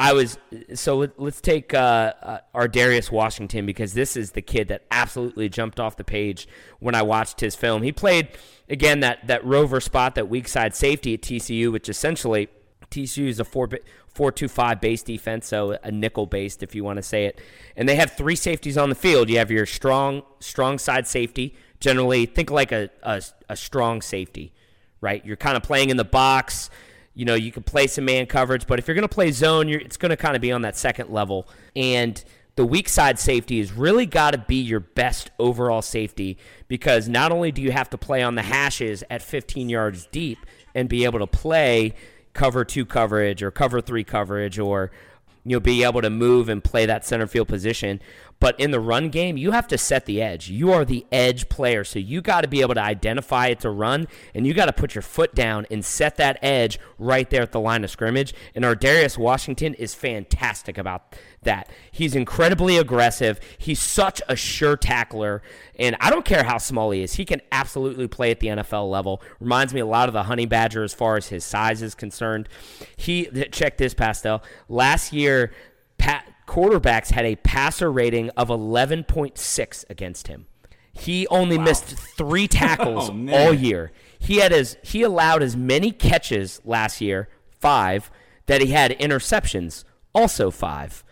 I 0.00 0.14
was 0.14 0.38
so 0.72 0.96
let, 0.96 1.20
us 1.20 1.42
take 1.42 1.74
uh, 1.74 2.14
uh, 2.22 2.38
Ar'Darius 2.54 3.10
Washington 3.10 3.66
because 3.66 3.92
this 3.92 4.16
is 4.16 4.30
the 4.30 4.40
kid 4.40 4.68
that 4.68 4.84
absolutely 4.90 5.50
jumped 5.50 5.78
off 5.78 5.98
the 5.98 6.04
page 6.04 6.48
when 6.78 6.94
I 6.94 7.02
watched 7.02 7.40
his 7.40 7.54
film. 7.54 7.82
He 7.82 7.92
played 7.92 8.28
again 8.70 9.00
that 9.00 9.26
that 9.26 9.44
rover 9.44 9.78
spot, 9.78 10.14
that 10.14 10.30
weak 10.30 10.48
side 10.48 10.74
safety 10.74 11.12
at 11.12 11.20
TCU, 11.20 11.70
which 11.70 11.90
essentially 11.90 12.48
TCU 12.90 13.28
is 13.28 13.40
a 13.40 13.44
four 13.44 13.68
four 14.14 14.32
two 14.32 14.48
five 14.48 14.80
base 14.80 15.02
defense, 15.02 15.46
so 15.46 15.76
a 15.82 15.90
nickel 15.90 16.24
based 16.24 16.62
if 16.62 16.74
you 16.74 16.82
want 16.82 16.96
to 16.96 17.02
say 17.02 17.26
it. 17.26 17.38
And 17.76 17.86
they 17.86 17.96
have 17.96 18.12
three 18.12 18.36
safeties 18.36 18.78
on 18.78 18.88
the 18.88 18.94
field. 18.94 19.28
You 19.28 19.36
have 19.36 19.50
your 19.50 19.66
strong 19.66 20.22
strong 20.38 20.78
side 20.78 21.06
safety. 21.06 21.54
Generally, 21.78 22.24
think 22.26 22.50
like 22.50 22.72
a, 22.72 22.88
a, 23.02 23.22
a 23.50 23.56
strong 23.56 24.00
safety, 24.00 24.54
right? 25.02 25.22
You're 25.26 25.36
kind 25.36 25.58
of 25.58 25.62
playing 25.62 25.90
in 25.90 25.98
the 25.98 26.04
box. 26.04 26.70
You 27.14 27.24
know, 27.24 27.34
you 27.34 27.52
can 27.52 27.62
play 27.62 27.86
some 27.86 28.04
man 28.04 28.26
coverage, 28.26 28.66
but 28.66 28.78
if 28.78 28.86
you're 28.86 28.94
going 28.94 29.08
to 29.08 29.14
play 29.14 29.32
zone, 29.32 29.68
it's 29.68 29.96
going 29.96 30.10
to 30.10 30.16
kind 30.16 30.36
of 30.36 30.42
be 30.42 30.52
on 30.52 30.62
that 30.62 30.76
second 30.76 31.10
level. 31.10 31.48
And 31.74 32.22
the 32.56 32.66
weak 32.66 32.88
side 32.88 33.18
safety 33.18 33.58
has 33.58 33.72
really 33.72 34.06
got 34.06 34.32
to 34.32 34.38
be 34.38 34.60
your 34.60 34.80
best 34.80 35.30
overall 35.38 35.82
safety 35.82 36.36
because 36.68 37.08
not 37.08 37.32
only 37.32 37.52
do 37.52 37.62
you 37.62 37.72
have 37.72 37.90
to 37.90 37.98
play 37.98 38.22
on 38.22 38.34
the 38.34 38.42
hashes 38.42 39.02
at 39.10 39.22
15 39.22 39.68
yards 39.68 40.06
deep 40.12 40.38
and 40.74 40.88
be 40.88 41.04
able 41.04 41.18
to 41.20 41.26
play 41.26 41.94
cover 42.32 42.64
two 42.64 42.84
coverage 42.84 43.42
or 43.42 43.50
cover 43.50 43.80
three 43.80 44.04
coverage 44.04 44.58
or 44.58 44.90
you 45.44 45.56
know 45.56 45.60
be 45.60 45.82
able 45.82 46.02
to 46.02 46.10
move 46.10 46.48
and 46.48 46.62
play 46.62 46.86
that 46.86 47.04
center 47.04 47.26
field 47.26 47.48
position 47.48 48.00
but 48.40 48.58
in 48.58 48.70
the 48.70 48.80
run 48.80 49.10
game, 49.10 49.36
you 49.36 49.52
have 49.52 49.68
to 49.68 49.78
set 49.78 50.06
the 50.06 50.20
edge. 50.20 50.48
You 50.48 50.72
are 50.72 50.84
the 50.84 51.04
edge 51.12 51.48
player. 51.50 51.84
So 51.84 51.98
you 51.98 52.22
got 52.22 52.40
to 52.40 52.48
be 52.48 52.62
able 52.62 52.74
to 52.74 52.82
identify 52.82 53.48
it's 53.48 53.66
a 53.66 53.70
run, 53.70 54.08
and 54.34 54.46
you 54.46 54.54
got 54.54 54.66
to 54.66 54.72
put 54.72 54.94
your 54.94 55.02
foot 55.02 55.34
down 55.34 55.66
and 55.70 55.84
set 55.84 56.16
that 56.16 56.38
edge 56.42 56.80
right 56.98 57.28
there 57.28 57.42
at 57.42 57.52
the 57.52 57.60
line 57.60 57.84
of 57.84 57.90
scrimmage. 57.90 58.34
And 58.54 58.64
Ar'Darius 58.64 59.18
Washington 59.18 59.74
is 59.74 59.94
fantastic 59.94 60.78
about 60.78 61.16
that. 61.42 61.68
He's 61.92 62.16
incredibly 62.16 62.78
aggressive. 62.78 63.40
He's 63.58 63.80
such 63.80 64.22
a 64.26 64.36
sure 64.36 64.76
tackler. 64.76 65.42
And 65.78 65.96
I 66.00 66.08
don't 66.08 66.24
care 66.24 66.44
how 66.44 66.56
small 66.56 66.90
he 66.92 67.02
is, 67.02 67.14
he 67.14 67.26
can 67.26 67.42
absolutely 67.52 68.08
play 68.08 68.30
at 68.30 68.40
the 68.40 68.48
NFL 68.48 68.90
level. 68.90 69.22
Reminds 69.38 69.74
me 69.74 69.80
a 69.80 69.86
lot 69.86 70.08
of 70.08 70.14
the 70.14 70.24
Honey 70.24 70.46
Badger 70.46 70.82
as 70.82 70.94
far 70.94 71.18
as 71.18 71.28
his 71.28 71.44
size 71.44 71.82
is 71.82 71.94
concerned. 71.94 72.48
He, 72.96 73.26
check 73.52 73.76
this, 73.76 73.92
Pastel. 73.92 74.42
Last 74.68 75.12
year, 75.12 75.52
Pat 75.98 76.24
quarterbacks 76.50 77.12
had 77.12 77.24
a 77.24 77.36
passer 77.36 77.92
rating 77.92 78.28
of 78.30 78.48
11.6 78.48 79.84
against 79.88 80.26
him. 80.26 80.46
He 80.92 81.24
only 81.28 81.56
wow. 81.56 81.64
missed 81.64 81.84
three 81.86 82.44
oh, 82.44 82.46
tackles 82.48 83.08
oh, 83.08 83.28
all 83.32 83.54
year. 83.54 83.92
He 84.18 84.38
had 84.38 84.52
as 84.52 84.76
he 84.82 85.02
allowed 85.02 85.44
as 85.44 85.56
many 85.56 85.92
catches 85.92 86.60
last 86.64 87.00
year, 87.00 87.28
five, 87.52 88.10
that 88.46 88.60
he 88.60 88.72
had 88.72 88.98
interceptions, 88.98 89.84
also 90.12 90.50
five. 90.50 91.04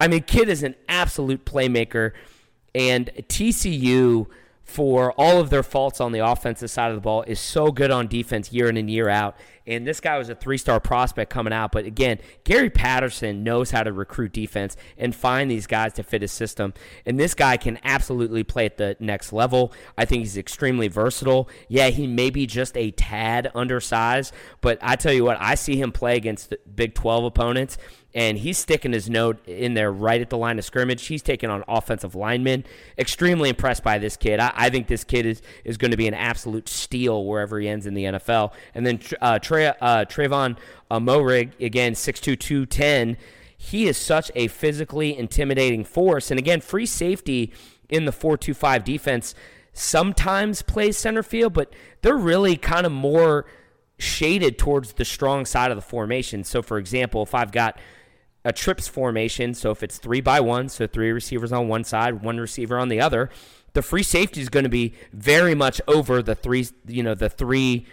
I 0.00 0.08
mean, 0.08 0.22
kid 0.22 0.48
is 0.48 0.62
an 0.62 0.74
absolute 0.88 1.44
playmaker, 1.44 2.12
and 2.74 3.10
TCU 3.28 4.26
for 4.68 5.12
all 5.12 5.40
of 5.40 5.48
their 5.48 5.62
faults 5.62 5.98
on 5.98 6.12
the 6.12 6.18
offensive 6.18 6.70
side 6.70 6.90
of 6.90 6.94
the 6.94 7.00
ball 7.00 7.22
is 7.22 7.40
so 7.40 7.72
good 7.72 7.90
on 7.90 8.06
defense 8.06 8.52
year 8.52 8.68
in 8.68 8.76
and 8.76 8.90
year 8.90 9.08
out. 9.08 9.34
And 9.66 9.86
this 9.86 9.98
guy 9.98 10.18
was 10.18 10.28
a 10.28 10.34
three 10.34 10.58
star 10.58 10.78
prospect 10.78 11.30
coming 11.30 11.54
out. 11.54 11.72
But 11.72 11.86
again, 11.86 12.18
Gary 12.44 12.68
Patterson 12.68 13.42
knows 13.42 13.70
how 13.70 13.82
to 13.82 13.92
recruit 13.92 14.32
defense 14.32 14.76
and 14.98 15.14
find 15.14 15.50
these 15.50 15.66
guys 15.66 15.94
to 15.94 16.02
fit 16.02 16.20
his 16.20 16.32
system. 16.32 16.74
And 17.06 17.18
this 17.18 17.34
guy 17.34 17.56
can 17.56 17.78
absolutely 17.82 18.44
play 18.44 18.66
at 18.66 18.76
the 18.76 18.96
next 19.00 19.32
level. 19.32 19.72
I 19.96 20.04
think 20.04 20.20
he's 20.20 20.36
extremely 20.36 20.88
versatile. 20.88 21.48
Yeah, 21.68 21.88
he 21.88 22.06
may 22.06 22.28
be 22.28 22.46
just 22.46 22.76
a 22.76 22.90
tad 22.90 23.50
undersized, 23.54 24.34
but 24.60 24.78
I 24.82 24.96
tell 24.96 25.12
you 25.12 25.24
what, 25.24 25.38
I 25.40 25.54
see 25.54 25.80
him 25.80 25.92
play 25.92 26.16
against 26.16 26.54
Big 26.74 26.94
12 26.94 27.24
opponents 27.24 27.78
and 28.18 28.36
he's 28.36 28.58
sticking 28.58 28.92
his 28.92 29.08
note 29.08 29.38
in 29.46 29.74
there 29.74 29.92
right 29.92 30.20
at 30.20 30.28
the 30.28 30.36
line 30.36 30.58
of 30.58 30.64
scrimmage. 30.64 31.06
He's 31.06 31.22
taking 31.22 31.50
on 31.50 31.62
offensive 31.68 32.16
linemen. 32.16 32.64
Extremely 32.98 33.48
impressed 33.48 33.84
by 33.84 33.98
this 33.98 34.16
kid. 34.16 34.40
I, 34.40 34.52
I 34.56 34.70
think 34.70 34.88
this 34.88 35.04
kid 35.04 35.24
is, 35.24 35.40
is 35.62 35.76
going 35.76 35.92
to 35.92 35.96
be 35.96 36.08
an 36.08 36.14
absolute 36.14 36.68
steal 36.68 37.24
wherever 37.24 37.60
he 37.60 37.68
ends 37.68 37.86
in 37.86 37.94
the 37.94 38.02
NFL. 38.02 38.54
And 38.74 38.84
then 38.84 38.98
uh, 39.20 39.38
Tre, 39.38 39.66
uh, 39.66 40.04
Trevon 40.06 40.56
uh, 40.90 40.98
Moehrig, 40.98 41.60
again, 41.64 41.92
6'2", 41.92 42.36
210. 42.40 43.18
He 43.56 43.86
is 43.86 43.96
such 43.96 44.32
a 44.34 44.48
physically 44.48 45.16
intimidating 45.16 45.84
force. 45.84 46.32
And 46.32 46.40
again, 46.40 46.60
free 46.60 46.86
safety 46.86 47.52
in 47.88 48.04
the 48.04 48.12
4-2-5 48.12 48.82
defense 48.82 49.36
sometimes 49.72 50.62
plays 50.62 50.98
center 50.98 51.22
field, 51.22 51.52
but 51.52 51.72
they're 52.02 52.16
really 52.16 52.56
kind 52.56 52.84
of 52.84 52.90
more 52.90 53.46
shaded 53.96 54.58
towards 54.58 54.94
the 54.94 55.04
strong 55.04 55.46
side 55.46 55.70
of 55.70 55.76
the 55.76 55.82
formation. 55.82 56.42
So, 56.42 56.62
for 56.62 56.78
example, 56.78 57.22
if 57.22 57.32
I've 57.32 57.52
got 57.52 57.78
a 58.48 58.52
trips 58.52 58.88
formation, 58.88 59.52
so 59.52 59.70
if 59.70 59.82
it's 59.82 59.98
three 59.98 60.22
by 60.22 60.40
one, 60.40 60.70
so 60.70 60.86
three 60.86 61.12
receivers 61.12 61.52
on 61.52 61.68
one 61.68 61.84
side, 61.84 62.22
one 62.22 62.38
receiver 62.38 62.78
on 62.78 62.88
the 62.88 62.98
other, 62.98 63.28
the 63.74 63.82
free 63.82 64.02
safety 64.02 64.40
is 64.40 64.48
going 64.48 64.64
to 64.64 64.70
be 64.70 64.94
very 65.12 65.54
much 65.54 65.82
over 65.86 66.22
the 66.22 66.34
three, 66.34 66.66
you 66.86 67.02
know, 67.02 67.14
the 67.14 67.28
three, 67.28 67.84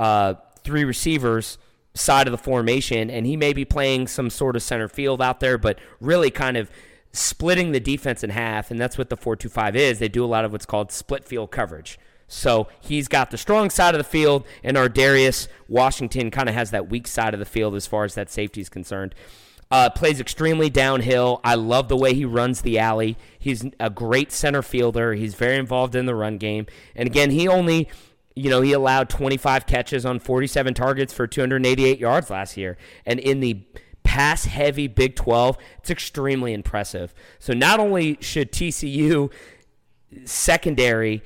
uh, 0.00 0.34
three 0.64 0.82
receivers 0.82 1.58
side 1.94 2.26
of 2.26 2.32
the 2.32 2.38
formation, 2.38 3.08
and 3.08 3.24
he 3.24 3.36
may 3.36 3.52
be 3.52 3.64
playing 3.64 4.08
some 4.08 4.30
sort 4.30 4.56
of 4.56 4.64
center 4.64 4.88
field 4.88 5.22
out 5.22 5.38
there, 5.38 5.56
but 5.56 5.78
really 6.00 6.30
kind 6.30 6.56
of 6.56 6.72
splitting 7.12 7.70
the 7.70 7.78
defense 7.78 8.24
in 8.24 8.30
half, 8.30 8.72
and 8.72 8.80
that's 8.80 8.98
what 8.98 9.10
the 9.10 9.16
four-two-five 9.16 9.76
is. 9.76 10.00
They 10.00 10.08
do 10.08 10.24
a 10.24 10.26
lot 10.26 10.44
of 10.44 10.50
what's 10.50 10.66
called 10.66 10.90
split 10.90 11.24
field 11.24 11.52
coverage. 11.52 12.00
So 12.26 12.66
he's 12.80 13.06
got 13.06 13.30
the 13.30 13.38
strong 13.38 13.70
side 13.70 13.94
of 13.94 13.98
the 13.98 14.04
field, 14.04 14.44
and 14.64 14.76
Ar'Darius 14.76 15.46
Washington 15.68 16.32
kind 16.32 16.48
of 16.48 16.54
has 16.56 16.72
that 16.72 16.88
weak 16.88 17.06
side 17.06 17.32
of 17.32 17.40
the 17.40 17.46
field 17.46 17.76
as 17.76 17.86
far 17.86 18.02
as 18.02 18.16
that 18.16 18.28
safety 18.28 18.60
is 18.60 18.68
concerned. 18.68 19.14
Uh, 19.70 19.88
plays 19.88 20.20
extremely 20.20 20.68
downhill. 20.68 21.40
I 21.44 21.54
love 21.54 21.88
the 21.88 21.96
way 21.96 22.12
he 22.12 22.24
runs 22.24 22.62
the 22.62 22.78
alley. 22.78 23.16
He's 23.38 23.64
a 23.78 23.88
great 23.88 24.32
center 24.32 24.62
fielder. 24.62 25.14
He's 25.14 25.34
very 25.36 25.56
involved 25.56 25.94
in 25.94 26.06
the 26.06 26.14
run 26.14 26.38
game. 26.38 26.66
And 26.96 27.06
again, 27.06 27.30
he 27.30 27.46
only, 27.46 27.88
you 28.34 28.50
know, 28.50 28.62
he 28.62 28.72
allowed 28.72 29.08
25 29.08 29.66
catches 29.66 30.04
on 30.04 30.18
47 30.18 30.74
targets 30.74 31.12
for 31.12 31.28
288 31.28 32.00
yards 32.00 32.30
last 32.30 32.56
year. 32.56 32.76
And 33.06 33.20
in 33.20 33.38
the 33.38 33.62
pass 34.02 34.44
heavy 34.46 34.88
Big 34.88 35.14
12, 35.14 35.56
it's 35.78 35.90
extremely 35.90 36.52
impressive. 36.52 37.14
So 37.38 37.52
not 37.52 37.78
only 37.78 38.18
should 38.20 38.50
TCU 38.50 39.30
secondary 40.24 41.22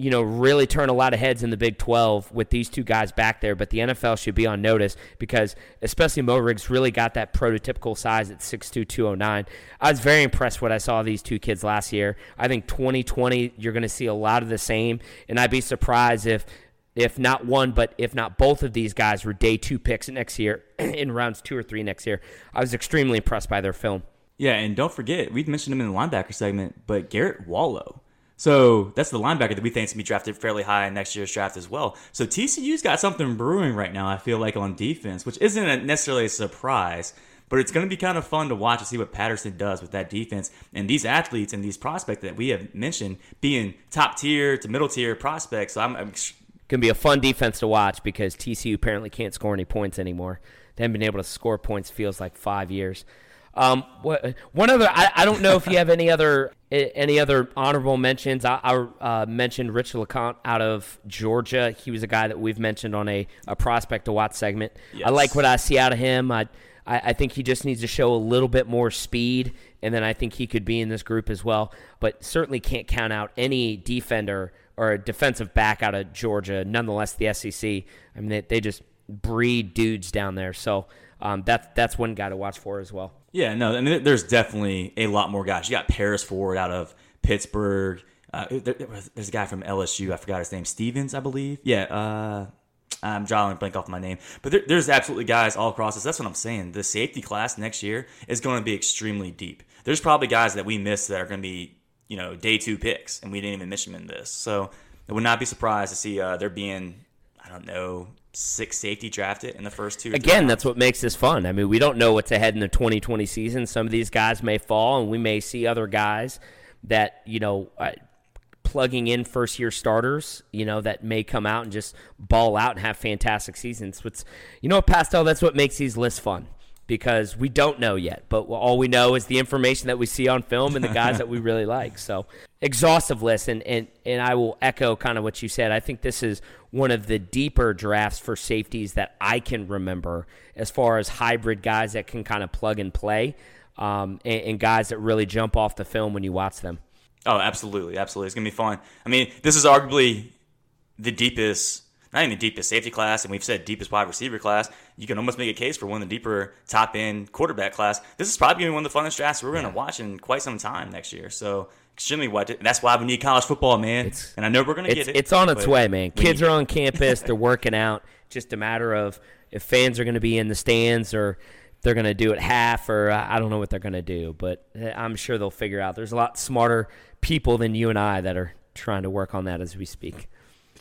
you 0.00 0.08
know, 0.10 0.22
really 0.22 0.66
turn 0.66 0.88
a 0.88 0.94
lot 0.94 1.12
of 1.12 1.20
heads 1.20 1.42
in 1.42 1.50
the 1.50 1.58
Big 1.58 1.76
12 1.76 2.32
with 2.32 2.48
these 2.48 2.70
two 2.70 2.82
guys 2.82 3.12
back 3.12 3.42
there. 3.42 3.54
But 3.54 3.68
the 3.68 3.80
NFL 3.80 4.18
should 4.18 4.34
be 4.34 4.46
on 4.46 4.62
notice 4.62 4.96
because, 5.18 5.54
especially 5.82 6.22
Moehrig's, 6.22 6.70
really 6.70 6.90
got 6.90 7.12
that 7.14 7.34
prototypical 7.34 7.96
size 7.96 8.30
at 8.30 8.38
6'2, 8.38 8.88
209. 8.88 9.44
I 9.78 9.90
was 9.90 10.00
very 10.00 10.22
impressed 10.22 10.62
what 10.62 10.72
I 10.72 10.78
saw 10.78 11.02
these 11.02 11.22
two 11.22 11.38
kids 11.38 11.62
last 11.62 11.92
year. 11.92 12.16
I 12.38 12.48
think 12.48 12.66
2020, 12.66 13.52
you're 13.58 13.74
going 13.74 13.82
to 13.82 13.90
see 13.90 14.06
a 14.06 14.14
lot 14.14 14.42
of 14.42 14.48
the 14.48 14.56
same. 14.56 15.00
And 15.28 15.38
I'd 15.38 15.50
be 15.50 15.60
surprised 15.60 16.26
if. 16.26 16.46
If 16.96 17.20
not 17.20 17.46
one, 17.46 17.70
but 17.70 17.94
if 17.98 18.16
not 18.16 18.36
both 18.36 18.64
of 18.64 18.72
these 18.72 18.94
guys 18.94 19.24
were 19.24 19.32
day 19.32 19.56
two 19.56 19.78
picks 19.78 20.08
next 20.08 20.40
year 20.40 20.64
in 20.78 21.12
rounds 21.12 21.40
two 21.40 21.56
or 21.56 21.62
three 21.62 21.84
next 21.84 22.04
year, 22.04 22.20
I 22.52 22.60
was 22.60 22.74
extremely 22.74 23.18
impressed 23.18 23.48
by 23.48 23.60
their 23.60 23.72
film. 23.72 24.02
Yeah, 24.38 24.54
and 24.54 24.74
don't 24.74 24.92
forget, 24.92 25.32
we've 25.32 25.46
mentioned 25.46 25.72
him 25.72 25.80
in 25.80 25.86
the 25.86 25.96
linebacker 25.96 26.34
segment, 26.34 26.82
but 26.88 27.08
Garrett 27.08 27.46
Wallow 27.46 28.02
so 28.40 28.84
that's 28.94 29.10
the 29.10 29.18
linebacker 29.18 29.54
that 29.54 29.62
we 29.62 29.68
think 29.68 29.84
is 29.84 29.90
going 29.90 29.96
to 29.96 29.96
be 29.98 30.02
drafted 30.04 30.34
fairly 30.34 30.62
high 30.62 30.86
in 30.86 30.94
next 30.94 31.14
year's 31.14 31.30
draft 31.30 31.58
as 31.58 31.68
well. 31.68 31.98
So 32.12 32.24
TCU's 32.24 32.80
got 32.80 32.98
something 32.98 33.36
brewing 33.36 33.74
right 33.74 33.92
now, 33.92 34.08
I 34.08 34.16
feel 34.16 34.38
like, 34.38 34.56
on 34.56 34.74
defense, 34.74 35.26
which 35.26 35.36
isn't 35.42 35.84
necessarily 35.84 36.24
a 36.24 36.30
surprise, 36.30 37.12
but 37.50 37.58
it's 37.58 37.70
going 37.70 37.84
to 37.84 37.90
be 37.90 37.98
kind 37.98 38.16
of 38.16 38.26
fun 38.26 38.48
to 38.48 38.54
watch 38.54 38.78
and 38.78 38.88
see 38.88 38.96
what 38.96 39.12
Patterson 39.12 39.58
does 39.58 39.82
with 39.82 39.90
that 39.90 40.08
defense. 40.08 40.50
And 40.72 40.88
these 40.88 41.04
athletes 41.04 41.52
and 41.52 41.62
these 41.62 41.76
prospects 41.76 42.22
that 42.22 42.36
we 42.36 42.48
have 42.48 42.74
mentioned 42.74 43.18
being 43.42 43.74
top 43.90 44.16
tier 44.16 44.56
to 44.56 44.68
middle 44.68 44.88
tier 44.88 45.14
prospects. 45.14 45.74
So 45.74 45.82
I'm, 45.82 45.94
I'm 45.94 46.06
going 46.06 46.14
to 46.70 46.78
be 46.78 46.88
a 46.88 46.94
fun 46.94 47.20
defense 47.20 47.58
to 47.58 47.66
watch 47.66 48.02
because 48.02 48.34
TCU 48.36 48.74
apparently 48.74 49.10
can't 49.10 49.34
score 49.34 49.52
any 49.52 49.66
points 49.66 49.98
anymore. 49.98 50.40
They 50.76 50.84
haven't 50.84 50.94
been 50.94 51.02
able 51.02 51.18
to 51.18 51.24
score 51.24 51.58
points, 51.58 51.90
feels 51.90 52.22
like 52.22 52.38
five 52.38 52.70
years. 52.70 53.04
Um, 53.54 53.84
what, 54.02 54.34
one 54.52 54.70
other, 54.70 54.88
I, 54.88 55.10
I 55.16 55.24
don't 55.24 55.42
know 55.42 55.56
if 55.56 55.66
you 55.66 55.78
have 55.78 55.90
any 55.90 56.10
other 56.10 56.52
any 56.70 57.18
other 57.18 57.50
honorable 57.56 57.96
mentions. 57.96 58.44
I, 58.44 58.60
I 58.62 59.22
uh, 59.22 59.26
mentioned 59.26 59.74
Rich 59.74 59.92
LeCounte 59.92 60.36
out 60.44 60.62
of 60.62 60.98
Georgia. 61.06 61.72
He 61.72 61.90
was 61.90 62.02
a 62.02 62.06
guy 62.06 62.28
that 62.28 62.38
we've 62.38 62.58
mentioned 62.58 62.94
on 62.94 63.08
a, 63.08 63.26
a 63.46 63.56
prospect 63.56 64.04
to 64.04 64.12
watch 64.12 64.34
segment. 64.34 64.72
Yes. 64.94 65.08
I 65.08 65.10
like 65.10 65.34
what 65.34 65.44
I 65.44 65.56
see 65.56 65.78
out 65.78 65.92
of 65.92 65.98
him. 65.98 66.30
I, 66.30 66.48
I, 66.86 66.98
I 67.06 67.12
think 67.12 67.32
he 67.32 67.42
just 67.42 67.64
needs 67.64 67.80
to 67.80 67.86
show 67.86 68.14
a 68.14 68.16
little 68.16 68.48
bit 68.48 68.68
more 68.68 68.90
speed, 68.90 69.52
and 69.82 69.92
then 69.92 70.04
I 70.04 70.12
think 70.12 70.34
he 70.34 70.46
could 70.46 70.64
be 70.64 70.80
in 70.80 70.88
this 70.88 71.02
group 71.02 71.28
as 71.28 71.44
well. 71.44 71.72
But 71.98 72.24
certainly 72.24 72.60
can't 72.60 72.86
count 72.86 73.12
out 73.12 73.32
any 73.36 73.76
defender 73.76 74.52
or 74.76 74.92
a 74.92 74.98
defensive 74.98 75.52
back 75.52 75.82
out 75.82 75.94
of 75.94 76.12
Georgia. 76.12 76.64
Nonetheless, 76.64 77.14
the 77.14 77.32
SEC. 77.34 77.68
I 78.16 78.20
mean, 78.20 78.28
they, 78.28 78.40
they 78.42 78.60
just 78.60 78.82
breed 79.08 79.74
dudes 79.74 80.12
down 80.12 80.36
there. 80.36 80.52
So 80.52 80.86
um, 81.20 81.42
that's 81.44 81.66
that's 81.74 81.98
one 81.98 82.14
guy 82.14 82.28
to 82.28 82.36
watch 82.36 82.58
for 82.58 82.80
as 82.80 82.92
well. 82.92 83.12
Yeah, 83.32 83.54
no, 83.54 83.76
I 83.76 83.80
mean, 83.80 84.02
there's 84.02 84.24
definitely 84.24 84.92
a 84.96 85.06
lot 85.06 85.30
more 85.30 85.44
guys. 85.44 85.68
You 85.68 85.76
got 85.76 85.88
Paris 85.88 86.22
Ford 86.22 86.56
out 86.56 86.70
of 86.70 86.94
Pittsburgh. 87.22 88.02
Uh, 88.32 88.46
there, 88.50 88.74
there's 89.14 89.28
a 89.28 89.32
guy 89.32 89.46
from 89.46 89.62
LSU. 89.62 90.12
I 90.12 90.16
forgot 90.16 90.38
his 90.38 90.52
name. 90.52 90.64
Stevens, 90.64 91.14
I 91.14 91.20
believe. 91.20 91.58
Yeah. 91.62 91.84
Uh, 91.84 92.46
I'm 93.02 93.24
drawing 93.24 93.52
a 93.52 93.54
blank 93.56 93.76
off 93.76 93.88
my 93.88 93.98
name, 93.98 94.18
but 94.42 94.52
there, 94.52 94.62
there's 94.66 94.88
absolutely 94.88 95.24
guys 95.24 95.56
all 95.56 95.70
across 95.70 95.94
this. 95.94 96.04
That's 96.04 96.18
what 96.18 96.26
I'm 96.26 96.34
saying. 96.34 96.72
The 96.72 96.82
safety 96.82 97.22
class 97.22 97.56
next 97.56 97.82
year 97.82 98.06
is 98.28 98.40
going 98.40 98.60
to 98.60 98.64
be 98.64 98.74
extremely 98.74 99.30
deep. 99.30 99.62
There's 99.84 100.00
probably 100.00 100.26
guys 100.26 100.54
that 100.54 100.66
we 100.66 100.76
missed 100.76 101.08
that 101.08 101.20
are 101.20 101.26
going 101.26 101.40
to 101.40 101.42
be, 101.42 101.78
you 102.08 102.18
know, 102.18 102.36
day 102.36 102.58
two 102.58 102.76
picks, 102.76 103.20
and 103.20 103.32
we 103.32 103.40
didn't 103.40 103.54
even 103.54 103.68
mention 103.70 103.94
them 103.94 104.02
in 104.02 104.08
this. 104.08 104.30
So 104.30 104.70
I 105.08 105.12
would 105.14 105.22
not 105.22 105.38
be 105.38 105.46
surprised 105.46 105.90
to 105.92 105.96
see 105.96 106.20
uh, 106.20 106.36
there 106.36 106.50
being, 106.50 106.96
I 107.50 107.54
don't 107.54 107.66
know, 107.66 108.06
six 108.32 108.76
safety 108.78 109.10
drafted 109.10 109.56
in 109.56 109.64
the 109.64 109.70
first 109.70 109.98
two. 109.98 110.12
Again, 110.12 110.46
that's 110.46 110.64
what 110.64 110.76
makes 110.76 111.00
this 111.00 111.16
fun. 111.16 111.46
I 111.46 111.52
mean, 111.52 111.68
we 111.68 111.80
don't 111.80 111.98
know 111.98 112.12
what's 112.12 112.30
ahead 112.30 112.54
in 112.54 112.60
the 112.60 112.68
2020 112.68 113.26
season. 113.26 113.66
Some 113.66 113.86
of 113.86 113.90
these 113.90 114.08
guys 114.08 114.40
may 114.42 114.58
fall, 114.58 115.00
and 115.00 115.10
we 115.10 115.18
may 115.18 115.40
see 115.40 115.66
other 115.66 115.86
guys 115.86 116.40
that 116.84 117.22
you 117.26 117.40
know. 117.40 117.68
Uh, 117.78 117.92
plugging 118.62 119.08
in 119.08 119.24
first 119.24 119.58
year 119.58 119.70
starters, 119.72 120.44
you 120.52 120.64
know, 120.64 120.80
that 120.80 121.02
may 121.02 121.24
come 121.24 121.44
out 121.44 121.64
and 121.64 121.72
just 121.72 121.92
ball 122.20 122.56
out 122.56 122.72
and 122.72 122.80
have 122.80 122.96
fantastic 122.96 123.56
seasons. 123.56 124.04
What's, 124.04 124.24
you 124.60 124.68
know, 124.68 124.80
Pastel, 124.80 125.24
that's 125.24 125.42
what 125.42 125.56
makes 125.56 125.76
these 125.76 125.96
lists 125.96 126.20
fun 126.20 126.46
because 126.86 127.36
we 127.36 127.48
don't 127.48 127.80
know 127.80 127.96
yet. 127.96 128.26
But 128.28 128.42
all 128.42 128.78
we 128.78 128.86
know 128.86 129.16
is 129.16 129.26
the 129.26 129.38
information 129.38 129.88
that 129.88 129.98
we 129.98 130.06
see 130.06 130.28
on 130.28 130.42
film 130.42 130.76
and 130.76 130.84
the 130.84 130.88
guys 130.88 131.18
that 131.18 131.28
we 131.28 131.38
really 131.40 131.66
like. 131.66 131.98
So 131.98 132.26
exhaustive 132.62 133.22
list, 133.22 133.48
and, 133.48 133.62
and 133.62 133.88
and 134.04 134.20
I 134.20 134.34
will 134.34 134.58
echo 134.60 134.96
kind 134.96 135.18
of 135.18 135.24
what 135.24 135.42
you 135.42 135.48
said. 135.48 135.72
I 135.72 135.80
think 135.80 136.02
this 136.02 136.22
is 136.22 136.42
one 136.70 136.90
of 136.90 137.06
the 137.06 137.18
deeper 137.18 137.74
drafts 137.74 138.18
for 138.18 138.36
safeties 138.36 138.94
that 138.94 139.16
I 139.20 139.40
can 139.40 139.66
remember, 139.66 140.26
as 140.54 140.70
far 140.70 140.98
as 140.98 141.08
hybrid 141.08 141.62
guys 141.62 141.94
that 141.94 142.06
can 142.06 142.24
kind 142.24 142.42
of 142.42 142.52
plug 142.52 142.78
and 142.78 142.92
play, 142.92 143.36
um, 143.78 144.20
and, 144.24 144.42
and 144.42 144.60
guys 144.60 144.90
that 144.90 144.98
really 144.98 145.26
jump 145.26 145.56
off 145.56 145.76
the 145.76 145.84
film 145.84 146.12
when 146.14 146.22
you 146.22 146.32
watch 146.32 146.60
them. 146.60 146.78
Oh, 147.26 147.38
absolutely, 147.38 147.98
absolutely. 147.98 148.26
It's 148.26 148.34
gonna 148.34 148.44
be 148.44 148.50
fun. 148.50 148.78
I 149.04 149.08
mean, 149.08 149.32
this 149.42 149.56
is 149.56 149.64
arguably 149.64 150.30
the 150.98 151.12
deepest 151.12 151.84
not 152.12 152.24
even 152.24 152.30
the 152.30 152.36
deepest 152.36 152.68
safety 152.68 152.90
class, 152.90 153.24
and 153.24 153.30
we've 153.30 153.44
said 153.44 153.64
deepest 153.64 153.92
wide 153.92 154.08
receiver 154.08 154.38
class. 154.38 154.68
You 154.96 155.06
can 155.06 155.16
almost 155.16 155.38
make 155.38 155.48
a 155.48 155.58
case 155.58 155.76
for 155.76 155.86
one 155.86 156.02
of 156.02 156.08
the 156.08 156.16
deeper 156.16 156.54
top 156.66 156.96
end 156.96 157.30
quarterback 157.30 157.72
class. 157.72 158.00
This 158.16 158.28
is 158.28 158.36
probably 158.36 158.64
going 158.64 158.66
to 158.66 158.72
be 158.72 158.74
one 158.74 158.86
of 158.86 158.92
the 158.92 158.98
funnest 158.98 159.16
drafts 159.16 159.42
we're 159.42 159.52
going 159.52 159.64
to 159.64 159.70
watch 159.70 160.00
in 160.00 160.18
quite 160.18 160.42
some 160.42 160.58
time 160.58 160.90
next 160.90 161.12
year. 161.12 161.30
So 161.30 161.68
extremely 161.94 162.28
what 162.28 162.56
that's 162.60 162.82
why 162.82 162.96
we 162.96 163.04
need 163.04 163.18
college 163.18 163.44
football, 163.44 163.78
man. 163.78 164.06
It's, 164.06 164.34
and 164.36 164.46
I 164.46 164.48
know 164.48 164.62
we're 164.62 164.74
going 164.74 164.88
to 164.88 164.94
get 164.94 165.08
it. 165.08 165.16
It's 165.16 165.32
on 165.32 165.48
its 165.48 165.66
way, 165.66 165.88
man. 165.88 166.10
Kids 166.12 166.42
are 166.42 166.50
on 166.50 166.66
campus, 166.66 167.20
they're 167.20 167.34
working 167.34 167.74
out. 167.74 168.02
Just 168.28 168.52
a 168.52 168.56
matter 168.56 168.94
of 168.94 169.20
if 169.50 169.62
fans 169.62 169.98
are 169.98 170.04
going 170.04 170.14
to 170.14 170.20
be 170.20 170.38
in 170.38 170.48
the 170.48 170.54
stands 170.54 171.12
or 171.14 171.38
they're 171.82 171.94
going 171.94 172.04
to 172.04 172.14
do 172.14 172.32
it 172.32 172.38
half 172.38 172.88
or 172.88 173.10
uh, 173.10 173.26
I 173.28 173.38
don't 173.38 173.50
know 173.50 173.58
what 173.58 173.70
they're 173.70 173.80
going 173.80 173.94
to 173.94 174.02
do, 174.02 174.34
but 174.38 174.66
uh, 174.80 174.90
I'm 174.90 175.16
sure 175.16 175.38
they'll 175.38 175.50
figure 175.50 175.80
out. 175.80 175.96
There's 175.96 176.12
a 176.12 176.16
lot 176.16 176.38
smarter 176.38 176.88
people 177.20 177.58
than 177.58 177.74
you 177.74 177.90
and 177.90 177.98
I 177.98 178.20
that 178.20 178.36
are 178.36 178.52
trying 178.74 179.02
to 179.02 179.10
work 179.10 179.34
on 179.34 179.44
that 179.44 179.60
as 179.60 179.76
we 179.76 179.84
speak 179.84 180.28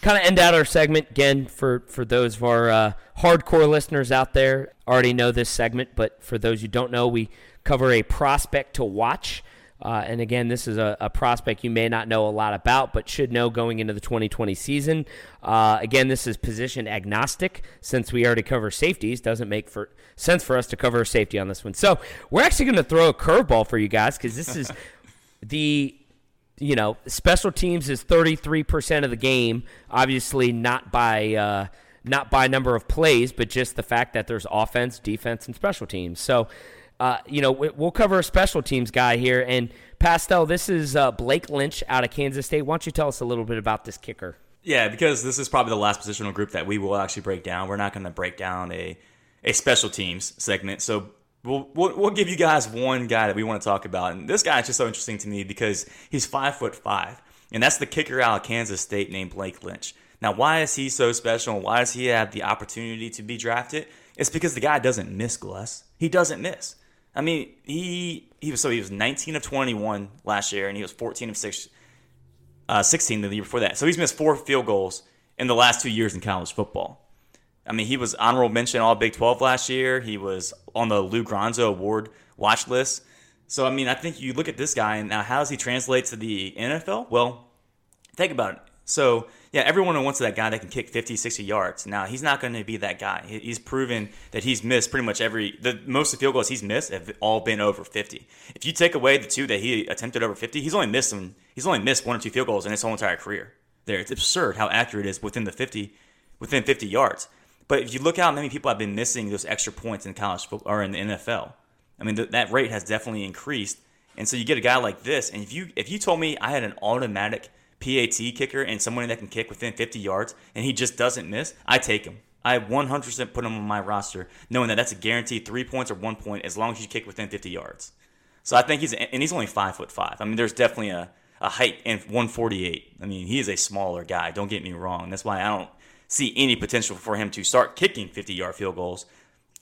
kind 0.01 0.17
of 0.17 0.23
end 0.23 0.39
out 0.39 0.53
our 0.53 0.65
segment 0.65 1.09
again 1.09 1.45
for 1.45 1.83
for 1.87 2.05
those 2.05 2.37
of 2.37 2.43
our 2.43 2.69
uh, 2.69 2.93
hardcore 3.19 3.67
listeners 3.67 4.11
out 4.11 4.33
there 4.33 4.71
already 4.87 5.13
know 5.13 5.31
this 5.31 5.49
segment 5.49 5.89
but 5.95 6.23
for 6.23 6.37
those 6.37 6.61
who 6.61 6.67
don't 6.67 6.91
know 6.91 7.07
we 7.07 7.29
cover 7.63 7.91
a 7.91 8.01
prospect 8.03 8.75
to 8.75 8.83
watch 8.83 9.43
uh, 9.81 10.03
and 10.05 10.19
again 10.21 10.47
this 10.47 10.67
is 10.67 10.77
a, 10.77 10.97
a, 10.99 11.09
prospect 11.09 11.63
you 11.63 11.69
may 11.69 11.87
not 11.87 12.07
know 12.07 12.27
a 12.27 12.29
lot 12.29 12.53
about 12.53 12.91
but 12.91 13.07
should 13.07 13.31
know 13.31 13.49
going 13.49 13.79
into 13.79 13.93
the 13.93 13.99
2020 13.99 14.53
season. 14.53 15.05
Uh, 15.41 15.77
again 15.81 16.07
this 16.07 16.27
is 16.27 16.37
position 16.37 16.87
agnostic. 16.87 17.63
Since 17.81 18.11
we 18.11 18.25
already 18.25 18.43
cover 18.43 18.71
safeties 18.71 19.21
doesn't 19.21 19.49
make 19.49 19.69
for 19.69 19.89
sense 20.15 20.43
for 20.43 20.57
us 20.57 20.67
to 20.67 20.75
cover 20.75 21.05
safety 21.05 21.39
on 21.39 21.47
this 21.47 21.63
one. 21.63 21.73
So 21.73 21.99
we're 22.29 22.43
actually 22.43 22.65
going 22.65 22.75
to 22.75 22.83
throw 22.83 23.07
a 23.09 23.13
curveball 23.13 23.67
for 23.67 23.77
you 23.77 23.87
guys 23.87 24.17
because 24.17 24.35
this 24.35 24.55
is 24.55 24.71
the 25.41 25.95
you 26.59 26.75
know, 26.75 26.97
special 27.07 27.51
teams 27.51 27.89
is 27.89 28.03
33% 28.03 29.03
of 29.03 29.09
the 29.09 29.15
game, 29.15 29.63
obviously 29.89 30.51
not 30.51 30.91
by 30.91 31.33
uh, 31.35 31.67
not 32.03 32.29
by 32.29 32.47
number 32.47 32.75
of 32.75 32.87
plays, 32.87 33.31
but 33.31 33.49
just 33.49 33.75
the 33.75 33.83
fact 33.83 34.13
that 34.13 34.27
there's 34.27 34.45
offense, 34.51 34.99
defense, 34.99 35.45
and 35.47 35.55
special 35.55 35.87
teams. 35.87 36.19
So, 36.19 36.47
uh, 36.99 37.17
you 37.27 37.41
know, 37.41 37.51
we'll 37.51 37.91
cover 37.91 38.19
a 38.19 38.23
special 38.23 38.61
teams 38.61 38.91
guy 38.91 39.17
here. 39.17 39.45
And 39.47 39.69
Pastel, 39.99 40.45
this 40.45 40.69
is 40.69 40.95
uh, 40.95 41.11
Blake 41.11 41.49
Lynch 41.49 41.83
out 41.87 42.03
of 42.03 42.11
Kansas 42.11 42.45
State. 42.45 42.63
Why 42.63 42.73
don't 42.73 42.85
you 42.85 42.91
tell 42.91 43.07
us 43.07 43.19
a 43.19 43.25
little 43.25 43.45
bit 43.45 43.57
about 43.57 43.85
this 43.85 43.97
kicker? 43.97 44.37
Yeah, 44.63 44.89
because 44.89 45.23
this 45.23 45.39
is 45.39 45.47
probably 45.47 45.71
the 45.71 45.77
last 45.77 46.01
positional 46.01 46.33
group 46.33 46.51
that 46.51 46.67
we 46.67 46.77
will 46.77 46.95
actually 46.95 47.21
break 47.21 47.43
down. 47.43 47.69
We're 47.69 47.77
not 47.77 47.93
going 47.93 48.03
to 48.03 48.09
break 48.09 48.37
down 48.37 48.71
a 48.71 48.97
a 49.41 49.53
special 49.53 49.89
teams 49.89 50.33
segment. 50.41 50.81
So 50.81 51.11
We'll, 51.43 51.69
we'll, 51.73 51.97
we'll 51.97 52.09
give 52.09 52.27
you 52.27 52.35
guys 52.35 52.67
one 52.67 53.07
guy 53.07 53.27
that 53.27 53.35
we 53.35 53.43
want 53.43 53.61
to 53.61 53.65
talk 53.65 53.85
about, 53.85 54.11
and 54.11 54.27
this 54.27 54.43
guy 54.43 54.59
is 54.59 54.65
just 54.67 54.77
so 54.77 54.87
interesting 54.87 55.17
to 55.19 55.29
me 55.29 55.45
because 55.45 55.89
he's 56.09 56.25
five 56.25 56.57
foot 56.57 56.75
five, 56.75 57.21
and 57.51 57.63
that's 57.63 57.77
the 57.77 57.85
kicker 57.85 58.19
out 58.19 58.41
of 58.41 58.43
Kansas 58.45 58.81
State 58.81 59.09
named 59.09 59.31
Blake 59.31 59.63
Lynch. 59.63 59.95
Now, 60.21 60.33
why 60.33 60.61
is 60.61 60.75
he 60.75 60.89
so 60.89 61.13
special? 61.13 61.55
And 61.55 61.63
why 61.63 61.79
does 61.79 61.93
he 61.93 62.07
have 62.07 62.31
the 62.31 62.43
opportunity 62.43 63.09
to 63.11 63.23
be 63.23 63.37
drafted? 63.37 63.87
It's 64.17 64.29
because 64.29 64.53
the 64.53 64.59
guy 64.59 64.79
doesn't 64.79 65.09
miss, 65.09 65.37
Gless. 65.37 65.85
He 65.97 66.09
doesn't 66.09 66.41
miss. 66.41 66.75
I 67.19 67.21
mean, 67.21 67.49
he 67.63 68.29
he 68.39 68.49
was 68.49 68.61
so 68.61 68.69
he 68.69 68.79
was 68.79 68.89
19 68.89 69.35
of 69.35 69.41
21 69.41 70.07
last 70.23 70.53
year, 70.53 70.69
and 70.69 70.77
he 70.77 70.81
was 70.81 70.93
14 70.93 71.29
of 71.29 71.35
six, 71.35 71.67
uh, 72.69 72.81
16 72.81 73.19
the 73.19 73.27
year 73.27 73.43
before 73.43 73.59
that. 73.59 73.77
So 73.77 73.85
he's 73.85 73.97
missed 73.97 74.15
four 74.15 74.37
field 74.37 74.65
goals 74.65 75.03
in 75.37 75.47
the 75.47 75.53
last 75.53 75.81
two 75.81 75.89
years 75.89 76.15
in 76.15 76.21
college 76.21 76.53
football. 76.53 77.11
I 77.67 77.73
mean, 77.73 77.87
he 77.87 77.97
was 77.97 78.15
honorable 78.15 78.47
mention 78.47 78.79
All 78.79 78.95
Big 78.95 79.11
12 79.11 79.41
last 79.41 79.67
year. 79.67 79.99
He 79.99 80.17
was 80.17 80.53
on 80.73 80.87
the 80.87 81.01
Lou 81.01 81.25
Groza 81.25 81.67
Award 81.67 82.07
watch 82.37 82.69
list. 82.69 83.03
So 83.47 83.67
I 83.67 83.69
mean, 83.69 83.89
I 83.89 83.95
think 83.95 84.21
you 84.21 84.31
look 84.31 84.47
at 84.47 84.55
this 84.55 84.73
guy 84.73 84.95
and 84.95 85.09
now 85.09 85.21
how 85.21 85.39
does 85.39 85.49
he 85.49 85.57
translate 85.57 86.05
to 86.05 86.15
the 86.15 86.55
NFL? 86.57 87.09
Well, 87.09 87.47
think 88.15 88.31
about 88.31 88.53
it. 88.53 88.59
So 88.85 89.27
yeah, 89.51 89.61
everyone 89.61 90.01
wants 90.03 90.19
that 90.19 90.35
guy 90.35 90.51
that 90.51 90.59
can 90.59 90.69
kick 90.69 90.89
50, 90.89 91.15
60 91.15 91.43
yards. 91.43 91.87
Now 91.87 92.05
he's 92.05 92.21
not 92.21 92.39
going 92.39 92.53
to 92.53 92.63
be 92.63 92.77
that 92.77 92.99
guy. 92.99 93.23
He's 93.25 93.57
proven 93.57 94.09
that 94.31 94.43
he's 94.43 94.63
missed 94.63 94.91
pretty 94.91 95.05
much 95.05 95.21
every 95.21 95.57
the 95.59 95.79
most 95.87 96.13
of 96.13 96.19
the 96.19 96.23
field 96.23 96.33
goals 96.33 96.49
he's 96.49 96.61
missed 96.61 96.91
have 96.91 97.11
all 97.19 97.39
been 97.39 97.59
over 97.59 97.83
50. 97.83 98.27
If 98.55 98.65
you 98.65 98.73
take 98.73 98.93
away 98.93 99.17
the 99.17 99.27
two 99.27 99.47
that 99.47 99.59
he 99.59 99.87
attempted 99.87 100.21
over 100.21 100.35
50, 100.35 100.61
he's 100.61 100.75
only 100.75 100.87
missed 100.87 101.09
them. 101.09 101.35
He's 101.55 101.65
only 101.65 101.79
missed 101.79 102.05
one 102.05 102.15
or 102.15 102.19
two 102.19 102.29
field 102.29 102.47
goals 102.47 102.65
in 102.65 102.71
his 102.71 102.81
whole 102.81 102.91
entire 102.91 103.15
career. 103.15 103.53
There, 103.85 103.99
it's 103.99 104.11
absurd 104.11 104.57
how 104.57 104.69
accurate 104.69 105.07
it 105.07 105.09
is 105.09 105.23
within 105.23 105.45
the 105.45 105.51
50, 105.51 105.93
within 106.39 106.63
50 106.63 106.85
yards. 106.85 107.27
But 107.67 107.81
if 107.81 107.93
you 107.93 107.99
look 107.99 108.17
how 108.17 108.31
many 108.31 108.49
people 108.49 108.69
have 108.69 108.77
been 108.77 108.93
missing 108.93 109.29
those 109.29 109.45
extra 109.45 109.73
points 109.73 110.05
in 110.05 110.13
college 110.13 110.45
football 110.45 110.71
or 110.71 110.83
in 110.83 110.91
the 110.91 110.99
NFL, 110.99 111.53
I 111.99 112.03
mean 112.03 112.15
th- 112.15 112.29
that 112.29 112.51
rate 112.51 112.69
has 112.69 112.83
definitely 112.83 113.23
increased. 113.23 113.79
And 114.15 114.27
so 114.27 114.37
you 114.37 114.45
get 114.45 114.59
a 114.59 114.61
guy 114.61 114.75
like 114.77 115.03
this, 115.03 115.29
and 115.29 115.41
if 115.41 115.53
you 115.53 115.69
if 115.75 115.89
you 115.89 115.97
told 115.97 116.19
me 116.19 116.37
I 116.39 116.51
had 116.51 116.63
an 116.63 116.73
automatic 116.81 117.49
PAT 117.79 118.35
kicker 118.35 118.61
and 118.61 118.81
someone 118.81 119.07
that 119.07 119.19
can 119.19 119.27
kick 119.27 119.49
within 119.49 119.73
50 119.73 119.99
yards 119.99 120.35
and 120.55 120.65
he 120.65 120.73
just 120.73 120.97
doesn't 120.97 121.29
miss, 121.29 121.53
I 121.65 121.77
take 121.77 122.05
him. 122.05 122.19
I 122.43 122.59
100% 122.59 123.33
put 123.33 123.45
him 123.45 123.53
on 123.53 123.63
my 123.63 123.79
roster, 123.79 124.27
knowing 124.49 124.69
that 124.69 124.75
that's 124.75 124.91
a 124.91 124.95
guaranteed 124.95 125.45
three 125.45 125.63
points 125.63 125.91
or 125.91 125.95
one 125.95 126.15
point 126.15 126.45
as 126.45 126.57
long 126.57 126.71
as 126.71 126.81
you 126.81 126.87
kick 126.87 127.05
within 127.05 127.29
50 127.29 127.49
yards. 127.49 127.91
So 128.43 128.55
I 128.55 128.61
think 128.61 128.81
he's 128.81 128.93
and 128.93 129.21
he's 129.21 129.33
only 129.33 129.45
five 129.45 129.75
foot 129.75 129.91
five. 129.91 130.17
I 130.19 130.25
mean, 130.25 130.35
there's 130.35 130.53
definitely 130.53 130.89
a, 130.89 131.09
a 131.41 131.49
height 131.49 131.81
in 131.85 131.97
148. 131.99 132.97
I 133.01 133.05
mean, 133.05 133.27
he 133.27 133.39
is 133.39 133.49
a 133.49 133.57
smaller 133.57 134.03
guy. 134.03 134.31
Don't 134.31 134.49
get 134.49 134.63
me 134.63 134.73
wrong. 134.73 135.09
That's 135.09 135.25
why 135.25 135.41
I 135.41 135.45
don't 135.45 135.69
see 136.07 136.33
any 136.35 136.55
potential 136.55 136.95
for 136.95 137.15
him 137.15 137.29
to 137.31 137.43
start 137.43 137.75
kicking 137.75 138.07
50 138.07 138.33
yard 138.33 138.55
field 138.55 138.75
goals. 138.75 139.05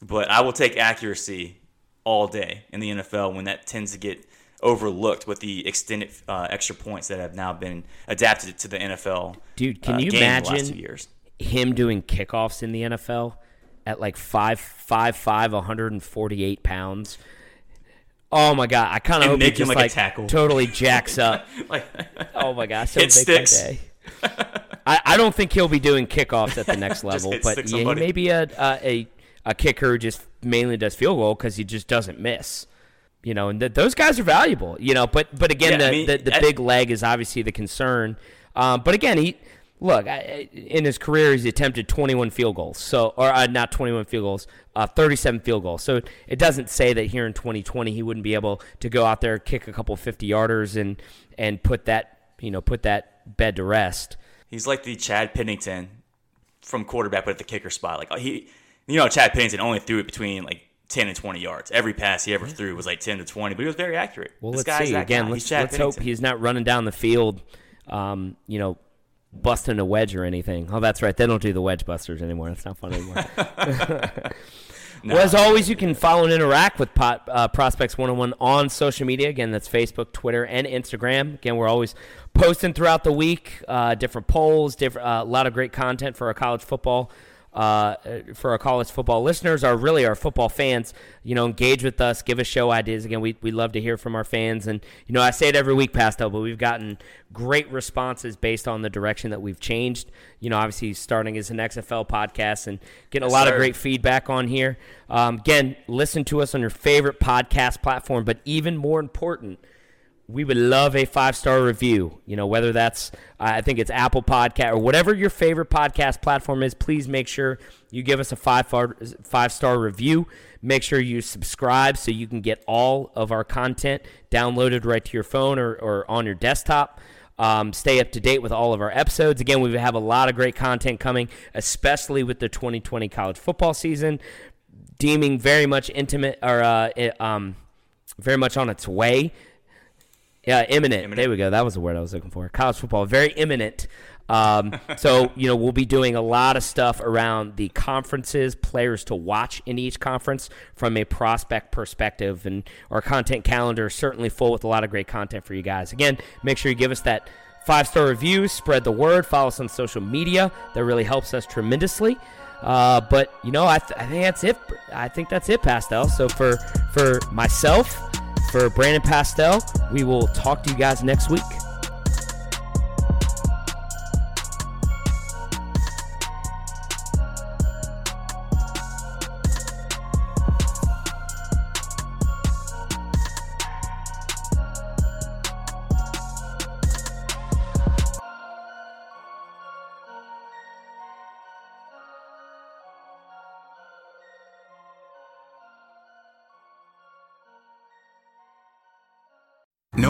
But 0.01 0.29
I 0.29 0.41
will 0.41 0.53
take 0.53 0.77
accuracy 0.77 1.57
all 2.03 2.27
day 2.27 2.65
in 2.71 2.79
the 2.79 2.91
NFL 2.91 3.33
when 3.33 3.45
that 3.45 3.65
tends 3.65 3.91
to 3.91 3.97
get 3.97 4.25
overlooked 4.61 5.27
with 5.27 5.39
the 5.39 5.67
extended 5.67 6.11
uh, 6.27 6.47
extra 6.49 6.75
points 6.75 7.07
that 7.09 7.19
have 7.19 7.35
now 7.35 7.53
been 7.53 7.83
adapted 8.07 8.57
to 8.59 8.67
the 8.67 8.77
NFL. 8.77 9.35
Dude, 9.55 9.81
can 9.81 9.95
uh, 9.95 9.99
you 9.99 10.11
game 10.11 10.19
the 10.43 10.49
last 10.49 10.69
imagine 10.71 10.97
him 11.39 11.75
doing 11.75 12.01
kickoffs 12.01 12.63
in 12.63 12.71
the 12.71 12.81
NFL 12.83 13.35
at 13.85 13.99
like 13.99 14.17
five 14.17 14.59
five 14.59 15.15
five, 15.15 15.53
148 15.53 16.63
pounds? 16.63 17.17
Oh 18.31 18.53
my 18.53 18.67
god! 18.67 18.89
I 18.91 18.99
kind 18.99 19.23
of 19.23 19.29
hope 19.29 19.41
he 19.41 19.51
just 19.51 19.73
like 19.73 19.95
like 19.95 20.27
totally 20.27 20.67
jacks 20.67 21.17
up. 21.17 21.47
Like, 21.69 21.85
Oh 22.35 22.53
my 22.53 22.65
gosh, 22.65 22.91
so 22.91 22.99
that 22.99 23.11
sticks. 23.11 23.63
I, 24.85 25.01
I 25.05 25.17
don't 25.17 25.35
think 25.35 25.51
he'll 25.53 25.67
be 25.67 25.79
doing 25.79 26.07
kickoffs 26.07 26.57
at 26.57 26.65
the 26.65 26.77
next 26.77 27.03
level, 27.03 27.33
but 27.43 27.69
yeah, 27.69 27.79
he 27.79 27.95
may 27.95 28.11
be 28.11 28.29
a 28.29 28.43
a, 28.57 28.79
a, 28.83 29.07
a 29.45 29.53
kicker 29.53 29.91
who 29.91 29.97
just 29.97 30.25
mainly 30.41 30.77
does 30.77 30.95
field 30.95 31.17
goal 31.17 31.35
because 31.35 31.57
he 31.57 31.63
just 31.63 31.87
doesn't 31.87 32.19
miss. 32.19 32.67
You 33.27 33.33
know, 33.33 33.49
and 33.49 33.59
th- 33.59 33.73
those 33.73 33.93
guys 33.93 34.19
are 34.19 34.23
valuable. 34.23 34.77
You 34.79 34.93
know, 34.93 35.05
but 35.05 35.27
but 35.37 35.51
again, 35.51 35.73
Yeah, 35.73 35.77
the, 35.79 35.87
I 35.87 35.91
mean, 35.91 36.07
the 36.07 36.17
the 36.17 36.35
I- 36.35 36.39
big 36.39 36.59
leg 36.59 36.91
is 36.91 37.03
obviously 37.03 37.41
the 37.41 37.51
concern. 37.51 38.15
Um, 38.55 38.81
but 38.85 38.93
again, 38.93 39.17
he 39.17 39.35
look 39.79 40.07
I, 40.07 40.49
in 40.53 40.85
his 40.85 40.97
career 40.97 41.33
he's 41.33 41.45
attempted 41.45 41.87
21 41.89 42.29
field 42.29 42.55
goals, 42.55 42.77
so 42.77 43.13
or 43.17 43.27
uh, 43.29 43.45
not 43.47 43.71
21 43.71 44.05
field 44.05 44.23
goals, 44.23 44.47
uh, 44.75 44.87
37 44.87 45.41
field 45.41 45.63
goals. 45.63 45.83
So 45.83 46.01
it 46.27 46.39
doesn't 46.39 46.69
say 46.69 46.93
that 46.93 47.07
here 47.07 47.27
in 47.27 47.33
2020 47.33 47.91
he 47.91 48.01
wouldn't 48.01 48.23
be 48.23 48.33
able 48.33 48.61
to 48.79 48.89
go 48.89 49.03
out 49.05 49.19
there 49.21 49.37
kick 49.39 49.67
a 49.67 49.73
couple 49.73 49.95
50 49.97 50.27
yarders 50.27 50.79
and 50.79 51.01
and 51.37 51.61
put 51.61 51.83
that 51.85 52.17
you 52.39 52.49
know 52.49 52.61
put 52.61 52.83
that 52.83 53.35
bed 53.37 53.57
to 53.57 53.63
rest. 53.65 54.15
He's 54.49 54.65
like 54.65 54.83
the 54.83 54.95
Chad 54.95 55.33
Pennington 55.33 55.89
from 56.61 56.85
quarterback, 56.85 57.25
but 57.25 57.31
at 57.31 57.37
the 57.39 57.43
kicker 57.43 57.69
spot. 57.69 57.99
Like 57.99 58.19
he, 58.19 58.47
you 58.87 58.95
know, 58.95 59.09
Chad 59.09 59.33
Pennington 59.33 59.59
only 59.59 59.79
threw 59.79 59.99
it 59.99 60.05
between 60.05 60.43
like 60.45 60.61
ten 60.89 61.07
and 61.07 61.15
twenty 61.15 61.39
yards. 61.39 61.71
Every 61.71 61.93
pass 61.93 62.25
he 62.25 62.33
ever 62.33 62.47
threw 62.47 62.75
was 62.75 62.85
like 62.85 62.99
ten 62.99 63.17
to 63.17 63.25
twenty, 63.25 63.55
but 63.55 63.61
he 63.61 63.67
was 63.67 63.75
very 63.75 63.95
accurate. 63.95 64.31
Well, 64.41 64.51
this 64.51 64.67
let's 64.67 64.89
see 64.89 64.95
again. 64.95 65.25
guy. 65.25 65.31
Let's, 65.31 65.51
let's 65.51 65.77
hope 65.77 65.99
he's 65.99 66.21
not 66.21 66.39
running 66.39 66.63
down 66.63 66.85
the 66.85 66.91
field, 66.91 67.41
um, 67.87 68.35
you 68.47 68.59
know, 68.59 68.77
busting 69.33 69.79
a 69.79 69.85
wedge 69.85 70.15
or 70.15 70.23
anything. 70.23 70.69
Oh, 70.71 70.79
that's 70.79 71.01
right. 71.01 71.15
They 71.15 71.27
don't 71.27 71.41
do 71.41 71.53
the 71.53 71.61
wedge 71.61 71.85
busters 71.85 72.21
anymore. 72.21 72.49
That's 72.49 72.65
not 72.65 72.77
fun 72.77 72.93
anymore. 72.93 73.25
Well, 75.03 75.19
as 75.19 75.35
always, 75.35 75.69
you 75.69 75.75
can 75.75 75.93
follow 75.93 76.23
and 76.23 76.33
interact 76.33 76.79
with 76.79 76.93
Pot, 76.93 77.27
uh, 77.31 77.47
Prospects 77.47 77.97
101 77.97 78.33
on 78.39 78.69
social 78.69 79.05
media. 79.05 79.29
Again, 79.29 79.51
that's 79.51 79.69
Facebook, 79.69 80.11
Twitter, 80.11 80.45
and 80.45 80.65
Instagram. 80.67 81.35
Again, 81.35 81.55
we're 81.55 81.67
always 81.67 81.95
posting 82.33 82.73
throughout 82.73 83.03
the 83.03 83.11
week, 83.11 83.63
uh, 83.67 83.95
different 83.95 84.27
polls, 84.27 84.75
different, 84.75 85.07
uh, 85.07 85.23
a 85.23 85.25
lot 85.25 85.47
of 85.47 85.53
great 85.53 85.71
content 85.71 86.17
for 86.17 86.27
our 86.27 86.33
college 86.33 86.61
football. 86.63 87.11
Uh, 87.57 87.95
for 88.35 88.51
our 88.51 88.59
college 88.59 88.91
football 88.91 89.23
listeners, 89.23 89.63
or 89.63 89.75
really 89.75 90.05
our 90.05 90.13
football 90.13 90.47
fans, 90.47 90.93
you 91.23 91.33
know, 91.33 91.47
engage 91.47 91.83
with 91.83 91.99
us, 91.99 92.21
give 92.21 92.37
us 92.37 92.45
show 92.45 92.69
ideas. 92.69 93.03
Again, 93.03 93.19
we 93.19 93.35
we 93.41 93.49
love 93.49 93.71
to 93.71 93.81
hear 93.81 93.97
from 93.97 94.13
our 94.13 94.23
fans, 94.23 94.67
and 94.67 94.85
you 95.07 95.13
know, 95.13 95.21
I 95.21 95.31
say 95.31 95.47
it 95.47 95.55
every 95.55 95.73
week, 95.73 95.91
Pastel, 95.91 96.29
but 96.29 96.41
we've 96.41 96.59
gotten 96.59 96.99
great 97.33 97.67
responses 97.71 98.35
based 98.35 98.67
on 98.67 98.83
the 98.83 98.91
direction 98.91 99.31
that 99.31 99.41
we've 99.41 99.59
changed. 99.59 100.11
You 100.39 100.51
know, 100.51 100.57
obviously 100.57 100.93
starting 100.93 101.35
as 101.35 101.49
an 101.49 101.57
XFL 101.57 102.07
podcast 102.07 102.67
and 102.67 102.77
getting 103.09 103.27
a 103.27 103.31
lot 103.31 103.47
of 103.47 103.55
great 103.55 103.75
feedback 103.75 104.29
on 104.29 104.49
here. 104.49 104.77
Um, 105.09 105.37
again, 105.39 105.77
listen 105.87 106.23
to 106.25 106.43
us 106.43 106.53
on 106.53 106.61
your 106.61 106.69
favorite 106.69 107.19
podcast 107.19 107.81
platform, 107.81 108.23
but 108.23 108.37
even 108.45 108.77
more 108.77 108.99
important, 108.99 109.57
we 110.27 110.43
would 110.43 110.57
love 110.57 110.95
a 110.95 111.05
five 111.05 111.35
star 111.35 111.63
review. 111.63 112.19
You 112.25 112.35
know, 112.35 112.47
whether 112.47 112.73
that's 112.73 113.11
I 113.39 113.61
think 113.61 113.79
it's 113.79 113.89
Apple 113.89 114.21
Podcast 114.21 114.73
or 114.73 114.77
whatever 114.77 115.13
your 115.13 115.29
favorite 115.29 115.69
podcast 115.69 116.21
platform 116.21 116.63
is. 116.63 116.73
Please 116.73 117.07
make 117.07 117.27
sure 117.27 117.59
you 117.91 118.03
give 118.03 118.19
us 118.19 118.31
a 118.31 118.35
five 118.35 118.67
five 119.23 119.51
star 119.51 119.79
review. 119.79 120.27
Make 120.61 120.83
sure 120.83 120.99
you 120.99 121.21
subscribe 121.21 121.97
so 121.97 122.11
you 122.11 122.27
can 122.27 122.41
get 122.41 122.63
all 122.67 123.11
of 123.15 123.31
our 123.31 123.43
content 123.43 124.01
downloaded 124.31 124.85
right 124.85 125.03
to 125.05 125.13
your 125.13 125.23
phone 125.23 125.59
or, 125.59 125.75
or 125.75 126.09
on 126.09 126.25
your 126.25 126.35
desktop. 126.35 126.99
Um, 127.39 127.71
stay 127.71 127.99
up 127.99 128.11
to 128.13 128.19
date 128.19 128.41
with 128.41 128.51
all 128.51 128.73
of 128.73 128.81
our 128.81 128.91
episodes. 128.91 129.39
Again, 129.39 129.61
we 129.61 129.71
have 129.73 129.93
a 129.93 129.99
lot 129.99 130.27
of 130.27 130.35
great 130.35 130.55
content 130.55 130.99
coming, 130.99 131.29
especially 131.53 132.23
with 132.23 132.39
the 132.39 132.49
2020 132.49 133.07
college 133.09 133.37
football 133.37 133.75
season, 133.75 134.19
deeming 134.97 135.39
very 135.39 135.67
much 135.67 135.91
intimate 135.91 136.39
or 136.41 136.63
uh, 136.63 136.89
um, 137.19 137.55
very 138.17 138.37
much 138.37 138.57
on 138.57 138.69
its 138.69 138.87
way. 138.87 139.31
Yeah, 140.47 140.63
imminent. 140.63 141.03
Imminent. 141.03 141.17
There 141.17 141.29
we 141.29 141.35
go. 141.35 141.49
That 141.49 141.65
was 141.65 141.73
the 141.73 141.81
word 141.81 141.97
I 141.97 141.99
was 141.99 142.13
looking 142.13 142.31
for. 142.31 142.47
College 142.47 142.77
football, 142.77 143.05
very 143.05 143.33
imminent. 143.33 143.85
Um, 144.29 144.79
so 144.97 145.29
you 145.35 145.47
know 145.47 145.57
we'll 145.57 145.73
be 145.73 145.85
doing 145.85 146.15
a 146.15 146.21
lot 146.21 146.55
of 146.55 146.63
stuff 146.63 147.01
around 147.01 147.57
the 147.57 147.67
conferences, 147.69 148.55
players 148.55 149.03
to 149.05 149.15
watch 149.15 149.61
in 149.65 149.77
each 149.77 149.99
conference 149.99 150.49
from 150.73 150.95
a 150.95 151.03
prospect 151.03 151.73
perspective, 151.73 152.45
and 152.45 152.63
our 152.89 153.01
content 153.01 153.43
calendar 153.43 153.87
is 153.87 153.93
certainly 153.93 154.29
full 154.29 154.53
with 154.53 154.63
a 154.63 154.67
lot 154.67 154.85
of 154.85 154.89
great 154.89 155.07
content 155.07 155.43
for 155.45 155.53
you 155.53 155.61
guys. 155.61 155.91
Again, 155.91 156.17
make 156.43 156.57
sure 156.57 156.69
you 156.69 156.77
give 156.77 156.91
us 156.91 157.01
that 157.01 157.29
five 157.65 157.85
star 157.85 158.07
review, 158.07 158.47
spread 158.47 158.85
the 158.85 158.91
word, 158.91 159.25
follow 159.25 159.49
us 159.49 159.59
on 159.59 159.67
social 159.67 160.01
media. 160.01 160.49
That 160.75 160.85
really 160.85 161.03
helps 161.03 161.33
us 161.33 161.45
tremendously. 161.45 162.17
Uh, 162.61 163.01
but 163.01 163.33
you 163.43 163.51
know, 163.51 163.67
I, 163.67 163.79
th- 163.79 163.99
I 163.99 164.05
think 164.05 164.23
that's 164.23 164.45
it. 164.45 164.57
I 164.93 165.09
think 165.09 165.27
that's 165.27 165.49
it, 165.49 165.61
Pastel. 165.61 166.07
So 166.07 166.29
for 166.29 166.55
for 166.93 167.19
myself, 167.33 168.01
for 168.57 168.69
Brandon 168.71 169.01
Pastel, 169.01 169.63
we 169.91 170.03
will 170.03 170.27
talk 170.27 170.63
to 170.63 170.71
you 170.71 170.75
guys 170.75 171.03
next 171.03 171.29
week. 171.29 171.66